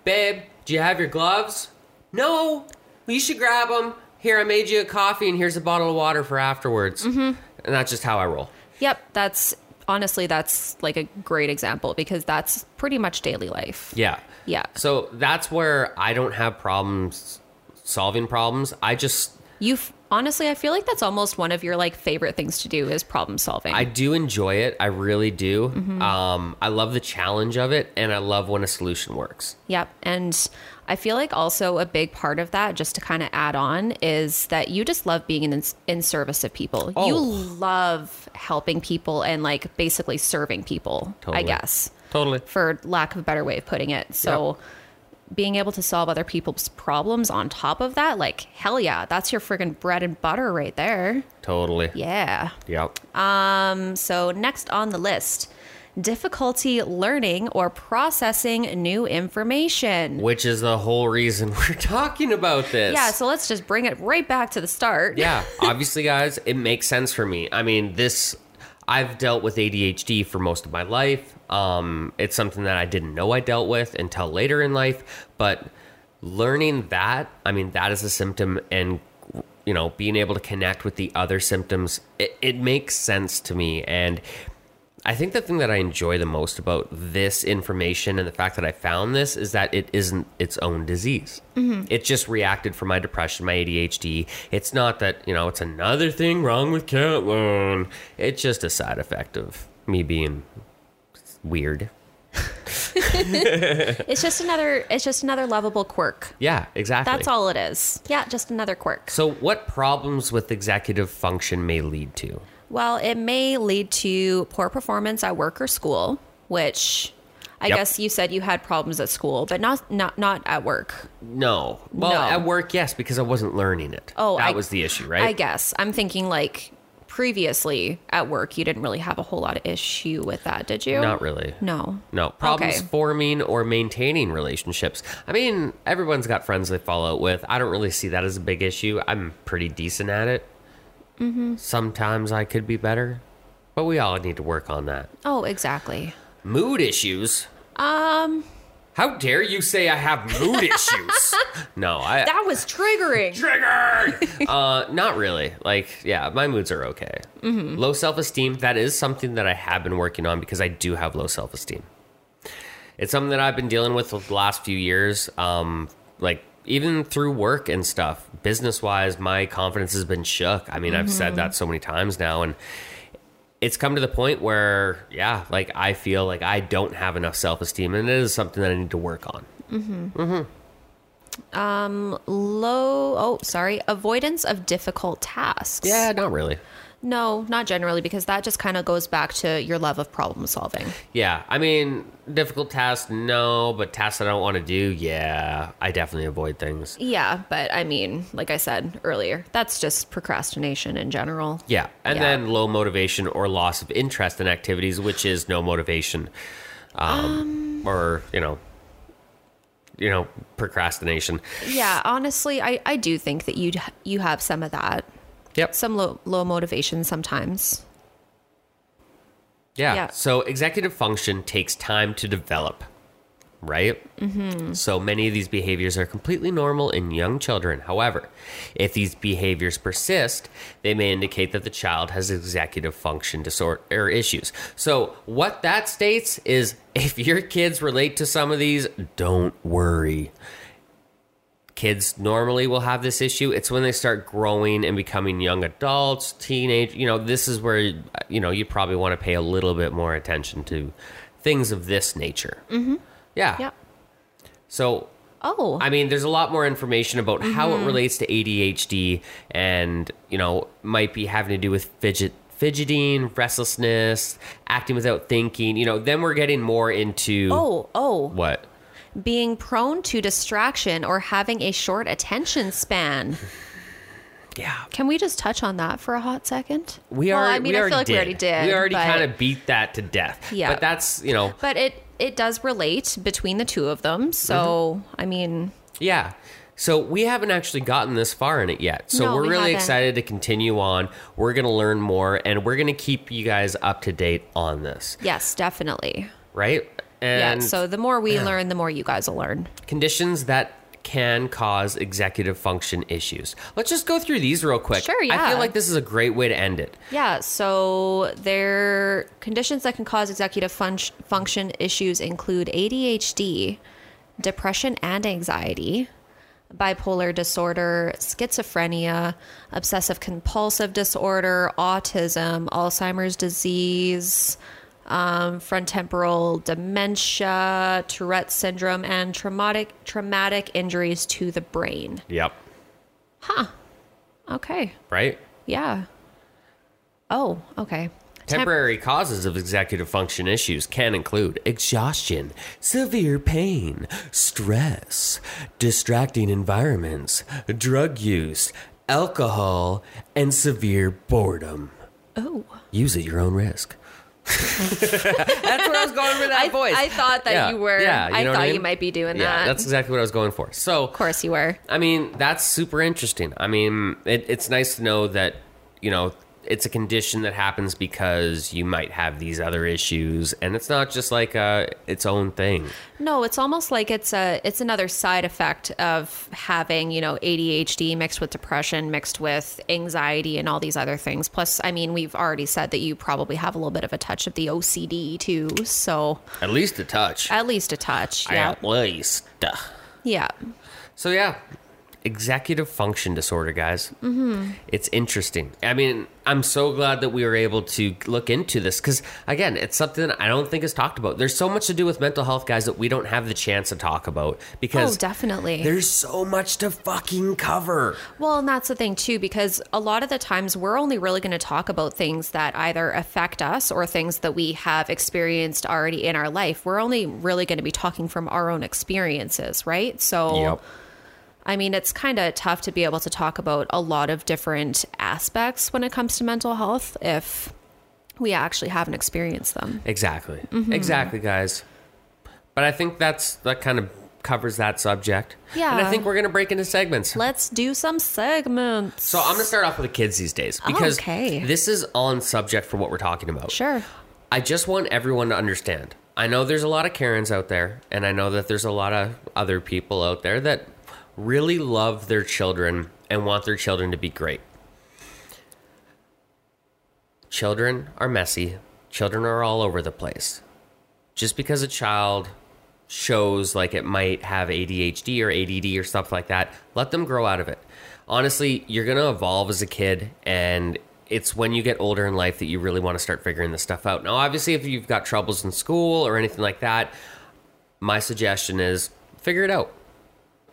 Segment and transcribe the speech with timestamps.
[0.06, 1.70] Babe, do you have your gloves?
[2.12, 2.66] No.
[3.06, 3.94] Well, you should grab them.
[4.20, 7.06] Here, I made you a coffee, and here's a bottle of water for afterwards.
[7.06, 7.20] Mm-hmm.
[7.20, 8.50] And that's just how I roll.
[8.80, 9.56] Yep, that's
[9.88, 13.94] honestly that's like a great example because that's pretty much daily life.
[13.96, 14.20] Yeah.
[14.48, 14.64] Yeah.
[14.76, 17.40] So that's where I don't have problems
[17.84, 18.74] solving problems.
[18.82, 22.36] I just You f- honestly, I feel like that's almost one of your like favorite
[22.36, 23.74] things to do is problem solving.
[23.74, 24.78] I do enjoy it.
[24.80, 25.70] I really do.
[25.70, 26.02] Mm-hmm.
[26.02, 29.56] Um, I love the challenge of it, and I love when a solution works.
[29.68, 29.90] Yep.
[30.04, 30.50] And
[30.88, 33.92] I feel like also a big part of that, just to kind of add on,
[34.02, 36.94] is that you just love being in, in service of people.
[36.96, 37.08] Oh.
[37.08, 42.40] You love helping people and like basically serving people, I guess, Totally.
[42.46, 44.14] for lack of a better way of putting it.
[44.14, 44.58] So
[45.34, 49.32] being able to solve other people's problems on top of that, like, hell yeah, that's
[49.32, 51.24] your friggin' bread and butter right there.
[51.42, 51.90] Totally.
[51.96, 52.52] Yeah.
[52.68, 53.16] Yep.
[53.16, 55.52] Um, so, next on the list
[56.00, 60.18] difficulty learning or processing new information.
[60.18, 62.94] Which is the whole reason we're talking about this.
[62.94, 65.18] Yeah, so let's just bring it right back to the start.
[65.18, 65.44] yeah.
[65.62, 67.50] Obviously, guys, it makes sense for me.
[67.52, 68.36] I mean, this.
[68.88, 71.35] I've dealt with ADHD for most of my life.
[71.50, 75.28] Um, it's something that I didn't know I dealt with until later in life.
[75.38, 75.68] But
[76.22, 79.00] learning that, I mean, that is a symptom, and
[79.66, 83.56] you know, being able to connect with the other symptoms, it, it makes sense to
[83.56, 83.84] me.
[83.84, 84.22] And
[85.08, 88.56] I think the thing that I enjoy the most about this information and the fact
[88.56, 91.42] that I found this is that it isn't its own disease.
[91.90, 94.28] It just reacted from my depression, my ADHD.
[94.52, 97.88] It's not that, you know, it's another thing wrong with Catlin.
[98.18, 100.44] It's just a side effect of me being
[101.46, 101.90] weird.
[102.98, 106.34] It's just another it's just another lovable quirk.
[106.40, 107.12] Yeah, exactly.
[107.12, 108.02] That's all it is.
[108.08, 109.10] Yeah, just another quirk.
[109.12, 112.40] So, what problems with executive function may lead to?
[112.70, 117.14] Well, it may lead to poor performance at work or school, which
[117.62, 117.78] I Yep.
[117.78, 121.10] guess you said you had problems at school, but not not not at work.
[121.22, 121.80] No.
[121.92, 122.22] Well, No.
[122.22, 124.14] at work, yes, because I wasn't learning it.
[124.18, 125.24] Oh, that I- was the issue, right?
[125.24, 125.74] I guess.
[125.80, 126.72] I'm thinking like
[127.16, 130.86] previously at work you didn't really have a whole lot of issue with that, did
[130.86, 131.00] you?
[131.00, 131.54] Not really.
[131.62, 131.98] No.
[132.12, 132.86] No, problems Okay.
[132.88, 135.02] forming or maintaining relationships.
[135.26, 137.46] I mean, everyone's got friends they fall out with.
[137.48, 139.00] I don't really see that as a big issue.
[139.08, 140.46] I'm pretty decent at it.
[141.22, 141.56] Mm-hmm.
[141.56, 143.22] Sometimes I could be better,
[143.76, 145.10] but we all need to work on that.
[145.24, 146.14] Oh, exactly.
[146.44, 147.48] Mood issues.
[147.78, 148.44] Um
[148.96, 151.36] How dare you say I have mood issues?
[151.76, 153.36] No, I that was triggering.
[153.36, 154.48] triggered.
[154.50, 155.54] uh, not really.
[155.64, 157.20] Like, yeah, my moods are okay.
[157.42, 157.76] Mm-hmm.
[157.78, 158.56] Low self esteem.
[158.56, 161.54] That is something that I have been working on because I do have low self
[161.54, 161.84] esteem.
[162.98, 165.30] It's something that I've been dealing with the last few years.
[165.38, 170.66] Um, like even through work and stuff, business wise, my confidence has been shook.
[170.74, 171.14] I mean, I've Mm-hmm.
[171.18, 172.56] said that so many times now, and
[173.66, 177.36] it's come to the point where, yeah, like I feel like I don't have enough
[177.36, 179.44] self esteem, and it is something that I need to work on.
[181.52, 185.88] um Low oh, sorry, avoidance of difficult tasks.
[185.88, 186.60] Yeah, not really.
[187.06, 190.48] No, not generally because that just kind of goes back to your love of problem
[190.48, 190.88] solving.
[191.14, 195.92] Yeah, I mean, difficult tasks, no, but tasks I don't want to do, yeah, I
[195.92, 196.98] definitely avoid things.
[197.00, 201.62] Yeah, but I mean, like I said earlier, that's just procrastination in general.
[201.68, 202.24] Yeah, and Yeah.
[202.24, 206.28] then low motivation or loss of interest in activities, which is no motivation,
[206.96, 208.58] um, or you know,
[210.00, 211.40] you know, procrastination.
[211.68, 215.06] Yeah, honestly, I, I do think that you you have some of that.
[215.56, 215.74] Yep.
[215.76, 217.86] Some low low motivation sometimes.
[219.76, 219.96] Yeah.
[219.96, 220.10] Yeah.
[220.12, 222.84] So executive function takes time to develop,
[223.62, 224.02] right?
[224.18, 224.74] Mm-hmm.
[224.74, 227.82] So many of these behaviors are completely normal in young children.
[227.82, 228.30] However,
[228.74, 230.50] if these behaviors persist,
[230.82, 234.54] they may indicate that the child has executive function disorder or issues.
[234.78, 238.88] So what that states is if your kids relate to some of these,
[239.18, 240.32] don't worry
[241.76, 246.32] kids normally will have this issue it's when they start growing and becoming young adults
[246.34, 247.78] teenage you know this is where
[248.30, 250.94] you know you probably want to pay a little bit more attention to
[251.42, 252.96] things of this nature mm-hmm.
[253.36, 253.72] yeah Yeah.
[254.68, 255.10] so
[255.48, 255.78] Oh.
[255.80, 260.38] i mean there's a lot more information about how it relates to adhd and you
[260.40, 266.00] know might be having to do with fidget fidgeting restlessness acting without thinking you know
[266.00, 268.30] then we're getting more into oh, oh.
[268.30, 268.66] what
[269.22, 273.38] Being prone to distraction or having a short attention span.
[274.58, 277.00] yeah Can we just touch on that for a hot second?
[277.10, 277.46] We Well, are.
[277.46, 278.14] I mean, we I already feel like did.
[278.14, 278.66] we already did.
[278.68, 280.52] We already kind of beat that to death.
[280.54, 280.72] Yeah.
[280.72, 284.32] But that's you know, But it it does relate between the two of them.
[284.34, 285.22] So Mm-hmm.
[285.22, 286.34] I mean, yeah.
[286.78, 289.10] So we haven't actually gotten this far in it yet.
[289.10, 289.76] So No, we're we really haven't.
[289.76, 291.08] excited to continue on.
[291.38, 294.44] We're going to learn more, and we're going to keep you guys up to date
[294.58, 296.30] on this, yes, definitely.
[296.54, 296.86] right?
[297.22, 297.68] And yeah.
[297.68, 299.68] So the more we learn, the more you guys will learn.
[299.88, 300.74] conditions that
[301.04, 303.56] can cause executive function issues.
[303.76, 305.04] Let's just go through these real quick.
[305.04, 305.46] Sure, yeah.
[305.46, 306.98] I feel like this is a great way to end it.
[307.12, 313.78] Yeah, so there conditions that can cause executive fun- function issues include ADHD,
[314.42, 316.10] depression and anxiety,
[316.76, 319.36] bipolar disorder, schizophrenia,
[319.72, 324.58] obsessive compulsive disorder, autism, Alzheimer's disease,
[325.06, 332.22] um, frontemporal dementia, Tourette syndrome, and traumatic traumatic injuries to the brain.
[332.30, 332.54] Yep.
[333.40, 333.66] Huh.
[334.50, 334.94] Okay.
[335.10, 335.38] Right?
[335.66, 336.06] Yeah.
[337.30, 338.10] Oh, okay.
[338.48, 345.40] Temp- Temporary causes of executive function issues can include exhaustion, severe pain, stress,
[345.80, 347.44] distracting environments,
[347.76, 348.72] drug use,
[349.10, 350.04] alcohol,
[350.36, 351.90] and severe boredom.
[352.36, 352.64] oh.
[352.92, 353.96] Use at your own risk.
[354.46, 356.94] That's where I was going with that I, voice.
[356.96, 358.00] I thought that Yeah, you were.
[358.00, 359.66] yeah, you I know what thought I you might be doing yeah, that.
[359.66, 360.72] that's exactly what I was going for.
[360.72, 361.78] So, of course you were.
[361.90, 363.54] I mean, that's super interesting.
[363.58, 365.56] I mean, it, it's nice to know that,
[366.02, 366.34] you know,
[366.68, 371.12] it's a condition that happens because you might have these other issues, and it's not
[371.12, 372.88] just like uh, its own thing.
[373.20, 378.18] No, it's almost like it's a it's another side effect of having, you know, ADHD
[378.18, 381.48] mixed with depression, mixed with anxiety and all these other things.
[381.48, 384.18] Plus, I mean, we've already said that you probably have a little bit of a
[384.18, 385.70] touch of the OCD too.
[385.86, 387.50] So, At least a touch.
[387.52, 388.50] at least a touch.
[388.52, 388.72] Yeah.
[388.72, 389.48] At least.
[390.24, 390.48] Yeah.
[391.16, 391.56] So, yeah,
[392.26, 394.10] executive function disorder, guys.
[394.24, 394.72] Mm-hmm.
[394.90, 395.72] It's interesting.
[395.84, 399.78] I mean, I'm so glad that we were able to look into this because, again,
[399.78, 401.38] it's something I don't think is talked about.
[401.38, 403.90] There's so much to do with mental health, guys, that we don't have the chance
[403.90, 405.84] to talk about because Oh, definitely.
[405.84, 408.16] there's so much to fucking cover.
[408.38, 411.42] Well, and that's the thing too, because a lot of the times we're only really
[411.42, 415.86] going to talk about things that either affect us or things that we have experienced
[415.86, 416.86] already in our life.
[416.86, 420.20] We're only really going to be talking from our own experiences, right?
[420.22, 420.80] So,
[421.66, 424.46] I mean, it's kind of tough to be able to talk about a lot of
[424.46, 427.74] different aspects when it comes to mental health if
[428.38, 430.02] we actually haven't experienced them.
[430.06, 430.60] Exactly.
[430.72, 430.94] Mm-hmm.
[430.94, 431.84] Exactly, guys.
[432.76, 434.10] But I think that's that kind of
[434.44, 435.56] covers that subject.
[435.76, 435.98] Yeah.
[435.98, 437.36] And I think we're gonna break into segments.
[437.36, 439.24] Let's do some segments.
[439.24, 441.64] So I'm gonna start off with the kids these days because Okay.
[441.64, 443.72] this is on subject for what we're talking about.
[443.72, 444.04] Sure.
[444.52, 446.14] I just want everyone to understand.
[446.38, 448.92] I know there's a lot of Karens out there, and I know that there's a
[448.92, 450.86] lot of other people out there that
[451.38, 454.62] really love their children and want their children to be great.
[457.50, 458.78] Children are messy.
[459.10, 460.62] Children are all over the place.
[461.36, 462.50] Just because a child
[463.08, 467.46] shows like it might have ADHD or ADD or stuff like that, let them grow
[467.46, 467.80] out of it.
[468.28, 472.36] Honestly, you're going to evolve as a kid and it's when you get older in
[472.36, 474.24] life that you really want to start figuring this stuff out.
[474.24, 477.14] Now, obviously, if you've got troubles in school or anything like that,
[478.00, 479.95] my suggestion is figure it out.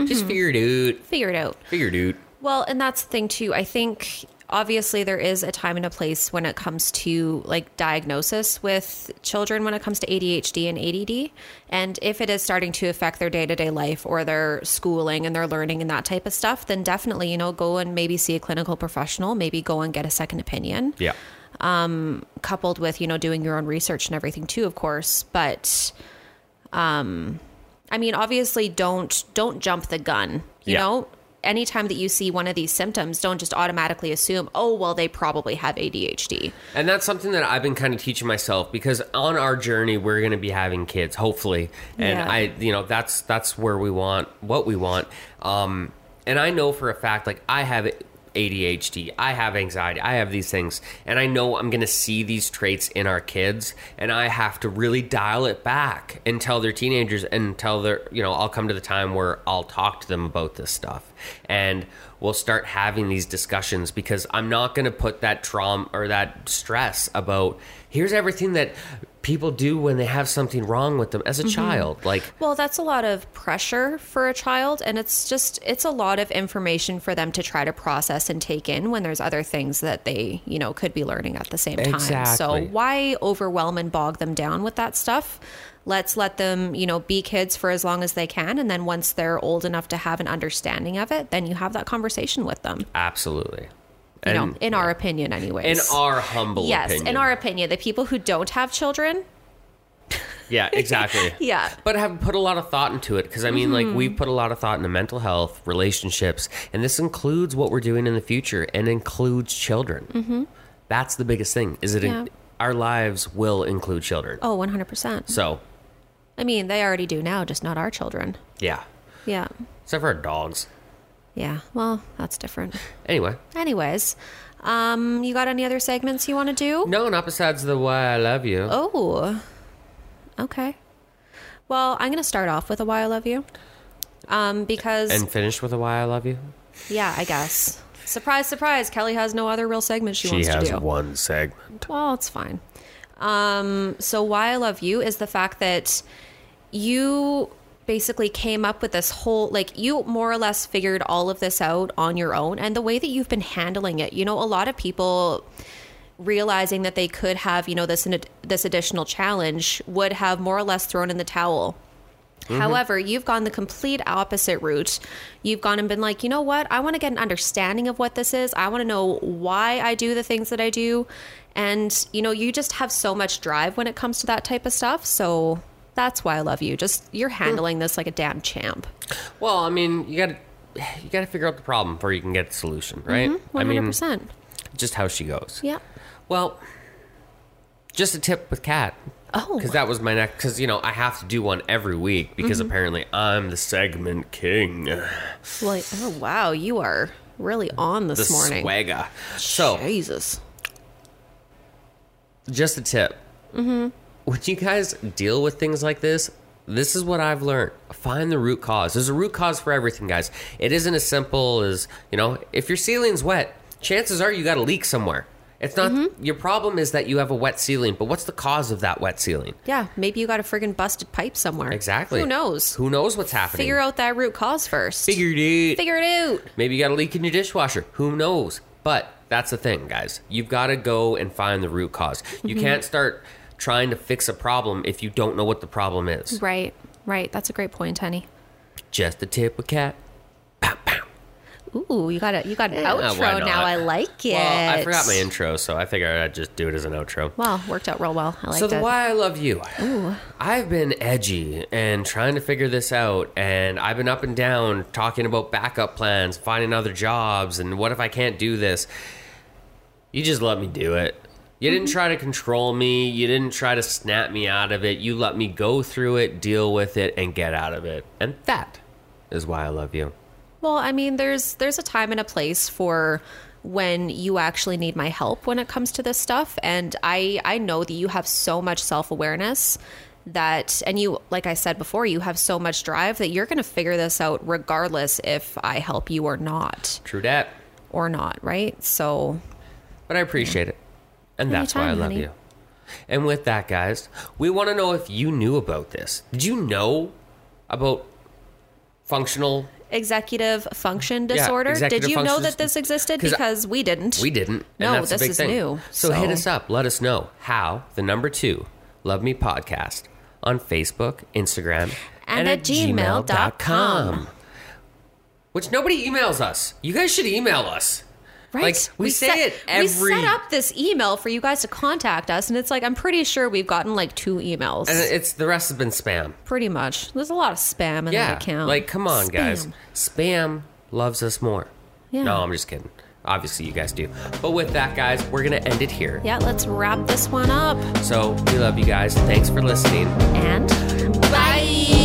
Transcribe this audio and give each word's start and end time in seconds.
Just 0.07 0.26
figure 0.26 0.50
it 0.50 0.57
out. 0.57 1.03
Figure 1.05 1.28
it 1.28 1.36
out. 1.36 1.57
Figure 1.68 1.88
it 1.88 2.09
out. 2.11 2.20
Well, 2.40 2.62
and 2.62 2.80
that's 2.80 3.03
the 3.03 3.09
thing 3.09 3.28
too. 3.28 3.55
I 3.55 3.64
think 3.64 4.24
obviously 4.50 5.03
there 5.03 5.16
is 5.16 5.42
a 5.42 5.50
time 5.50 5.78
and 5.78 5.86
a 5.86 5.90
place 5.90 6.30
when 6.30 6.44
it 6.44 6.57
comes 6.57 6.90
to 6.90 7.42
like 7.46 7.74
diagnosis 7.78 8.62
with 8.62 9.11
children 9.22 9.64
when 9.64 9.72
it 9.72 9.80
comes 9.80 9.98
to 10.00 10.07
ADHD 10.07 10.68
and 10.68 10.78
ADD. 10.78 11.30
And 11.70 11.98
if 12.03 12.20
it 12.20 12.28
is 12.28 12.42
starting 12.42 12.70
to 12.72 12.88
affect 12.88 13.18
their 13.18 13.30
day 13.30 13.46
to 13.46 13.57
day 13.57 13.70
life 13.70 14.05
or 14.05 14.24
their 14.24 14.61
schooling 14.62 15.24
and 15.24 15.34
their 15.34 15.46
learning 15.46 15.80
and 15.80 15.88
that 15.90 16.05
type 16.05 16.26
of 16.26 16.34
stuff, 16.34 16.66
then 16.66 16.82
definitely, 16.82 17.30
you 17.30 17.38
know, 17.38 17.53
go 17.53 17.78
and 17.78 17.94
maybe 17.94 18.16
see 18.18 18.34
a 18.34 18.40
clinical 18.40 18.76
professional, 18.76 19.34
maybe 19.34 19.62
go 19.62 19.80
and 19.80 19.94
get 19.94 20.05
a 20.05 20.11
second 20.11 20.40
opinion 20.40 20.92
Yeah. 20.98 21.14
Um 21.61 22.26
coupled 22.42 22.78
with 22.78 23.00
you 23.00 23.07
know 23.07 23.18
doing 23.18 23.42
your 23.42 23.57
own 23.57 23.66
research 23.66 24.07
and 24.09 24.16
everything 24.16 24.46
too 24.46 24.64
of 24.64 24.74
course 24.74 25.22
but 25.32 25.92
um 26.72 27.38
i 27.93 27.99
mean 27.99 28.14
obviously 28.16 28.68
don't 28.68 29.22
don't 29.34 29.61
jump 29.61 29.86
the 29.86 29.99
gun 29.99 30.43
you 30.64 30.72
Yeah. 30.74 30.78
know 30.80 31.09
anytime 31.45 31.88
that 31.88 31.95
you 31.95 32.09
see 32.09 32.30
one 32.30 32.47
of 32.47 32.55
these 32.55 32.70
symptoms 32.70 33.20
don't 33.20 33.38
just 33.38 33.53
automatically 33.53 34.12
assume 34.12 34.49
oh 34.55 34.74
well 34.74 34.95
they 34.95 35.09
probably 35.09 35.57
have 35.57 35.74
adhd 35.76 36.53
And 36.76 36.88
that's 36.88 37.05
something 37.05 37.32
that 37.32 37.43
I've 37.43 37.62
been 37.64 37.74
kind 37.74 37.93
of 37.95 38.01
teaching 38.01 38.28
myself 38.28 38.70
because 38.70 39.03
on 39.12 39.36
our 39.36 39.57
journey 39.57 39.97
we're 39.99 40.20
going 40.20 40.30
to 40.32 40.36
be 40.38 40.51
having 40.51 40.86
kids, 40.86 41.16
hopefully. 41.16 41.68
And 41.99 42.18
Yeah. 42.20 42.30
I, 42.30 42.38
you 42.61 42.70
know, 42.70 42.84
that's 42.84 43.22
that's 43.22 43.59
where 43.59 43.76
we 43.76 43.90
want 43.90 44.28
what 44.40 44.66
we 44.66 44.76
want. 44.76 45.09
Um, 45.43 45.90
and 46.28 46.38
I 46.38 46.51
know 46.51 46.70
for 46.72 46.90
a 46.90 46.95
fact, 46.95 47.26
like 47.26 47.43
I 47.49 47.62
have 47.64 47.90
ADHD, 48.35 49.12
I 49.18 49.33
have 49.33 49.57
anxiety, 49.57 50.01
I 50.01 50.14
have 50.14 50.30
these 50.30 50.51
things, 50.51 50.80
and 51.07 51.18
I 51.18 51.26
know 51.26 51.57
I'm 51.57 51.70
going 51.70 51.80
to 51.80 51.87
see 51.87 52.22
these 52.22 52.51
traits 52.51 52.89
in 52.89 53.07
our 53.07 53.20
kids, 53.20 53.74
and 53.99 54.11
I 54.11 54.28
have 54.28 54.61
to 54.61 54.68
really 54.68 55.03
dial 55.03 55.47
it 55.47 55.64
back 55.64 56.20
until 56.26 56.61
they're 56.61 56.72
teenagers, 56.72 57.24
until 57.24 57.83
they're, 57.83 58.03
you 58.11 58.22
know, 58.22 58.33
I'll 58.33 58.49
come 58.49 58.68
to 58.68 58.74
the 58.74 58.80
time 58.80 59.14
where 59.14 59.41
I'll 59.47 59.64
talk 59.64 60.01
to 60.03 60.09
them 60.09 60.24
about 60.24 60.55
this 60.55 60.70
stuff, 60.70 61.12
and 61.47 61.87
we'll 62.20 62.33
start 62.33 62.66
having 62.66 63.09
these 63.09 63.26
discussions 63.26 63.91
because 63.91 64.26
I'm 64.30 64.49
not 64.49 64.74
going 64.74 64.85
to 64.85 64.93
put 64.93 65.20
that 65.22 65.43
trauma 65.43 65.89
or 65.93 66.09
that 66.09 66.49
stress 66.49 67.11
about 67.14 67.59
here's 67.89 68.12
everything 68.12 68.53
that 68.55 68.74
people 69.23 69.51
do 69.51 69.79
when 69.79 69.97
they 69.97 70.05
have 70.05 70.29
something 70.29 70.64
wrong 70.64 70.99
with 70.99 71.12
them 71.12 71.23
as 71.25 71.39
a 71.39 71.45
mm-hmm. 71.45 71.51
child, 71.51 72.05
like. 72.05 72.23
well 72.41 72.55
that's 72.55 72.79
a 72.79 72.83
lot 72.83 73.05
of 73.05 73.33
pressure 73.33 73.99
for 73.99 74.29
a 74.29 74.35
child 74.35 74.83
and 74.85 74.99
it's 74.99 75.29
just 75.29 75.59
it's 75.64 75.85
a 75.85 75.91
lot 75.91 76.18
of 76.18 76.31
information 76.31 77.01
for 77.01 77.14
them 77.14 77.33
to 77.33 77.43
try 77.43 77.64
to 77.64 77.73
process 77.73 78.29
and 78.29 78.43
take 78.43 78.68
in 78.68 78.91
when 78.91 79.03
there's 79.03 79.20
other 79.20 79.43
things 79.43 79.81
that 79.81 80.05
they 80.05 80.43
you 80.45 80.59
know 80.59 80.73
could 80.73 80.93
be 80.93 81.05
learning 81.05 81.37
at 81.37 81.49
the 81.51 81.59
same 81.59 81.77
time 81.77 81.95
exactly. 81.95 82.37
so 82.37 82.61
why 82.73 83.16
overwhelm 83.23 83.79
and 83.79 83.91
bog 83.91 84.18
them 84.18 84.35
down 84.35 84.62
with 84.62 84.75
that 84.77 84.97
stuff 84.97 85.41
let's 85.85 86.16
let 86.16 86.37
them 86.37 86.75
you 86.75 86.87
know 86.87 87.01
be 87.01 87.23
kids 87.23 87.57
for 87.57 87.70
as 87.70 87.85
long 87.85 88.03
as 88.03 88.12
they 88.12 88.27
can 88.27 88.59
and 88.59 88.70
then 88.70 88.85
once 88.85 89.12
they're 89.12 89.43
old 89.45 89.64
enough 89.64 89.89
to 89.89 89.97
have 89.97 90.20
an 90.20 90.29
understanding 90.29 90.99
of 90.99 91.11
it 91.11 91.31
then 91.31 91.47
you 91.47 91.55
have 91.55 91.73
that 91.73 91.87
conversation 91.87 92.45
with 92.45 92.62
them 92.62 92.85
Absolutely. 92.95 93.68
You 94.27 94.33
know 94.35 94.43
And- 94.45 94.57
in 94.61 94.75
our 94.75 94.91
opinion 94.91 95.33
anyways 95.33 95.79
in 95.91 95.97
our 95.97 96.20
humble 96.20 96.66
yes 96.68 96.91
opinion. 96.91 97.07
in 97.09 97.16
our 97.16 97.33
opinion 97.33 97.70
the 97.70 97.77
people 97.77 98.05
who 98.07 98.18
don't 98.18 98.51
have 98.51 98.70
children 98.73 99.25
yeah, 100.51 100.68
exactly. 100.73 101.33
yeah 101.41 101.68
Mm-hmm. 101.70 101.81
But 101.85 101.97
have 101.97 102.20
put 102.20 102.35
a 102.35 102.39
lot 102.39 102.59
of 102.59 102.68
thought 102.68 102.93
into 102.93 103.16
it 103.16 103.23
because 103.23 103.45
I 103.45 103.51
mean, 103.51 103.73
like 103.73 103.87
we've 103.87 104.14
put 104.16 104.29
a 104.29 104.33
lot 104.33 104.53
of 104.53 104.59
thought 104.59 104.77
into 104.77 104.89
mental 104.91 105.20
health, 105.20 105.62
relationships, 105.66 106.49
and 106.73 106.85
this 106.85 106.99
includes 106.99 107.57
what 107.57 107.70
we're 107.70 107.81
doing 107.81 108.07
in 108.07 108.14
the 108.14 108.20
future 108.20 108.66
and 108.75 108.87
includes 108.89 109.55
children. 109.55 110.07
Mm-hmm. 110.12 110.43
That's 110.89 111.16
the 111.16 111.25
biggest 111.25 111.55
thing. 111.55 111.79
Is 111.81 111.95
it 111.95 112.03
Yeah. 112.03 112.27
our 112.61 112.75
lives 112.75 113.33
will 113.33 113.62
include 113.64 114.03
children? 114.03 114.39
oh 114.43 114.59
100% 114.59 115.31
So 115.31 115.61
i 116.37 116.45
mean 116.45 116.66
they 116.66 116.83
already 116.83 117.07
do 117.07 117.23
now 117.23 117.45
just 117.45 117.62
not 117.64 117.77
our 117.79 117.91
children 117.91 118.37
yeah, 118.61 118.83
yeah 119.25 119.49
except 119.85 120.01
for 120.03 120.09
our 120.09 120.14
dogs. 120.14 120.66
Yeah 121.35 121.61
well 121.74 122.03
that's 122.18 122.37
different 122.39 122.74
Anyway, 123.07 123.37
anyways 123.57 124.16
um 124.61 125.24
you 125.24 125.33
got 125.35 125.49
any 125.49 125.64
other 125.64 125.80
segments 125.80 126.28
you 126.28 126.35
want 126.35 126.49
to 126.49 126.55
do 126.55 126.85
no, 126.89 127.09
not 127.09 127.24
besides 127.24 127.62
the 127.64 127.76
why 127.78 128.14
I 128.14 128.16
love 128.16 128.45
you. 128.47 128.68
Oh, 128.70 129.43
okay. 130.39 130.76
Well, 131.68 131.97
I'm 131.99 132.09
going 132.11 132.18
to 132.18 132.24
start 132.24 132.49
off 132.49 132.68
with 132.68 132.80
a 132.80 132.85
why 132.85 133.01
I 133.01 133.07
love 133.07 133.26
you. 133.26 133.45
Um, 134.28 134.64
because 134.64 135.11
And 135.11 135.28
finish 135.28 135.62
with 135.62 135.72
a 135.72 135.78
why 135.78 136.01
I 136.01 136.05
love 136.05 136.26
you. 136.26 136.39
yeah, 136.89 137.14
I 137.16 137.24
guess. 137.24 137.80
Surprise, 138.05 138.47
surprise. 138.47 138.91
Kelly 138.91 139.14
has 139.14 139.33
no 139.35 139.49
other 139.49 139.66
real 139.66 139.80
segment 139.80 140.16
she, 140.16 140.28
She 140.28 140.35
wants 140.35 140.49
has 140.49 140.64
to 140.68 140.70
do. 140.74 140.78
one 140.80 141.16
segment. 141.16 141.89
Well, 141.89 142.14
it's 142.14 142.28
fine. 142.28 142.61
Um, 143.18 143.97
so 143.99 144.22
why 144.22 144.49
I 144.49 144.57
love 144.57 144.80
you 144.83 145.01
is 145.01 145.16
the 145.16 145.26
fact 145.26 145.61
that 145.61 146.03
you 146.70 147.51
basically 147.87 148.28
came 148.28 148.64
up 148.64 148.80
with 148.83 148.93
this 148.93 149.11
whole 149.11 149.49
like 149.49 149.78
you 149.78 150.03
more 150.05 150.30
or 150.30 150.39
less 150.39 150.66
figured 150.66 151.03
all 151.07 151.28
of 151.28 151.41
this 151.41 151.61
out 151.61 151.91
on 151.99 152.16
your 152.16 152.35
own 152.35 152.59
and 152.59 152.76
the 152.76 152.83
way 152.83 152.99
that 152.99 153.09
you've 153.09 153.28
been 153.28 153.41
handling 153.41 153.99
it. 153.99 154.12
You 154.12 154.24
know, 154.24 154.39
a 154.39 154.45
lot 154.45 154.68
of 154.68 154.76
people 154.76 155.45
realizing 156.18 156.83
that 156.83 156.95
they 156.95 157.09
could 157.09 157.39
have, 157.39 157.68
you 157.68 157.74
know, 157.74 157.87
this 157.87 158.07
this 158.43 158.64
additional 158.64 159.05
challenge 159.05 159.83
would 159.87 160.12
have 160.14 160.41
more 160.41 160.57
or 160.57 160.62
less 160.62 160.87
thrown 160.87 161.11
in 161.11 161.18
the 161.18 161.24
towel. 161.24 161.76
Mm-hmm. 162.43 162.61
However, 162.61 162.99
you've 162.99 163.24
gone 163.24 163.45
the 163.45 163.51
complete 163.51 164.01
opposite 164.07 164.61
route. 164.61 164.99
You've 165.43 165.61
gone 165.61 165.78
and 165.78 165.89
been 165.89 166.01
like, 166.01 166.22
you 166.22 166.28
know 166.28 166.43
what? 166.43 166.66
I 166.70 166.80
want 166.80 166.95
to 166.95 167.01
get 167.01 167.12
an 167.12 167.18
understanding 167.18 167.89
of 167.89 167.99
what 167.99 168.14
this 168.14 168.35
is. 168.35 168.53
I 168.55 168.68
want 168.68 168.80
to 168.80 168.85
know 168.85 169.18
why 169.20 169.80
I 169.80 169.95
do 169.95 170.14
the 170.14 170.22
things 170.22 170.49
that 170.51 170.61
I 170.61 170.70
do. 170.70 171.07
And, 171.55 172.07
you 172.12 172.22
know, 172.22 172.30
you 172.30 172.51
just 172.51 172.72
have 172.72 172.91
so 172.91 173.14
much 173.14 173.41
drive 173.41 173.76
when 173.76 173.87
it 173.87 173.95
comes 173.95 174.18
to 174.20 174.26
that 174.26 174.45
type 174.45 174.66
of 174.66 174.72
stuff. 174.72 175.05
So 175.05 175.62
that's 175.95 176.24
why 176.24 176.36
I 176.36 176.40
love 176.40 176.62
you. 176.62 176.76
Just 176.76 177.05
you're 177.12 177.28
handling 177.28 177.78
this 177.78 177.97
like 177.97 178.07
a 178.07 178.11
damn 178.12 178.40
champ. 178.40 178.86
Well, 179.40 179.59
I 179.59 179.70
mean, 179.70 180.09
you 180.09 180.16
gotta 180.16 180.36
you 180.74 181.11
gotta 181.11 181.26
figure 181.26 181.47
out 181.49 181.57
the 181.57 181.62
problem 181.62 181.97
before 181.97 182.12
you 182.12 182.20
can 182.20 182.32
get 182.32 182.49
the 182.49 182.55
solution, 182.55 183.03
right? 183.05 183.30
Mm-hmm. 183.30 183.57
I 183.59 183.64
mean, 183.64 183.82
100%. 183.82 184.22
just 184.76 184.95
how 184.95 185.09
she 185.09 185.24
goes. 185.24 185.61
yeah. 185.62 185.78
Well, 186.28 186.59
just 187.93 188.14
a 188.14 188.18
tip 188.18 188.51
with 188.51 188.62
Kat. 188.62 188.95
Oh. 189.34 189.57
Because 189.57 189.72
that 189.72 189.86
was 189.88 190.01
my 190.01 190.14
next. 190.14 190.36
Because 190.36 190.61
you 190.61 190.66
know 190.66 190.80
I 190.82 190.93
have 190.93 191.18
to 191.20 191.26
do 191.26 191.43
one 191.43 191.62
every 191.68 191.97
week 191.97 192.36
because 192.36 192.59
Mm-hmm. 192.59 192.66
apparently 192.68 193.05
I'm 193.12 193.51
the 193.51 193.57
segment 193.57 194.30
king, 194.30 194.84
Like 195.62 195.84
oh, 195.97 196.16
wow. 196.20 196.53
You 196.53 196.78
are 196.78 197.11
really 197.38 197.70
on 197.76 198.07
this 198.09 198.30
morning. 198.30 198.62
swagger. 198.62 199.07
So 199.36 199.76
Jesus. 199.78 200.40
just 202.51 202.76
a 202.78 202.82
tip. 202.82 203.16
Mm-hmm. 203.55 203.88
When 204.25 204.39
you 204.45 204.57
guys 204.57 204.93
deal 205.16 205.43
with 205.43 205.59
things 205.59 205.83
like 205.83 206.01
this, 206.01 206.31
this 206.66 206.95
is 206.95 207.03
what 207.05 207.20
I've 207.20 207.43
learned. 207.43 207.73
Find 207.93 208.31
the 208.31 208.39
root 208.39 208.61
cause. 208.61 208.93
There's 208.95 209.09
a 209.09 209.12
root 209.14 209.33
cause 209.33 209.59
for 209.61 209.73
everything, 209.73 210.07
guys. 210.07 210.31
It 210.59 210.70
isn't 210.73 210.95
as 210.95 211.05
simple 211.07 211.61
as, 211.62 211.89
you 212.12 212.16
know, 212.18 212.39
if 212.53 212.68
your 212.68 212.77
ceiling's 212.77 213.25
wet, 213.25 213.55
chances 213.81 214.20
are 214.20 214.33
you 214.33 214.45
got 214.45 214.59
a 214.59 214.62
leak 214.62 214.85
somewhere. 214.85 215.27
It's 215.59 215.77
not 215.77 215.93
your 216.20 216.35
problem 216.35 216.77
is 216.79 216.91
that 216.91 217.07
you 217.09 217.18
have 217.18 217.31
a 217.31 217.37
wet 217.37 217.61
ceiling, 217.61 217.95
but 217.97 218.07
what's 218.07 218.25
the 218.25 218.33
cause 218.33 218.73
of 218.73 218.81
that 218.81 219.01
wet 219.01 219.20
ceiling? 219.20 219.55
Yeah. 219.64 219.87
Maybe 219.97 220.18
you 220.18 220.27
got 220.27 220.41
a 220.41 220.43
friggin' 220.43 220.77
busted 220.77 221.12
pipe 221.12 221.37
somewhere. 221.37 221.70
Exactly. 221.70 222.18
Who 222.20 222.27
knows? 222.27 222.75
Who 222.75 222.91
knows 222.91 223.16
what's 223.16 223.31
happening? 223.31 223.59
Figure 223.59 223.79
out 223.79 223.97
that 223.99 224.16
root 224.16 224.35
cause 224.35 224.66
first. 224.66 225.07
Figured 225.07 225.39
it. 225.39 225.77
Figure 225.77 225.97
it 225.97 226.05
out. 226.05 226.43
Maybe 226.57 226.75
you 226.77 226.83
got 226.83 226.91
a 226.91 226.95
leak 226.95 227.14
in 227.14 227.23
your 227.23 227.31
dishwasher. 227.31 227.85
Who 227.93 228.16
knows? 228.16 228.61
But 228.83 229.12
that's 229.29 229.51
the 229.51 229.57
thing, 229.57 229.87
guys. 229.87 230.20
You've 230.29 230.49
got 230.49 230.66
to 230.66 230.77
go 230.77 231.14
and 231.14 231.33
find 231.33 231.62
the 231.62 231.68
root 231.68 231.93
cause. 231.93 232.25
You 232.43 232.57
Mm-hmm. 232.57 232.61
can't 232.64 232.83
start 232.85 233.23
trying 233.63 233.91
to 233.91 233.97
fix 233.97 234.29
a 234.29 234.35
problem 234.35 234.83
if 234.85 235.05
you 235.05 235.09
don't 235.09 235.37
know 235.37 235.45
what 235.45 235.61
the 235.61 235.67
problem 235.69 236.09
is. 236.09 236.43
Right. 236.43 236.75
Right. 237.07 237.31
That's 237.31 237.49
a 237.49 237.53
great 237.53 237.71
point, 237.71 237.97
honey. 238.01 238.27
Just 238.91 239.23
a 239.23 239.27
tip 239.27 239.57
with 239.57 239.69
cat. 239.69 239.95
Pow, 240.61 240.75
pow. 240.85 241.05
Ooh, 241.89 242.11
you 242.11 242.19
got 242.19 242.35
a 242.35 242.47
you 242.47 242.57
got 242.57 242.71
an 242.71 242.83
Yeah, 242.83 242.95
outro 242.95 243.39
now. 243.47 243.65
I 243.65 243.77
like 243.77 244.25
it. 244.27 244.33
Well, 244.35 244.79
I 244.79 244.83
forgot 244.83 245.07
my 245.07 245.15
intro, 245.15 245.57
so 245.57 245.77
I 245.77 245.85
figured 245.85 246.11
I'd 246.11 246.35
just 246.35 246.57
do 246.57 246.69
it 246.69 246.75
as 246.75 246.85
an 246.85 246.93
outro. 246.93 247.31
Well, 247.37 247.63
worked 247.69 247.89
out 247.89 248.01
real 248.01 248.13
well. 248.13 248.37
I 248.43 248.51
like 248.51 248.59
so 248.59 248.67
the 248.67 248.79
it. 248.79 248.83
why 248.83 249.09
I 249.09 249.13
love 249.13 249.39
you. 249.39 249.63
Ooh. 249.81 250.17
I've 250.41 250.69
been 250.69 251.01
edgy 251.01 251.65
and 251.71 252.05
trying 252.05 252.35
to 252.35 252.41
figure 252.41 252.69
this 252.69 252.91
out, 252.91 253.31
and 253.37 253.79
I've 253.79 253.97
been 253.97 254.09
up 254.09 254.25
and 254.25 254.35
down 254.35 254.87
talking 254.93 255.25
about 255.25 255.53
backup 255.53 255.95
plans, 255.97 256.37
finding 256.37 256.73
other 256.73 256.93
jobs, 256.93 257.61
and 257.61 257.79
what 257.79 257.93
if 257.93 258.01
I 258.01 258.09
can't 258.09 258.41
do 258.41 258.57
this? 258.57 258.89
You 260.11 260.23
just 260.25 260.43
let 260.43 260.61
me 260.61 260.67
do 260.67 260.95
it. 260.97 261.15
You 261.63 261.71
didn't 261.71 261.87
mm-hmm. 261.87 261.93
try 261.93 262.09
to 262.09 262.17
control 262.17 262.75
me. 262.75 263.09
You 263.09 263.29
didn't 263.29 263.53
try 263.53 263.77
to 263.77 263.85
snap 263.85 264.33
me 264.33 264.49
out 264.49 264.73
of 264.73 264.85
it. 264.85 264.99
You 264.99 265.15
let 265.15 265.37
me 265.37 265.47
go 265.47 265.81
through 265.85 266.17
it, 266.17 266.41
deal 266.41 266.75
with 266.75 266.97
it, 266.97 267.15
and 267.17 267.33
get 267.33 267.55
out 267.55 267.73
of 267.73 267.85
it. 267.85 268.05
And 268.19 268.35
that 268.47 268.81
is 269.31 269.47
why 269.47 269.65
I 269.65 269.69
love 269.69 269.95
you. 269.95 270.13
Well, 270.61 270.77
I 270.77 270.91
mean, 270.91 271.19
there's 271.19 271.55
there's 271.55 271.79
a 271.79 271.83
time 271.85 272.11
and 272.11 272.19
a 272.19 272.25
place 272.25 272.69
for 272.69 273.23
when 273.63 274.11
you 274.11 274.39
actually 274.39 274.77
need 274.77 274.97
my 274.97 275.09
help 275.09 275.47
when 275.47 275.61
it 275.61 275.69
comes 275.69 275.93
to 275.93 276.03
this 276.03 276.19
stuff, 276.19 276.59
and 276.65 276.97
I 277.01 277.41
I 277.45 277.59
know 277.59 277.85
that 277.85 277.93
you 277.93 278.09
have 278.09 278.27
so 278.27 278.61
much 278.61 278.83
self 278.83 279.13
awareness 279.13 279.79
that 280.27 280.83
and 280.85 280.99
you 280.99 281.21
like 281.31 281.47
I 281.47 281.55
said 281.55 281.79
before 281.79 282.07
you 282.07 282.19
have 282.19 282.41
so 282.41 282.59
much 282.59 282.83
drive 282.83 283.19
that 283.19 283.31
you're 283.31 283.47
going 283.47 283.59
to 283.59 283.63
figure 283.63 283.97
this 283.97 284.21
out 284.21 284.45
regardless 284.49 285.21
if 285.23 285.57
I 285.63 285.79
help 285.79 286.11
you 286.11 286.25
or 286.25 286.37
not 286.37 286.99
True 287.05 287.21
dat. 287.21 287.51
or 287.91 288.09
not, 288.09 288.41
right? 288.43 288.83
So, 288.83 289.41
But 290.09 290.17
I 290.17 290.21
appreciate 290.21 290.67
it. 290.67 290.77
And 291.43 291.53
that's 291.53 291.74
why 291.74 291.88
I 291.88 291.93
love 291.93 292.12
honey. 292.12 292.20
you. 292.20 292.30
And 293.09 293.24
with 293.24 293.45
that, 293.45 293.68
guys, 293.68 294.09
we 294.38 294.51
want 294.51 294.68
to 294.68 294.74
know 294.74 294.93
if 294.93 295.09
you 295.09 295.30
knew 295.32 295.57
about 295.57 295.90
this. 295.90 296.22
Did 296.32 296.45
you 296.45 296.57
know 296.57 297.12
about 297.68 298.05
functional? 299.05 299.66
executive 299.90 300.66
function 300.72 301.24
Yeah, 301.28 301.36
disorder. 301.36 301.70
executive 301.72 302.09
Did 302.09 302.16
you 302.16 302.22
know 302.24 302.40
that 302.40 302.57
this 302.57 302.76
existed 302.76 303.20
'Cause 303.20 303.34
I- 303.34 303.36
because 303.36 303.66
we 303.66 303.82
didn't. 303.82 304.20
We 304.22 304.30
didn't. 304.30 304.64
No, 304.78 304.95
and 304.95 305.07
this 305.07 305.20
is 305.20 305.36
thing. 305.36 305.51
new, 305.51 305.80
So, 305.90 306.12
hit 306.12 306.30
us 306.30 306.47
up. 306.47 306.70
Let 306.70 306.86
us 306.86 307.03
know 307.03 307.28
how 307.40 307.82
the 307.95 308.01
number 308.01 308.30
two 308.30 308.64
Love 309.05 309.22
Me 309.22 309.34
Podcast 309.34 310.05
on 310.43 310.59
Facebook, 310.59 311.24
Instagram, 311.34 311.93
And 312.26 312.49
at 312.49 312.62
gmail.com. 312.62 314.28
Which 315.53 315.70
nobody 315.70 316.09
emails 316.09 316.40
us. 316.40 316.72
You 316.80 316.95
guys 316.95 317.12
should 317.12 317.26
email 317.26 317.61
us. 317.61 318.03
Right? 318.53 318.62
Like, 318.64 318.76
we 318.98 319.09
say 319.11 319.26
set, 319.28 319.38
it 319.38 319.55
every- 319.66 320.03
We 320.14 320.14
set 320.22 320.24
up 320.24 320.50
this 320.50 320.72
email 320.76 321.16
for 321.16 321.28
you 321.30 321.40
guys 321.40 321.62
to 321.62 321.68
contact 321.68 322.30
us, 322.30 322.48
and 322.48 322.59
it's 322.59 322.70
like 322.70 322.82
I'm 322.82 322.94
pretty 322.94 323.24
sure 323.24 323.48
we've 323.48 323.66
gotten 323.66 323.94
like 323.94 324.14
two 324.14 324.36
emails. 324.36 324.88
And 324.90 324.98
it's 324.98 325.32
the 325.32 325.46
rest 325.46 325.70
have 325.70 325.78
been 325.78 325.88
spam. 325.88 326.34
pretty 326.44 326.68
much. 326.68 327.12
There's 327.14 327.30
a 327.30 327.34
lot 327.34 327.53
of 327.53 327.59
spam 327.59 328.07
in 328.07 328.12
Yeah. 328.12 328.28
that 328.34 328.42
account. 328.42 328.68
Like, 328.68 328.86
come 328.86 329.09
on, 329.09 329.28
guys. 329.28 329.66
Spam. 329.66 329.72
Spam 329.94 330.62
loves 330.90 331.22
us 331.22 331.40
more. 331.40 331.68
Yeah. 332.11 332.24
No, 332.24 332.42
I'm 332.42 332.53
just 332.53 332.68
kidding. 332.68 332.90
Obviously, 333.24 333.64
you 333.66 333.72
guys 333.72 333.92
do. 333.92 334.09
But 334.42 334.50
with 334.50 334.72
that, 334.72 334.96
guys, 334.96 335.24
we're 335.26 335.44
going 335.44 335.62
to 335.62 335.66
end 335.68 335.80
it 335.80 335.90
here. 335.92 336.20
Yeah, 336.24 336.38
let's 336.38 336.66
wrap 336.66 337.07
this 337.07 337.28
one 337.28 337.50
up. 337.50 337.78
So, 337.98 338.32
we 338.48 338.59
love 338.59 338.78
you 338.78 338.84
guys. 338.84 339.14
Thanks 339.14 339.48
for 339.48 339.62
listening. 339.62 340.09
And 340.34 340.68
bye. 341.30 342.01